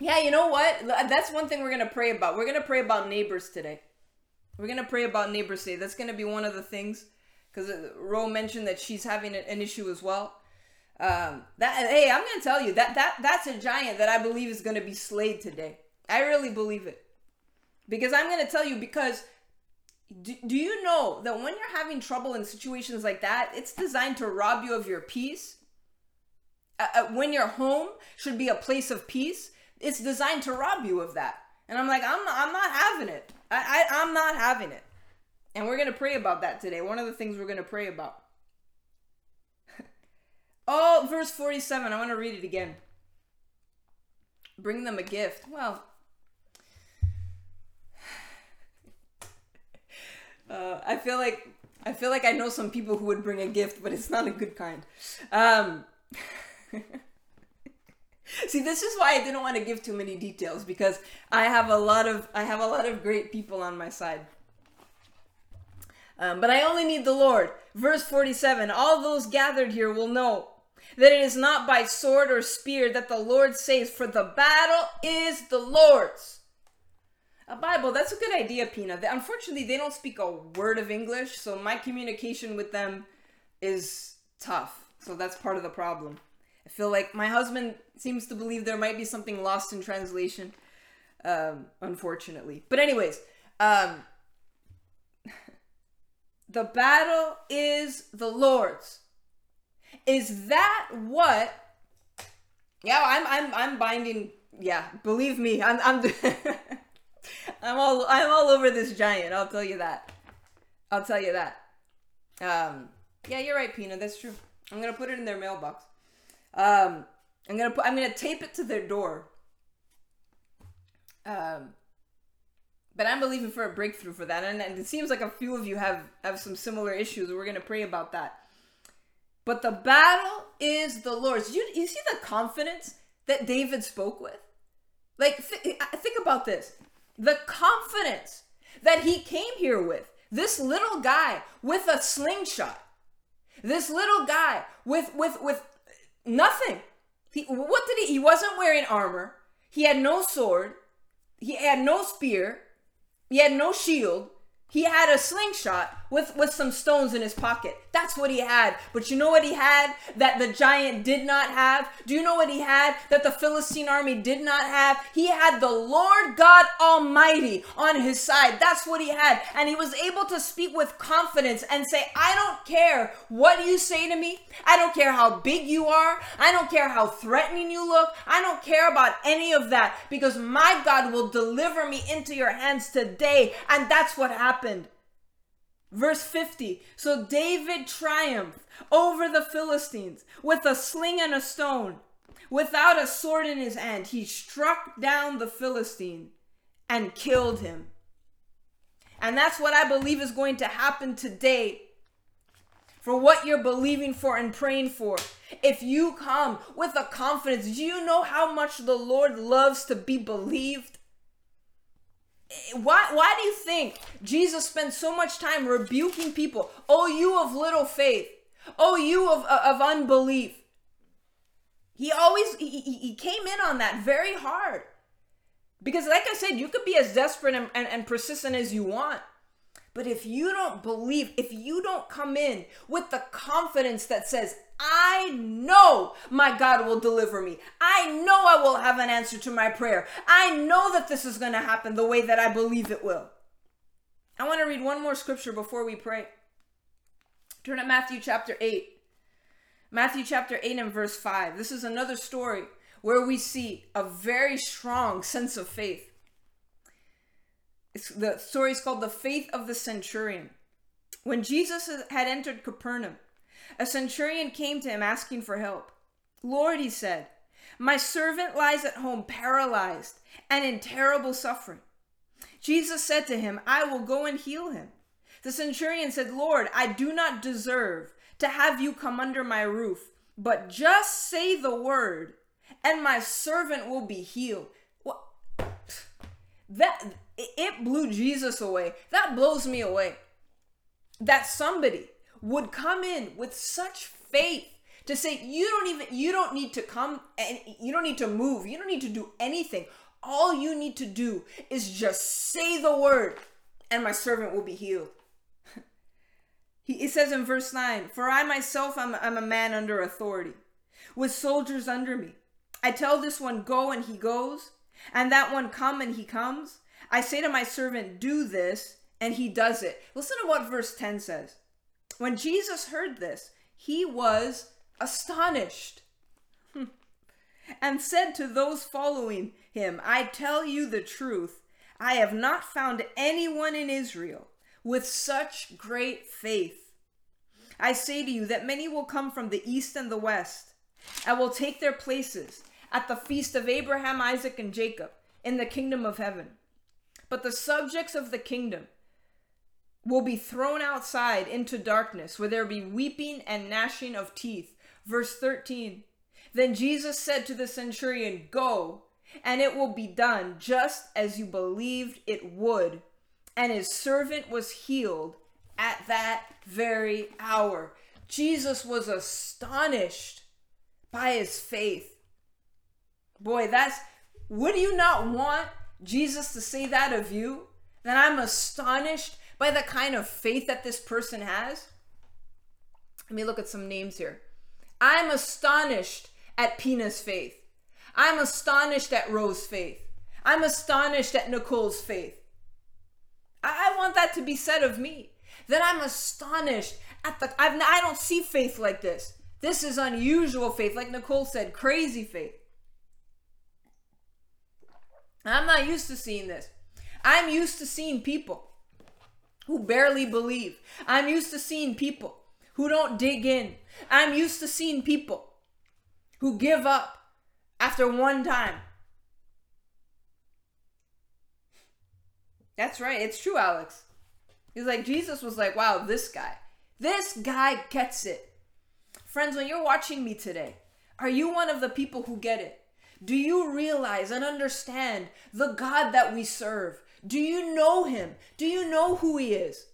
Yeah, 0.00 0.18
you 0.18 0.32
know 0.32 0.48
what? 0.48 0.74
That's 0.88 1.30
one 1.30 1.48
thing 1.48 1.62
we're 1.62 1.70
going 1.70 1.86
to 1.86 1.94
pray 1.94 2.10
about. 2.10 2.36
We're 2.36 2.46
going 2.46 2.60
to 2.60 2.66
pray 2.66 2.80
about 2.80 3.08
neighbors 3.08 3.48
today. 3.50 3.80
We're 4.58 4.66
going 4.66 4.80
to 4.80 4.84
pray 4.84 5.04
about 5.04 5.30
neighbors 5.30 5.62
today. 5.62 5.76
That's 5.76 5.94
going 5.94 6.10
to 6.10 6.16
be 6.16 6.24
one 6.24 6.44
of 6.44 6.54
the 6.54 6.62
things 6.62 7.04
because 7.52 7.70
Ro 7.96 8.26
mentioned 8.26 8.66
that 8.66 8.80
she's 8.80 9.04
having 9.04 9.36
an 9.36 9.62
issue 9.62 9.88
as 9.88 10.02
well. 10.02 10.34
Um, 10.98 11.42
that 11.58 11.86
hey, 11.88 12.10
I'm 12.12 12.22
gonna 12.22 12.42
tell 12.42 12.60
you 12.60 12.72
that 12.74 12.94
that 12.94 13.16
that's 13.20 13.48
a 13.48 13.58
giant 13.58 13.98
that 13.98 14.08
I 14.08 14.22
believe 14.22 14.48
is 14.48 14.60
gonna 14.60 14.80
be 14.80 14.94
slayed 14.94 15.40
today. 15.40 15.78
I 16.08 16.20
really 16.20 16.50
believe 16.50 16.86
it 16.86 17.04
because 17.88 18.12
I'm 18.12 18.30
gonna 18.30 18.48
tell 18.48 18.64
you 18.64 18.76
because 18.76 19.24
do, 20.22 20.36
do 20.46 20.54
you 20.54 20.84
know 20.84 21.20
that 21.24 21.34
when 21.34 21.54
you're 21.54 21.76
having 21.76 21.98
trouble 21.98 22.34
in 22.34 22.44
situations 22.44 23.02
like 23.02 23.22
that, 23.22 23.50
it's 23.54 23.72
designed 23.72 24.18
to 24.18 24.28
rob 24.28 24.62
you 24.62 24.72
of 24.72 24.86
your 24.86 25.00
peace. 25.00 25.56
Uh, 26.78 27.04
when 27.12 27.32
your 27.32 27.46
home 27.46 27.88
should 28.16 28.36
be 28.36 28.48
a 28.48 28.54
place 28.54 28.90
of 28.90 29.06
peace, 29.06 29.52
it's 29.80 30.00
designed 30.00 30.42
to 30.42 30.52
rob 30.52 30.84
you 30.84 31.00
of 31.00 31.14
that. 31.14 31.36
And 31.68 31.78
I'm 31.78 31.86
like, 31.86 32.02
I'm 32.04 32.24
not, 32.24 32.34
I'm 32.36 32.52
not 32.52 32.70
having 32.70 33.08
it. 33.08 33.32
I, 33.50 33.86
I 33.90 34.02
I'm 34.02 34.12
not 34.12 34.36
having 34.36 34.70
it. 34.70 34.82
And 35.54 35.66
we're 35.66 35.78
gonna 35.78 35.92
pray 35.92 36.16
about 36.16 36.42
that 36.42 36.60
today. 36.60 36.80
One 36.80 36.98
of 36.98 37.06
the 37.06 37.12
things 37.12 37.38
we're 37.38 37.46
gonna 37.46 37.62
pray 37.62 37.86
about. 37.86 38.16
oh, 40.68 41.06
verse 41.08 41.30
47. 41.30 41.92
I 41.92 41.96
want 41.96 42.10
to 42.10 42.16
read 42.16 42.34
it 42.34 42.44
again. 42.44 42.74
Bring 44.58 44.84
them 44.84 44.98
a 44.98 45.02
gift. 45.02 45.44
Well, 45.50 45.82
uh, 50.50 50.80
I 50.86 50.96
feel 50.96 51.18
like 51.18 51.48
I 51.86 51.92
feel 51.92 52.10
like 52.10 52.24
I 52.24 52.32
know 52.32 52.48
some 52.48 52.70
people 52.70 52.96
who 52.96 53.04
would 53.06 53.22
bring 53.22 53.40
a 53.40 53.46
gift, 53.46 53.82
but 53.82 53.92
it's 53.92 54.10
not 54.10 54.26
a 54.26 54.30
good 54.30 54.56
kind. 54.56 54.82
Um, 55.30 55.84
See, 58.48 58.62
this 58.62 58.82
is 58.82 58.98
why 58.98 59.14
I 59.14 59.24
didn't 59.24 59.42
want 59.42 59.56
to 59.56 59.64
give 59.64 59.82
too 59.82 59.92
many 59.92 60.16
details 60.16 60.64
because 60.64 60.98
I 61.30 61.44
have 61.44 61.68
a 61.68 61.76
lot 61.76 62.08
of 62.08 62.28
I 62.34 62.44
have 62.44 62.60
a 62.60 62.66
lot 62.66 62.88
of 62.88 63.02
great 63.02 63.30
people 63.30 63.62
on 63.62 63.76
my 63.76 63.88
side. 63.88 64.26
Um, 66.18 66.40
but 66.40 66.50
I 66.50 66.62
only 66.62 66.84
need 66.84 67.04
the 67.04 67.12
Lord. 67.12 67.50
Verse 67.74 68.02
47 68.02 68.70
All 68.70 69.02
those 69.02 69.26
gathered 69.26 69.72
here 69.72 69.92
will 69.92 70.08
know 70.08 70.48
that 70.96 71.12
it 71.12 71.20
is 71.20 71.36
not 71.36 71.66
by 71.66 71.84
sword 71.84 72.30
or 72.30 72.42
spear 72.42 72.92
that 72.92 73.08
the 73.08 73.18
Lord 73.18 73.56
saves, 73.56 73.90
for 73.90 74.06
the 74.06 74.32
battle 74.36 74.88
is 75.02 75.48
the 75.48 75.58
Lord's. 75.58 76.40
A 77.46 77.56
Bible, 77.56 77.92
that's 77.92 78.12
a 78.12 78.16
good 78.16 78.34
idea, 78.34 78.66
Pina. 78.66 78.98
Unfortunately, 79.10 79.64
they 79.64 79.76
don't 79.76 79.92
speak 79.92 80.18
a 80.18 80.30
word 80.30 80.78
of 80.78 80.90
English, 80.90 81.36
so 81.36 81.58
my 81.58 81.76
communication 81.76 82.56
with 82.56 82.72
them 82.72 83.04
is 83.60 84.16
tough. 84.40 84.84
So 85.00 85.14
that's 85.14 85.36
part 85.36 85.56
of 85.56 85.62
the 85.62 85.68
problem. 85.68 86.16
I 86.66 86.70
feel 86.70 86.90
like 86.90 87.14
my 87.14 87.26
husband 87.26 87.74
seems 87.96 88.26
to 88.28 88.34
believe 88.34 88.64
there 88.64 88.78
might 88.78 88.96
be 88.96 89.04
something 89.04 89.42
lost 89.42 89.72
in 89.72 89.82
translation, 89.82 90.52
um, 91.24 91.66
unfortunately. 91.80 92.64
But, 92.68 92.78
anyways, 92.78 93.20
um, 93.60 94.02
the 96.48 96.64
battle 96.64 97.36
is 97.50 98.04
the 98.12 98.28
Lord's. 98.28 99.00
Is 100.06 100.48
that 100.48 100.88
what? 101.06 101.52
Yeah, 102.82 103.02
I'm 103.02 103.26
I'm 103.26 103.54
I'm 103.54 103.78
binding. 103.78 104.30
Yeah, 104.60 104.84
believe 105.02 105.38
me, 105.38 105.62
I'm 105.62 105.80
I'm 105.82 106.04
I'm 107.62 107.78
all 107.78 108.04
I'm 108.08 108.30
all 108.30 108.48
over 108.48 108.70
this 108.70 108.96
giant. 108.96 109.32
I'll 109.32 109.48
tell 109.48 109.64
you 109.64 109.78
that. 109.78 110.12
I'll 110.90 111.04
tell 111.04 111.20
you 111.20 111.32
that. 111.32 111.56
Um, 112.40 112.88
yeah, 113.28 113.38
you're 113.38 113.56
right, 113.56 113.74
Pina. 113.74 113.96
That's 113.96 114.20
true. 114.20 114.34
I'm 114.70 114.80
gonna 114.80 114.92
put 114.92 115.10
it 115.10 115.18
in 115.18 115.24
their 115.24 115.38
mailbox. 115.38 115.84
Um, 116.56 117.04
I'm 117.48 117.56
gonna 117.56 117.70
put 117.70 117.84
I'm 117.84 117.94
gonna 117.94 118.14
tape 118.14 118.42
it 118.42 118.54
to 118.54 118.64
their 118.64 118.86
door. 118.86 119.28
Um, 121.26 121.70
but 122.96 123.06
I'm 123.06 123.20
believing 123.20 123.50
for 123.50 123.64
a 123.64 123.74
breakthrough 123.74 124.12
for 124.12 124.24
that, 124.24 124.44
and, 124.44 124.60
and 124.60 124.78
it 124.78 124.86
seems 124.86 125.10
like 125.10 125.20
a 125.20 125.30
few 125.30 125.56
of 125.56 125.66
you 125.66 125.76
have 125.76 126.02
have 126.22 126.38
some 126.38 126.56
similar 126.56 126.92
issues. 126.92 127.30
We're 127.30 127.46
gonna 127.46 127.60
pray 127.60 127.82
about 127.82 128.12
that. 128.12 128.38
But 129.44 129.62
the 129.62 129.72
battle 129.72 130.44
is 130.60 131.02
the 131.02 131.14
Lord's. 131.14 131.54
You 131.54 131.68
you 131.74 131.86
see 131.86 132.00
the 132.10 132.18
confidence 132.18 132.94
that 133.26 133.46
David 133.46 133.84
spoke 133.84 134.20
with. 134.20 134.38
Like 135.18 135.36
th- 135.36 135.78
think 135.96 136.20
about 136.20 136.44
this, 136.44 136.76
the 137.18 137.38
confidence 137.46 138.44
that 138.82 139.02
he 139.02 139.20
came 139.20 139.52
here 139.58 139.82
with. 139.82 140.10
This 140.30 140.58
little 140.58 141.00
guy 141.00 141.42
with 141.62 141.86
a 141.88 142.02
slingshot. 142.02 142.80
This 143.62 143.88
little 143.88 144.26
guy 144.26 144.64
with 144.84 145.14
with 145.14 145.38
with 145.40 145.62
nothing. 146.24 146.80
He, 147.32 147.44
what 147.44 147.82
did 147.86 147.98
he? 147.98 148.06
He 148.06 148.18
wasn't 148.18 148.58
wearing 148.58 148.84
armor. 148.84 149.34
He 149.70 149.84
had 149.84 149.98
no 149.98 150.22
sword. 150.22 150.74
He 151.38 151.56
had 151.56 151.80
no 151.80 152.04
spear. 152.04 152.60
He 153.28 153.38
had 153.38 153.52
no 153.52 153.72
shield. 153.72 154.28
He 154.70 154.84
had 154.84 155.12
a 155.12 155.18
slingshot 155.18 155.96
with, 156.14 156.36
with 156.36 156.50
some 156.50 156.70
stones 156.70 157.12
in 157.12 157.22
his 157.22 157.34
pocket. 157.34 157.76
That's 157.90 158.16
what 158.16 158.30
he 158.30 158.38
had. 158.38 158.76
But 158.92 159.10
you 159.10 159.16
know 159.16 159.30
what 159.30 159.42
he 159.42 159.54
had 159.54 159.94
that 160.16 160.38
the 160.38 160.52
giant 160.52 161.04
did 161.04 161.26
not 161.26 161.50
have? 161.50 161.88
Do 162.06 162.14
you 162.14 162.22
know 162.22 162.36
what 162.36 162.48
he 162.48 162.60
had 162.60 162.94
that 163.10 163.24
the 163.24 163.32
Philistine 163.32 163.88
army 163.88 164.14
did 164.14 164.40
not 164.40 164.62
have? 164.62 164.96
He 165.12 165.26
had 165.26 165.58
the 165.58 165.72
Lord 165.72 166.36
God 166.36 166.66
Almighty 166.80 167.64
on 167.76 168.00
his 168.00 168.20
side. 168.20 168.60
That's 168.60 168.86
what 168.86 169.00
he 169.00 169.08
had. 169.08 169.42
And 169.56 169.68
he 169.68 169.74
was 169.74 169.92
able 169.94 170.24
to 170.26 170.38
speak 170.38 170.74
with 170.74 170.98
confidence 170.98 171.64
and 171.68 171.84
say, 171.84 172.06
I 172.14 172.34
don't 172.36 172.64
care 172.64 173.12
what 173.28 173.66
you 173.66 173.76
say 173.76 174.08
to 174.08 174.14
me. 174.14 174.38
I 174.64 174.76
don't 174.76 174.94
care 174.94 175.12
how 175.12 175.40
big 175.40 175.66
you 175.66 175.86
are. 175.86 176.20
I 176.38 176.52
don't 176.52 176.70
care 176.70 176.88
how 176.88 177.08
threatening 177.08 177.72
you 177.72 177.88
look. 177.88 178.10
I 178.24 178.40
don't 178.40 178.62
care 178.62 178.88
about 178.88 179.16
any 179.24 179.52
of 179.52 179.70
that 179.70 179.96
because 180.10 180.38
my 180.38 180.80
God 180.84 181.12
will 181.12 181.26
deliver 181.26 181.88
me 181.88 182.04
into 182.08 182.36
your 182.36 182.52
hands 182.52 182.90
today. 182.90 183.54
And 183.68 183.90
that's 183.90 184.16
what 184.16 184.30
happened. 184.30 184.86
Verse 185.94 186.24
50 186.24 186.82
So 186.96 187.24
David 187.24 187.86
triumphed 187.86 188.58
over 188.90 189.28
the 189.28 189.42
Philistines 189.42 190.24
with 190.42 190.66
a 190.66 190.74
sling 190.74 191.20
and 191.20 191.32
a 191.32 191.40
stone. 191.40 192.00
Without 192.50 193.00
a 193.00 193.06
sword 193.06 193.46
in 193.46 193.58
his 193.58 193.76
hand, 193.76 194.08
he 194.08 194.24
struck 194.24 195.00
down 195.00 195.38
the 195.38 195.46
Philistine 195.46 196.30
and 196.90 197.14
killed 197.14 197.60
him. 197.60 197.86
And 199.22 199.36
that's 199.38 199.60
what 199.60 199.72
I 199.72 199.88
believe 199.88 200.20
is 200.20 200.32
going 200.32 200.56
to 200.56 200.66
happen 200.66 201.14
today 201.14 201.82
for 203.00 203.16
what 203.16 203.46
you're 203.46 203.62
believing 203.62 204.14
for 204.14 204.36
and 204.36 204.52
praying 204.52 204.90
for. 204.90 205.16
If 205.62 205.82
you 205.82 206.14
come 206.14 206.58
with 206.74 206.96
a 206.96 207.04
confidence, 207.04 207.66
do 207.66 207.84
you 207.84 208.04
know 208.04 208.22
how 208.22 208.52
much 208.52 208.78
the 208.78 208.96
Lord 208.96 209.38
loves 209.38 209.84
to 209.84 209.94
be 209.94 210.18
believed? 210.18 210.98
Why 212.74 213.08
why 213.12 213.34
do 213.38 213.46
you 213.46 213.54
think 213.54 213.98
Jesus 214.22 214.66
spent 214.66 214.92
so 214.92 215.14
much 215.14 215.38
time 215.38 215.66
rebuking 215.66 216.32
people? 216.32 216.70
Oh, 216.88 217.06
you 217.06 217.38
of 217.40 217.54
little 217.54 217.84
faith. 217.84 218.28
Oh, 218.78 218.96
you 218.96 219.30
of 219.30 219.44
of 219.44 219.80
unbelief. 219.80 220.54
He 221.94 222.10
always 222.10 222.56
he, 222.56 222.80
he 222.80 223.14
came 223.14 223.46
in 223.46 223.60
on 223.60 223.78
that 223.78 224.02
very 224.04 224.34
hard. 224.34 224.82
Because 225.82 226.08
like 226.08 226.24
I 226.28 226.34
said, 226.34 226.58
you 226.58 226.68
could 226.68 226.84
be 226.84 226.96
as 226.96 227.14
desperate 227.14 227.54
and, 227.54 227.70
and, 227.74 227.86
and 227.86 228.06
persistent 228.06 228.56
as 228.56 228.72
you 228.72 228.82
want. 228.82 229.20
But 229.92 230.06
if 230.08 230.26
you 230.26 230.50
don't 230.50 230.82
believe, 230.82 231.32
if 231.36 231.52
you 231.52 231.80
don't 231.82 232.08
come 232.08 232.36
in 232.36 232.64
with 232.88 233.10
the 233.10 233.22
confidence 233.30 234.06
that 234.06 234.26
says, 234.26 234.56
I 234.78 235.30
know 235.30 236.14
my 236.30 236.56
God 236.58 236.86
will 236.86 236.98
deliver 236.98 237.40
me. 237.40 237.58
I 237.80 238.10
know 238.10 238.44
I 238.46 238.60
will 238.62 238.76
have 238.76 238.98
an 238.98 239.08
answer 239.08 239.38
to 239.38 239.50
my 239.50 239.70
prayer. 239.70 240.06
I 240.26 240.56
know 240.56 240.92
that 240.92 241.08
this 241.08 241.24
is 241.24 241.38
going 241.38 241.52
to 241.52 241.58
happen 241.58 241.94
the 241.94 242.06
way 242.06 242.22
that 242.22 242.38
I 242.38 242.52
believe 242.52 242.90
it 242.90 243.04
will. 243.04 243.30
I 244.38 244.46
want 244.48 244.60
to 244.60 244.66
read 244.66 244.82
one 244.82 245.02
more 245.02 245.14
scripture 245.14 245.52
before 245.52 245.84
we 245.84 245.94
pray. 245.94 246.26
Turn 247.62 247.78
to 247.78 247.84
Matthew 247.84 248.20
chapter 248.20 248.56
8. 248.60 248.88
Matthew 249.90 250.24
chapter 250.24 250.58
8 250.62 250.78
and 250.78 250.92
verse 250.92 251.16
5. 251.16 251.56
This 251.56 251.70
is 251.70 251.84
another 251.84 252.16
story 252.16 252.64
where 253.00 253.24
we 253.24 253.38
see 253.38 253.84
a 253.94 254.02
very 254.02 254.56
strong 254.56 255.22
sense 255.22 255.56
of 255.56 255.68
faith. 255.68 256.10
It's, 257.94 258.08
the 258.08 258.38
story 258.38 258.72
is 258.72 258.80
called 258.80 259.00
The 259.00 259.08
Faith 259.08 259.48
of 259.52 259.68
the 259.68 259.74
Centurion. 259.74 260.50
When 261.22 261.44
Jesus 261.44 261.88
had 262.10 262.26
entered 262.26 262.64
Capernaum, 262.64 263.16
a 263.78 263.86
centurion 263.86 264.50
came 264.50 264.80
to 264.80 264.88
him 264.88 265.02
asking 265.02 265.42
for 265.42 265.58
help. 265.58 265.90
Lord, 266.42 266.80
he 266.80 266.90
said, 266.90 267.26
my 267.78 267.96
servant 267.96 268.56
lies 268.56 268.84
at 268.84 268.96
home 268.96 269.24
paralyzed 269.24 270.20
and 270.48 270.64
in 270.64 270.80
terrible 270.80 271.34
suffering. 271.34 271.80
Jesus 272.60 273.02
said 273.02 273.26
to 273.26 273.38
him, 273.38 273.60
I 273.66 273.84
will 273.84 274.00
go 274.00 274.26
and 274.26 274.38
heal 274.38 274.70
him. 274.70 274.88
The 275.42 275.52
centurion 275.52 276.12
said, 276.12 276.32
Lord, 276.32 276.68
I 276.74 276.92
do 276.92 277.12
not 277.12 277.42
deserve 277.42 278.12
to 278.38 278.48
have 278.48 278.80
you 278.80 278.92
come 278.92 279.20
under 279.20 279.44
my 279.44 279.62
roof, 279.62 280.10
but 280.38 280.68
just 280.68 281.28
say 281.28 281.60
the 281.60 281.74
word, 281.74 282.34
and 282.82 283.02
my 283.02 283.20
servant 283.20 283.88
will 283.88 284.06
be 284.06 284.22
healed. 284.22 284.68
That 286.68 287.14
it 287.36 287.84
blew 287.84 288.10
Jesus 288.10 288.60
away. 288.60 288.94
That 289.10 289.36
blows 289.36 289.66
me 289.66 289.80
away. 289.82 290.16
That 291.20 291.46
somebody 291.46 292.08
would 292.44 292.70
come 292.70 293.02
in 293.02 293.32
with 293.36 293.54
such 293.54 294.04
faith 294.04 294.66
to 295.06 295.16
say 295.16 295.40
you 295.42 295.66
don't 295.66 295.88
even 295.88 296.06
you 296.10 296.30
don't 296.30 296.54
need 296.54 296.74
to 296.74 296.82
come 296.82 297.20
and 297.38 297.58
you 297.80 297.90
don't 297.92 298.02
need 298.02 298.18
to 298.18 298.26
move. 298.26 298.66
You 298.66 298.76
don't 298.76 298.86
need 298.86 299.00
to 299.00 299.08
do 299.08 299.30
anything. 299.40 299.86
All 300.22 300.54
you 300.54 300.78
need 300.78 300.96
to 300.98 301.06
do 301.06 301.44
is 301.70 301.90
just 301.90 302.50
say 302.50 302.80
the 302.80 302.96
word 302.96 303.38
and 303.90 304.04
my 304.04 304.12
servant 304.12 304.54
will 304.54 304.62
be 304.62 304.74
healed. 304.74 305.08
he, 306.84 307.04
it 307.04 307.10
says 307.10 307.32
in 307.32 307.44
verse 307.44 307.72
9, 307.72 308.08
For 308.08 308.28
I 308.28 308.42
myself 308.44 308.98
am 308.98 309.16
I'm 309.20 309.38
a 309.38 309.42
man 309.42 309.72
under 309.72 310.00
authority, 310.00 310.54
with 311.14 311.30
soldiers 311.30 311.88
under 311.88 312.16
me. 312.16 312.34
I 312.82 312.90
tell 312.90 313.20
this 313.20 313.40
one, 313.40 313.62
Go, 313.62 313.92
and 313.92 314.04
he 314.04 314.16
goes, 314.16 314.72
and 315.12 315.30
that 315.32 315.52
one, 315.52 315.68
Come, 315.70 316.00
and 316.00 316.14
he 316.14 316.24
comes. 316.24 316.78
I 317.10 317.20
say 317.20 317.40
to 317.40 317.48
my 317.48 317.62
servant, 317.62 318.20
Do 318.20 318.48
this, 318.48 318.96
and 319.20 319.34
he 319.34 319.48
does 319.48 319.82
it. 319.82 320.02
Listen 320.14 320.36
to 320.42 320.48
what 320.48 320.70
verse 320.70 320.94
10 320.94 321.20
says. 321.20 321.56
When 322.18 322.36
Jesus 322.36 322.88
heard 322.88 323.18
this, 323.18 323.50
he 323.76 324.04
was 324.04 324.70
astonished 325.00 326.02
and 327.80 328.00
said 328.00 328.32
to 328.32 328.46
those 328.46 328.84
following 328.84 329.52
him, 329.72 330.00
I 330.04 330.24
tell 330.24 330.64
you 330.64 330.88
the 330.88 331.02
truth, 331.02 331.60
I 331.98 332.14
have 332.14 332.32
not 332.32 332.64
found 332.64 333.04
anyone 333.16 333.74
in 333.74 333.90
Israel 333.90 334.48
with 334.82 335.06
such 335.06 335.76
great 335.78 336.26
faith. 336.26 336.92
I 337.80 337.92
say 337.92 338.24
to 338.24 338.30
you 338.30 338.46
that 338.46 338.66
many 338.66 338.86
will 338.86 339.04
come 339.04 339.30
from 339.30 339.48
the 339.48 339.62
east 339.64 339.96
and 339.96 340.10
the 340.10 340.16
west 340.18 340.74
and 341.26 341.38
will 341.38 341.50
take 341.50 341.80
their 341.80 341.92
places 341.92 342.62
at 342.92 343.08
the 343.08 343.16
feast 343.16 343.54
of 343.54 343.68
Abraham, 343.68 344.20
Isaac, 344.20 344.58
and 344.58 344.72
Jacob 344.72 345.10
in 345.42 345.56
the 345.56 345.66
kingdom 345.66 346.06
of 346.06 346.18
heaven. 346.18 346.52
But 347.28 347.42
the 347.42 347.52
subjects 347.52 348.14
of 348.14 348.30
the 348.30 348.38
kingdom 348.38 348.86
will 350.06 350.22
be 350.22 350.36
thrown 350.36 350.82
outside 350.82 351.48
into 351.48 351.78
darkness, 351.78 352.38
where 352.38 352.48
there 352.48 352.64
be 352.64 352.82
weeping 352.82 353.42
and 353.42 353.70
gnashing 353.70 354.14
of 354.14 354.34
teeth. 354.34 354.74
Verse 355.06 355.36
13 355.38 356.04
Then 356.52 356.74
Jesus 356.74 357.18
said 357.18 357.46
to 357.46 357.54
the 357.54 357.66
centurion, 357.66 358.48
Go, 358.50 359.04
and 359.42 359.60
it 359.60 359.76
will 359.76 359.92
be 359.92 360.06
done 360.06 360.56
just 360.58 361.06
as 361.16 361.38
you 361.38 361.46
believed 361.46 362.20
it 362.26 362.52
would. 362.52 363.02
And 363.56 363.72
his 363.72 363.92
servant 363.92 364.50
was 364.50 364.70
healed 364.70 365.36
at 365.78 366.04
that 366.06 366.44
very 366.66 367.28
hour. 367.38 367.94
Jesus 368.28 368.84
was 368.84 369.08
astonished 369.08 370.42
by 371.10 371.32
his 371.32 371.58
faith. 371.60 372.16
Boy, 373.40 373.68
that's, 373.68 373.98
would 374.48 374.76
you 374.76 374.96
not 374.96 375.28
want 375.28 375.68
Jesus 376.02 376.52
to 376.52 376.60
say 376.60 376.86
that 376.86 377.12
of 377.12 377.30
you? 377.30 377.68
That 378.02 378.16
I'm 378.16 378.38
astonished 378.38 379.36
by 379.58 379.70
the 379.70 379.82
kind 379.82 380.14
of 380.14 380.28
faith 380.28 380.66
that 380.66 380.84
this 380.84 381.00
person 381.00 381.40
has? 381.40 381.88
Let 383.28 383.36
me 383.36 383.44
look 383.44 383.58
at 383.58 383.68
some 383.68 383.88
names 383.88 384.18
here. 384.18 384.40
I'm 385.00 385.30
astonished 385.30 386.28
at 386.56 386.78
Pina's 386.78 387.20
faith. 387.20 387.56
I'm 388.14 388.38
astonished 388.38 389.12
at 389.12 389.30
Rose's 389.30 389.66
faith. 389.66 390.00
I'm 390.44 390.62
astonished 390.62 391.34
at 391.34 391.50
Nicole's 391.50 392.00
faith. 392.00 392.40
I, 393.62 393.92
I 393.92 393.98
want 393.98 394.14
that 394.14 394.34
to 394.34 394.42
be 394.42 394.56
said 394.56 394.82
of 394.82 394.98
me. 394.98 395.30
That 395.68 395.82
I'm 395.82 396.02
astonished 396.02 396.96
at 397.24 397.40
the. 397.40 397.50
I've, 397.60 397.80
I 397.80 398.00
don't 398.00 398.18
see 398.18 398.42
faith 398.42 398.78
like 398.78 399.00
this. 399.00 399.34
This 399.60 399.82
is 399.82 399.96
unusual 399.96 400.70
faith, 400.70 400.94
like 400.94 401.10
Nicole 401.10 401.46
said, 401.46 401.72
crazy 401.72 402.24
faith. 402.24 402.52
I'm 405.46 405.66
not 405.66 405.86
used 405.86 406.06
to 406.08 406.16
seeing 406.16 406.48
this. 406.48 406.68
I'm 407.24 407.48
used 407.48 407.78
to 407.78 407.86
seeing 407.86 408.20
people 408.20 408.68
who 409.66 409.78
barely 409.80 410.26
believe. 410.26 410.78
I'm 411.06 411.28
used 411.28 411.50
to 411.50 411.58
seeing 411.58 411.94
people 411.94 412.36
who 412.74 412.88
don't 412.88 413.18
dig 413.18 413.46
in. 413.46 413.76
I'm 414.10 414.34
used 414.34 414.60
to 414.60 414.68
seeing 414.68 415.02
people 415.02 415.52
who 416.40 416.58
give 416.58 416.86
up 416.86 417.18
after 417.80 418.10
one 418.10 418.44
time. 418.44 418.74
That's 422.76 423.00
right. 423.00 423.20
It's 423.20 423.42
true, 423.42 423.56
Alex. 423.56 424.02
He's 424.74 424.84
like, 424.84 425.04
Jesus 425.04 425.42
was 425.42 425.56
like, 425.56 425.76
wow, 425.76 426.04
this 426.04 426.28
guy. 426.28 426.58
This 426.98 427.36
guy 427.36 427.84
gets 427.90 428.26
it. 428.26 428.52
Friends, 429.24 429.56
when 429.56 429.68
you're 429.68 429.84
watching 429.84 430.24
me 430.24 430.34
today, 430.34 430.76
are 431.18 431.28
you 431.28 431.52
one 431.52 431.70
of 431.70 431.80
the 431.80 431.88
people 431.88 432.22
who 432.22 432.36
get 432.36 432.60
it? 432.60 432.80
Do 433.24 433.36
you 433.36 433.72
realize 433.72 434.30
and 434.30 434.44
understand 434.44 435.28
the 435.52 435.68
God 435.68 436.10
that 436.10 436.34
we 436.34 436.44
serve? 436.44 437.00
Do 437.26 437.38
you 437.38 437.74
know 437.74 438.04
him? 438.04 438.34
Do 438.56 438.66
you 438.66 438.90
know 438.90 439.16
who 439.16 439.36
he 439.38 439.54
is? 439.54 439.86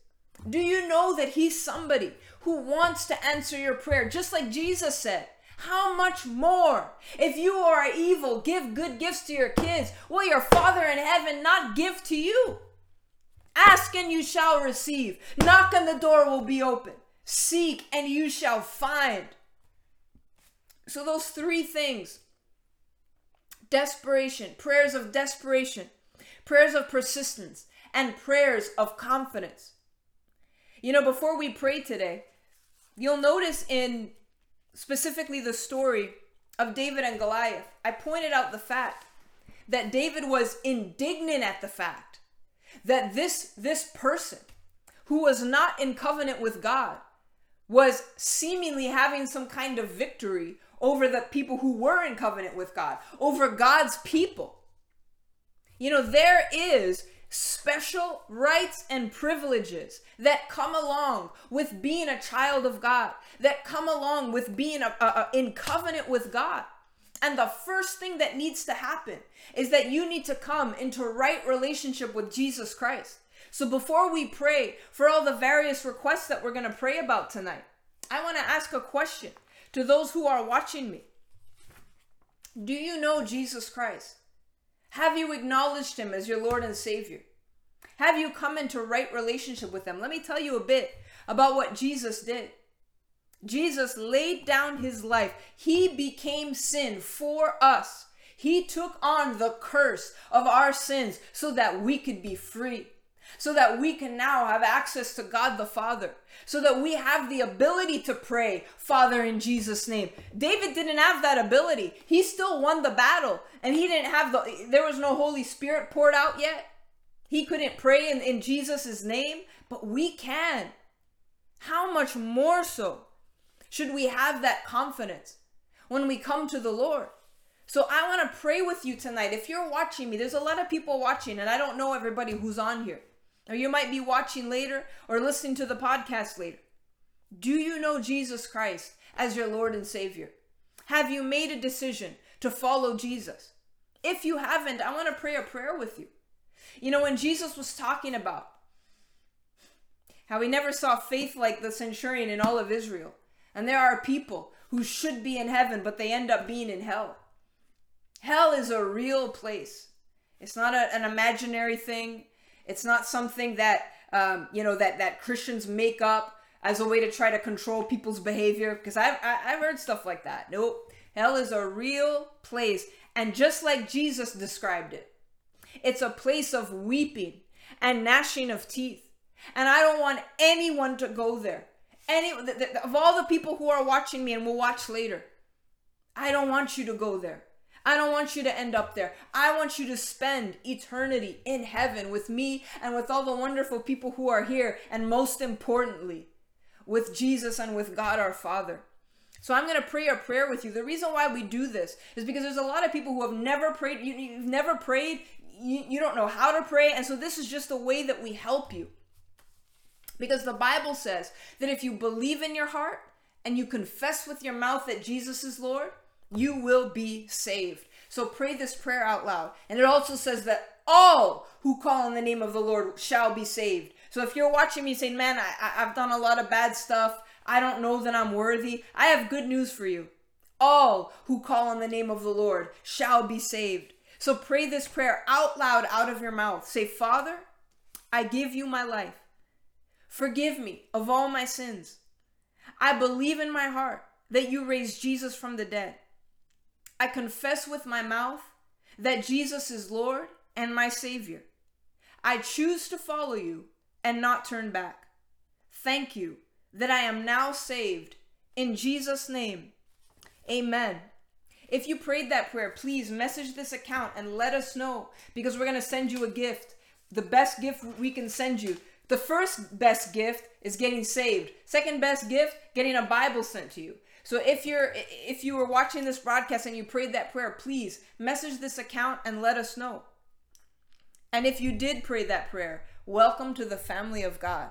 Do 0.49 0.59
you 0.59 0.89
know 0.89 1.15
that 1.17 1.31
he's 1.31 1.63
somebody 1.63 2.13
who 2.41 2.57
wants 2.57 3.07
to 3.07 3.25
answer 3.25 3.59
your 3.59 3.75
prayer, 3.75 4.09
just 4.09 4.33
like 4.33 4.51
Jesus 4.51 4.97
said? 4.97 5.29
How 5.59 5.95
much 5.95 6.25
more? 6.25 6.93
If 7.19 7.37
you 7.37 7.53
are 7.53 7.87
evil, 7.95 8.41
give 8.41 8.75
good 8.75 8.99
gifts 8.99 9.27
to 9.27 9.35
your 9.35 9.51
kids. 9.51 9.93
Will 10.09 10.27
your 10.27 10.41
Father 10.41 10.83
in 10.83 10.99
heaven 10.99 11.43
not 11.43 11.77
give 11.77 12.03
to 12.05 12.17
you? 12.17 12.59
Ask 13.55 13.95
and 13.95 14.11
you 14.11 14.23
shall 14.23 14.63
receive. 14.63 15.19
Knock 15.37 15.75
and 15.75 15.87
the 15.87 16.01
door 16.01 16.25
will 16.25 16.41
be 16.41 16.63
open. 16.63 16.95
Seek 17.25 17.85
and 17.93 18.09
you 18.09 18.31
shall 18.31 18.63
find. 18.63 19.27
So, 20.89 21.05
those 21.05 21.27
three 21.27 21.63
things 21.63 22.21
desperation, 23.69 24.55
prayers 24.57 24.95
of 24.95 25.13
desperation, 25.13 25.91
prayers 26.51 26.75
of 26.75 26.89
persistence, 26.89 27.67
and 27.95 28.17
prayers 28.17 28.71
of 28.77 28.97
confidence. 28.97 29.75
You 30.83 30.93
know, 30.93 31.01
before 31.01 31.39
we 31.39 31.51
pray 31.51 31.81
today, 31.81 32.25
you'll 32.97 33.19
notice 33.19 33.65
in 33.69 34.11
specifically 34.75 35.41
the 35.41 35.53
story 35.53 36.11
of 36.59 36.75
David 36.75 37.05
and 37.05 37.21
Goliath, 37.21 37.69
I 37.85 37.93
pointed 37.93 38.33
out 38.33 38.51
the 38.51 38.59
fact 38.59 39.07
that 39.69 39.93
David 39.93 40.25
was 40.27 40.59
indignant 40.65 41.45
at 41.45 41.61
the 41.61 41.69
fact 41.69 42.19
that 42.85 43.15
this 43.15 43.53
this 43.57 43.89
person 43.95 44.41
who 45.05 45.23
was 45.23 45.45
not 45.45 45.81
in 45.81 45.95
covenant 45.95 46.41
with 46.41 46.61
God 46.61 46.97
was 47.69 48.03
seemingly 48.17 48.87
having 48.87 49.29
some 49.29 49.47
kind 49.47 49.79
of 49.79 49.93
victory 49.93 50.57
over 50.81 51.07
the 51.07 51.27
people 51.31 51.59
who 51.59 51.77
were 51.77 52.05
in 52.05 52.17
covenant 52.17 52.57
with 52.57 52.75
God, 52.75 52.99
over 53.21 53.49
God's 53.51 53.99
people. 53.99 54.60
You 55.81 55.89
know, 55.89 56.03
there 56.03 56.45
is 56.53 57.07
special 57.31 58.23
rights 58.29 58.85
and 58.91 59.11
privileges 59.11 60.03
that 60.19 60.51
come 60.51 60.75
along 60.75 61.31
with 61.49 61.81
being 61.81 62.09
a 62.09 62.21
child 62.21 62.67
of 62.67 62.83
God, 62.83 63.13
that 63.41 63.65
come 63.65 63.89
along 63.89 64.33
with 64.33 64.55
being 64.55 64.83
a, 64.83 64.95
a, 65.01 65.05
a, 65.05 65.29
in 65.33 65.53
covenant 65.53 66.07
with 66.07 66.31
God. 66.31 66.65
And 67.23 67.39
the 67.39 67.47
first 67.47 67.99
thing 67.99 68.19
that 68.19 68.37
needs 68.37 68.65
to 68.67 68.75
happen 68.75 69.21
is 69.55 69.71
that 69.71 69.91
you 69.91 70.07
need 70.07 70.27
to 70.27 70.35
come 70.35 70.75
into 70.75 71.03
right 71.03 71.47
relationship 71.47 72.15
with 72.15 72.33
Jesus 72.33 72.75
Christ. 72.75 73.19
So 73.51 73.69
before 73.69 74.13
we 74.13 74.27
pray 74.27 74.77
for 74.93 75.09
all 75.09 75.25
the 75.25 75.35
various 75.35 75.87
requests 75.87 76.29
that 76.29 76.45
we're 76.45 76.53
going 76.53 76.65
to 76.65 76.77
pray 76.77 76.99
about 76.99 77.31
tonight, 77.31 77.65
I 78.11 78.23
want 78.23 78.37
to 78.37 78.43
ask 78.43 78.75
a 78.75 78.81
question 78.81 79.31
to 79.73 79.83
those 79.83 80.11
who 80.13 80.27
are 80.27 80.45
watching 80.45 80.91
me. 80.91 81.05
Do 82.63 82.75
you 82.75 83.01
know 83.01 83.25
Jesus 83.25 83.71
Christ? 83.71 84.17
Have 84.91 85.17
you 85.17 85.33
acknowledged 85.33 85.97
him 85.97 86.13
as 86.13 86.29
your 86.29 86.43
Lord 86.43 86.65
and 86.65 86.75
Savior? 86.75 87.21
Have 87.97 88.19
you 88.19 88.31
come 88.31 88.59
into 88.59 88.81
right 88.81 89.13
relationship 89.13 89.73
with 89.73 89.85
him? 89.85 90.01
Let 90.01 90.11
me 90.11 90.21
tell 90.21 90.41
you 90.41 90.57
a 90.57 90.65
bit 90.65 90.95
about 91.29 91.55
what 91.55 91.75
Jesus 91.75 92.23
did. 92.23 92.51
Jesus 93.45 93.97
laid 93.97 94.45
down 94.45 94.79
his 94.79 95.05
life. 95.05 95.35
He 95.57 95.89
became 95.89 96.55
sin 96.55 97.01
for 97.01 97.55
us. 97.63 98.07
He 98.37 98.65
took 98.65 98.99
on 99.03 99.39
the 99.39 99.57
curse 99.61 100.13
of 100.33 100.47
our 100.47 100.73
sins 100.73 101.21
so 101.33 101.53
that 101.53 101.83
we 101.83 101.99
could 101.99 102.23
be 102.23 102.35
free 102.35 102.89
so 103.39 103.55
that 103.55 103.81
we 103.81 103.95
can 103.95 104.17
now 104.17 104.47
have 104.47 104.63
access 104.63 105.15
to 105.15 105.23
God 105.23 105.57
the 105.57 105.67
Father, 105.67 106.13
so 106.45 106.61
that 106.61 106.81
we 106.83 106.95
have 106.95 107.29
the 107.29 107.41
ability 107.41 108.01
to 108.03 108.15
pray, 108.15 108.65
Father, 108.77 109.25
in 109.25 109.41
Jesus' 109.41 109.89
name. 109.89 110.11
David 110.37 110.75
didn't 110.75 110.99
have 110.99 111.23
that 111.23 111.45
ability. 111.45 111.95
He 112.07 112.23
still 112.23 112.61
won 112.61 112.83
the 112.83 112.91
battle, 112.91 113.41
and 113.63 113.75
he 113.75 113.87
didn't 113.87 114.11
have 114.11 114.33
the, 114.33 114.67
there 114.71 114.85
was 114.85 114.99
no 114.99 115.15
Holy 115.15 115.45
Spirit 115.45 115.91
poured 115.91 116.15
out 116.15 116.39
yet. 116.39 116.67
He 117.29 117.45
couldn't 117.45 117.77
pray 117.77 118.11
in, 118.11 118.21
in 118.21 118.41
Jesus' 118.41 119.05
name, 119.05 119.43
but 119.69 119.87
we 119.87 120.13
can. 120.13 120.69
How 121.59 121.93
much 121.93 122.17
more 122.17 122.65
so 122.65 123.03
should 123.69 123.95
we 123.95 124.09
have 124.09 124.43
that 124.43 124.65
confidence 124.65 125.37
when 125.89 126.09
we 126.09 126.17
come 126.17 126.49
to 126.49 126.59
the 126.59 126.73
Lord? 126.73 127.09
So 127.67 127.87
I 127.89 128.09
want 128.09 128.21
to 128.23 128.37
pray 128.37 128.63
with 128.63 128.85
you 128.85 128.97
tonight. 128.97 129.33
If 129.33 129.49
you're 129.49 129.71
watching 129.71 130.11
me, 130.11 130.17
there's 130.17 130.35
a 130.35 130.41
lot 130.41 130.61
of 130.61 130.69
people 130.69 130.99
watching, 130.99 131.39
and 131.39 131.49
I 131.49 131.57
don't 131.57 131.79
know 131.79 131.95
everybody 131.95 132.33
who's 132.33 132.59
on 132.59 132.85
here 132.85 133.01
or 133.51 133.57
you 133.57 133.69
might 133.69 133.91
be 133.91 134.01
watching 134.01 134.49
later 134.49 134.85
or 135.09 135.21
listening 135.21 135.57
to 135.57 135.67
the 135.67 135.75
podcast 135.75 136.39
later. 136.39 136.59
Do 137.37 137.51
you 137.51 137.81
know 137.81 138.01
Jesus 138.01 138.47
Christ 138.47 138.93
as 139.17 139.37
your 139.37 139.49
Lord 139.49 139.75
and 139.75 139.87
Savior? 139.87 140.31
Have 140.87 141.11
you 141.11 141.25
made 141.25 141.51
a 141.51 141.61
decision 141.61 142.15
to 142.39 142.51
follow 142.51 142.97
Jesus? 142.97 143.53
If 144.05 144.25
you 144.25 144.39
haven't, 144.39 144.81
I 144.81 144.95
want 144.95 145.09
to 145.09 145.21
pray 145.21 145.35
a 145.35 145.43
prayer 145.43 145.77
with 145.77 145.99
you. 145.99 146.07
You 146.81 146.93
know, 146.93 147.03
when 147.03 147.17
Jesus 147.17 147.57
was 147.57 147.77
talking 147.77 148.15
about 148.15 148.49
how 150.27 150.41
he 150.41 150.49
never 150.49 150.73
saw 150.73 150.97
faith 150.97 151.35
like 151.35 151.61
the 151.61 151.73
centurion 151.73 152.31
in 152.31 152.41
all 152.41 152.57
of 152.57 152.71
Israel, 152.71 153.15
and 153.53 153.67
there 153.67 153.81
are 153.81 154.01
people 154.01 154.53
who 154.71 154.85
should 154.85 155.25
be 155.25 155.37
in 155.37 155.49
heaven, 155.49 155.83
but 155.83 155.99
they 155.99 156.13
end 156.13 156.31
up 156.31 156.47
being 156.47 156.71
in 156.71 156.83
hell. 156.83 157.17
Hell 158.21 158.53
is 158.53 158.71
a 158.71 158.85
real 158.85 159.29
place. 159.29 159.89
It's 160.41 160.55
not 160.55 160.73
a, 160.73 160.95
an 160.95 161.11
imaginary 161.11 161.77
thing. 161.77 162.25
It's 162.67 162.85
not 162.85 163.07
something 163.07 163.57
that 163.57 163.93
um, 164.13 164.49
you 164.53 164.65
know 164.65 164.77
that 164.77 164.99
that 164.99 165.21
Christians 165.21 165.67
make 165.67 166.03
up 166.03 166.37
as 166.63 166.81
a 166.81 166.89
way 166.89 167.01
to 167.01 167.11
try 167.11 167.31
to 167.31 167.39
control 167.39 167.83
people's 167.83 168.21
behavior. 168.21 168.75
Because 168.75 168.97
I've 168.97 169.17
I've 169.23 169.61
heard 169.61 169.79
stuff 169.79 170.07
like 170.07 170.25
that. 170.25 170.51
Nope, 170.51 170.93
hell 171.15 171.37
is 171.37 171.53
a 171.53 171.67
real 171.67 172.29
place, 172.43 172.87
and 173.15 173.35
just 173.35 173.63
like 173.63 173.91
Jesus 173.91 174.33
described 174.33 174.93
it, 174.93 175.13
it's 175.83 176.03
a 176.03 176.11
place 176.11 176.55
of 176.55 176.73
weeping 176.73 177.41
and 177.81 178.05
gnashing 178.05 178.51
of 178.51 178.69
teeth. 178.69 179.03
And 179.55 179.69
I 179.69 179.81
don't 179.81 180.01
want 180.01 180.21
anyone 180.39 180.97
to 180.99 181.09
go 181.09 181.39
there. 181.39 181.67
Any 182.09 182.33
of 182.33 182.95
all 182.95 183.17
the 183.17 183.29
people 183.29 183.57
who 183.57 183.71
are 183.71 183.85
watching 183.85 184.25
me 184.25 184.35
and 184.35 184.45
will 184.45 184.57
watch 184.57 184.89
later, 184.89 185.25
I 186.17 186.33
don't 186.33 186.49
want 186.49 186.77
you 186.77 186.85
to 186.87 186.95
go 186.95 187.19
there. 187.19 187.45
I 187.85 187.97
don't 187.97 188.13
want 188.13 188.37
you 188.37 188.43
to 188.43 188.59
end 188.59 188.75
up 188.75 188.95
there. 188.95 189.15
I 189.33 189.57
want 189.57 189.79
you 189.79 189.87
to 189.89 189.97
spend 189.97 190.57
eternity 190.65 191.39
in 191.45 191.65
heaven 191.65 192.11
with 192.11 192.29
me 192.29 192.65
and 192.83 192.95
with 192.95 193.11
all 193.11 193.25
the 193.25 193.35
wonderful 193.35 193.81
people 193.81 194.13
who 194.13 194.29
are 194.29 194.45
here, 194.45 194.79
and 194.91 195.09
most 195.09 195.41
importantly, 195.41 196.29
with 196.87 197.15
Jesus 197.15 197.59
and 197.59 197.75
with 197.75 197.97
God 197.97 198.19
our 198.19 198.33
Father. 198.33 198.83
So 199.41 199.55
I'm 199.55 199.65
going 199.65 199.81
to 199.81 199.89
pray 199.89 200.09
a 200.09 200.17
prayer 200.17 200.51
with 200.51 200.65
you. 200.65 200.71
The 200.71 200.85
reason 200.85 201.13
why 201.13 201.33
we 201.33 201.43
do 201.43 201.67
this 201.67 201.97
is 202.15 202.25
because 202.25 202.43
there's 202.43 202.57
a 202.57 202.63
lot 202.63 202.85
of 202.85 202.93
people 202.93 203.15
who 203.15 203.23
have 203.23 203.33
never 203.33 203.73
prayed. 203.73 204.01
You, 204.01 204.35
have 204.35 204.45
never 204.45 204.77
prayed. 204.77 205.23
You, 205.59 205.85
you 205.89 206.01
don't 206.01 206.17
know 206.17 206.27
how 206.27 206.53
to 206.59 206.67
pray. 206.67 206.93
And 206.95 207.07
so 207.07 207.17
this 207.17 207.39
is 207.39 207.49
just 207.49 207.71
a 207.71 207.77
way 207.77 208.03
that 208.03 208.23
we 208.23 208.35
help 208.35 208.73
you. 208.73 208.89
Because 210.19 210.45
the 210.45 210.53
Bible 210.53 210.95
says 210.95 211.33
that 211.59 211.71
if 211.71 211.83
you 211.83 211.93
believe 211.93 212.43
in 212.43 212.55
your 212.55 212.67
heart 212.67 213.01
and 213.45 213.57
you 213.57 213.65
confess 213.65 214.27
with 214.29 214.43
your 214.43 214.53
mouth 214.53 214.85
that 214.87 215.03
Jesus 215.03 215.43
is 215.43 215.59
Lord, 215.59 215.93
you 216.35 216.57
will 216.57 216.89
be 216.89 217.27
saved. 217.29 217.87
So 218.09 218.27
pray 218.27 218.55
this 218.55 218.75
prayer 218.75 219.05
out 219.05 219.25
loud. 219.25 219.53
And 219.69 219.79
it 219.79 219.85
also 219.85 220.15
says 220.17 220.45
that 220.45 220.79
all 220.87 221.47
who 221.61 221.81
call 221.81 222.07
on 222.07 222.15
the 222.15 222.23
name 222.23 222.43
of 222.43 222.53
the 222.53 222.61
Lord 222.61 222.99
shall 222.99 223.35
be 223.35 223.45
saved. 223.45 223.93
So 224.11 224.23
if 224.23 224.35
you're 224.35 224.53
watching 224.53 224.85
me 224.85 224.95
saying, 224.95 225.17
man, 225.17 225.39
I, 225.39 225.73
I've 225.77 225.95
done 225.95 226.11
a 226.11 226.19
lot 226.19 226.39
of 226.39 226.51
bad 226.51 226.77
stuff, 226.77 227.21
I 227.47 227.61
don't 227.61 227.81
know 227.81 228.03
that 228.03 228.15
I'm 228.15 228.33
worthy, 228.33 228.85
I 228.95 229.07
have 229.07 229.31
good 229.31 229.47
news 229.47 229.71
for 229.71 229.87
you. 229.87 230.09
All 230.61 231.13
who 231.27 231.41
call 231.41 231.69
on 231.69 231.81
the 231.81 231.89
name 231.89 232.11
of 232.11 232.23
the 232.23 232.31
Lord 232.31 232.69
shall 232.83 233.27
be 233.27 233.39
saved. 233.39 233.93
So 234.19 234.35
pray 234.35 234.69
this 234.69 234.87
prayer 234.87 235.23
out 235.27 235.59
loud 235.59 235.87
out 235.91 236.11
of 236.11 236.21
your 236.21 236.33
mouth. 236.33 236.67
Say, 236.67 236.85
Father, 236.85 237.39
I 238.13 238.25
give 238.25 238.55
you 238.55 238.67
my 238.67 238.83
life. 238.83 239.15
Forgive 240.09 240.59
me 240.59 240.83
of 240.93 241.09
all 241.09 241.29
my 241.29 241.45
sins. 241.45 241.99
I 242.81 242.99
believe 242.99 243.41
in 243.41 243.53
my 243.53 243.69
heart 243.69 244.05
that 244.31 244.51
you 244.51 244.65
raised 244.65 245.01
Jesus 245.01 245.35
from 245.35 245.57
the 245.57 245.65
dead. 245.65 245.95
I 247.01 247.07
confess 247.07 247.67
with 247.67 247.87
my 247.87 248.03
mouth 248.03 248.43
that 248.99 249.25
Jesus 249.25 249.71
is 249.71 249.91
Lord 249.91 250.29
and 250.55 250.75
my 250.75 250.91
Savior. 250.91 251.45
I 252.23 252.37
choose 252.39 252.89
to 252.91 252.99
follow 252.99 253.35
you 253.35 253.65
and 254.05 254.21
not 254.21 254.45
turn 254.45 254.71
back. 254.71 255.07
Thank 255.73 256.15
you 256.15 256.37
that 256.75 256.91
I 256.91 256.99
am 256.99 257.25
now 257.25 257.53
saved. 257.53 258.17
In 258.55 258.77
Jesus' 258.77 259.31
name, 259.31 259.73
amen. 260.51 260.97
If 261.69 261.89
you 261.89 261.97
prayed 261.97 262.31
that 262.31 262.51
prayer, 262.51 262.71
please 262.71 263.11
message 263.11 263.55
this 263.55 263.73
account 263.73 264.13
and 264.15 264.37
let 264.37 264.53
us 264.53 264.77
know 264.77 265.09
because 265.35 265.57
we're 265.57 265.65
going 265.65 265.77
to 265.77 265.83
send 265.83 266.13
you 266.13 266.25
a 266.25 266.31
gift. 266.31 266.75
The 267.11 267.23
best 267.23 267.63
gift 267.63 267.83
we 267.99 268.11
can 268.11 268.29
send 268.29 268.63
you. 268.63 268.77
The 269.09 269.17
first 269.17 269.79
best 269.79 270.13
gift 270.13 270.49
is 270.61 270.77
getting 270.77 271.03
saved. 271.03 271.51
Second 271.65 272.01
best 272.01 272.29
gift, 272.29 272.57
getting 272.75 272.97
a 272.97 273.03
Bible 273.03 273.43
sent 273.43 273.71
to 273.73 273.81
you. 273.81 273.95
So 274.23 274.41
if 274.45 274.67
you're 274.67 274.93
if 274.95 275.45
you 275.45 275.57
were 275.57 275.67
watching 275.67 276.05
this 276.05 276.19
broadcast 276.19 276.67
and 276.67 276.77
you 276.77 276.85
prayed 276.85 277.13
that 277.15 277.33
prayer, 277.33 277.57
please 277.59 278.01
message 278.19 278.61
this 278.61 278.79
account 278.79 279.21
and 279.25 279.41
let 279.41 279.57
us 279.57 279.77
know. 279.77 280.03
And 281.33 281.47
if 281.47 281.61
you 281.61 281.73
did 281.73 282.05
pray 282.05 282.25
that 282.25 282.51
prayer, 282.51 282.85
welcome 283.07 283.55
to 283.55 283.65
the 283.65 283.77
family 283.77 284.23
of 284.23 284.41
God. 284.41 284.71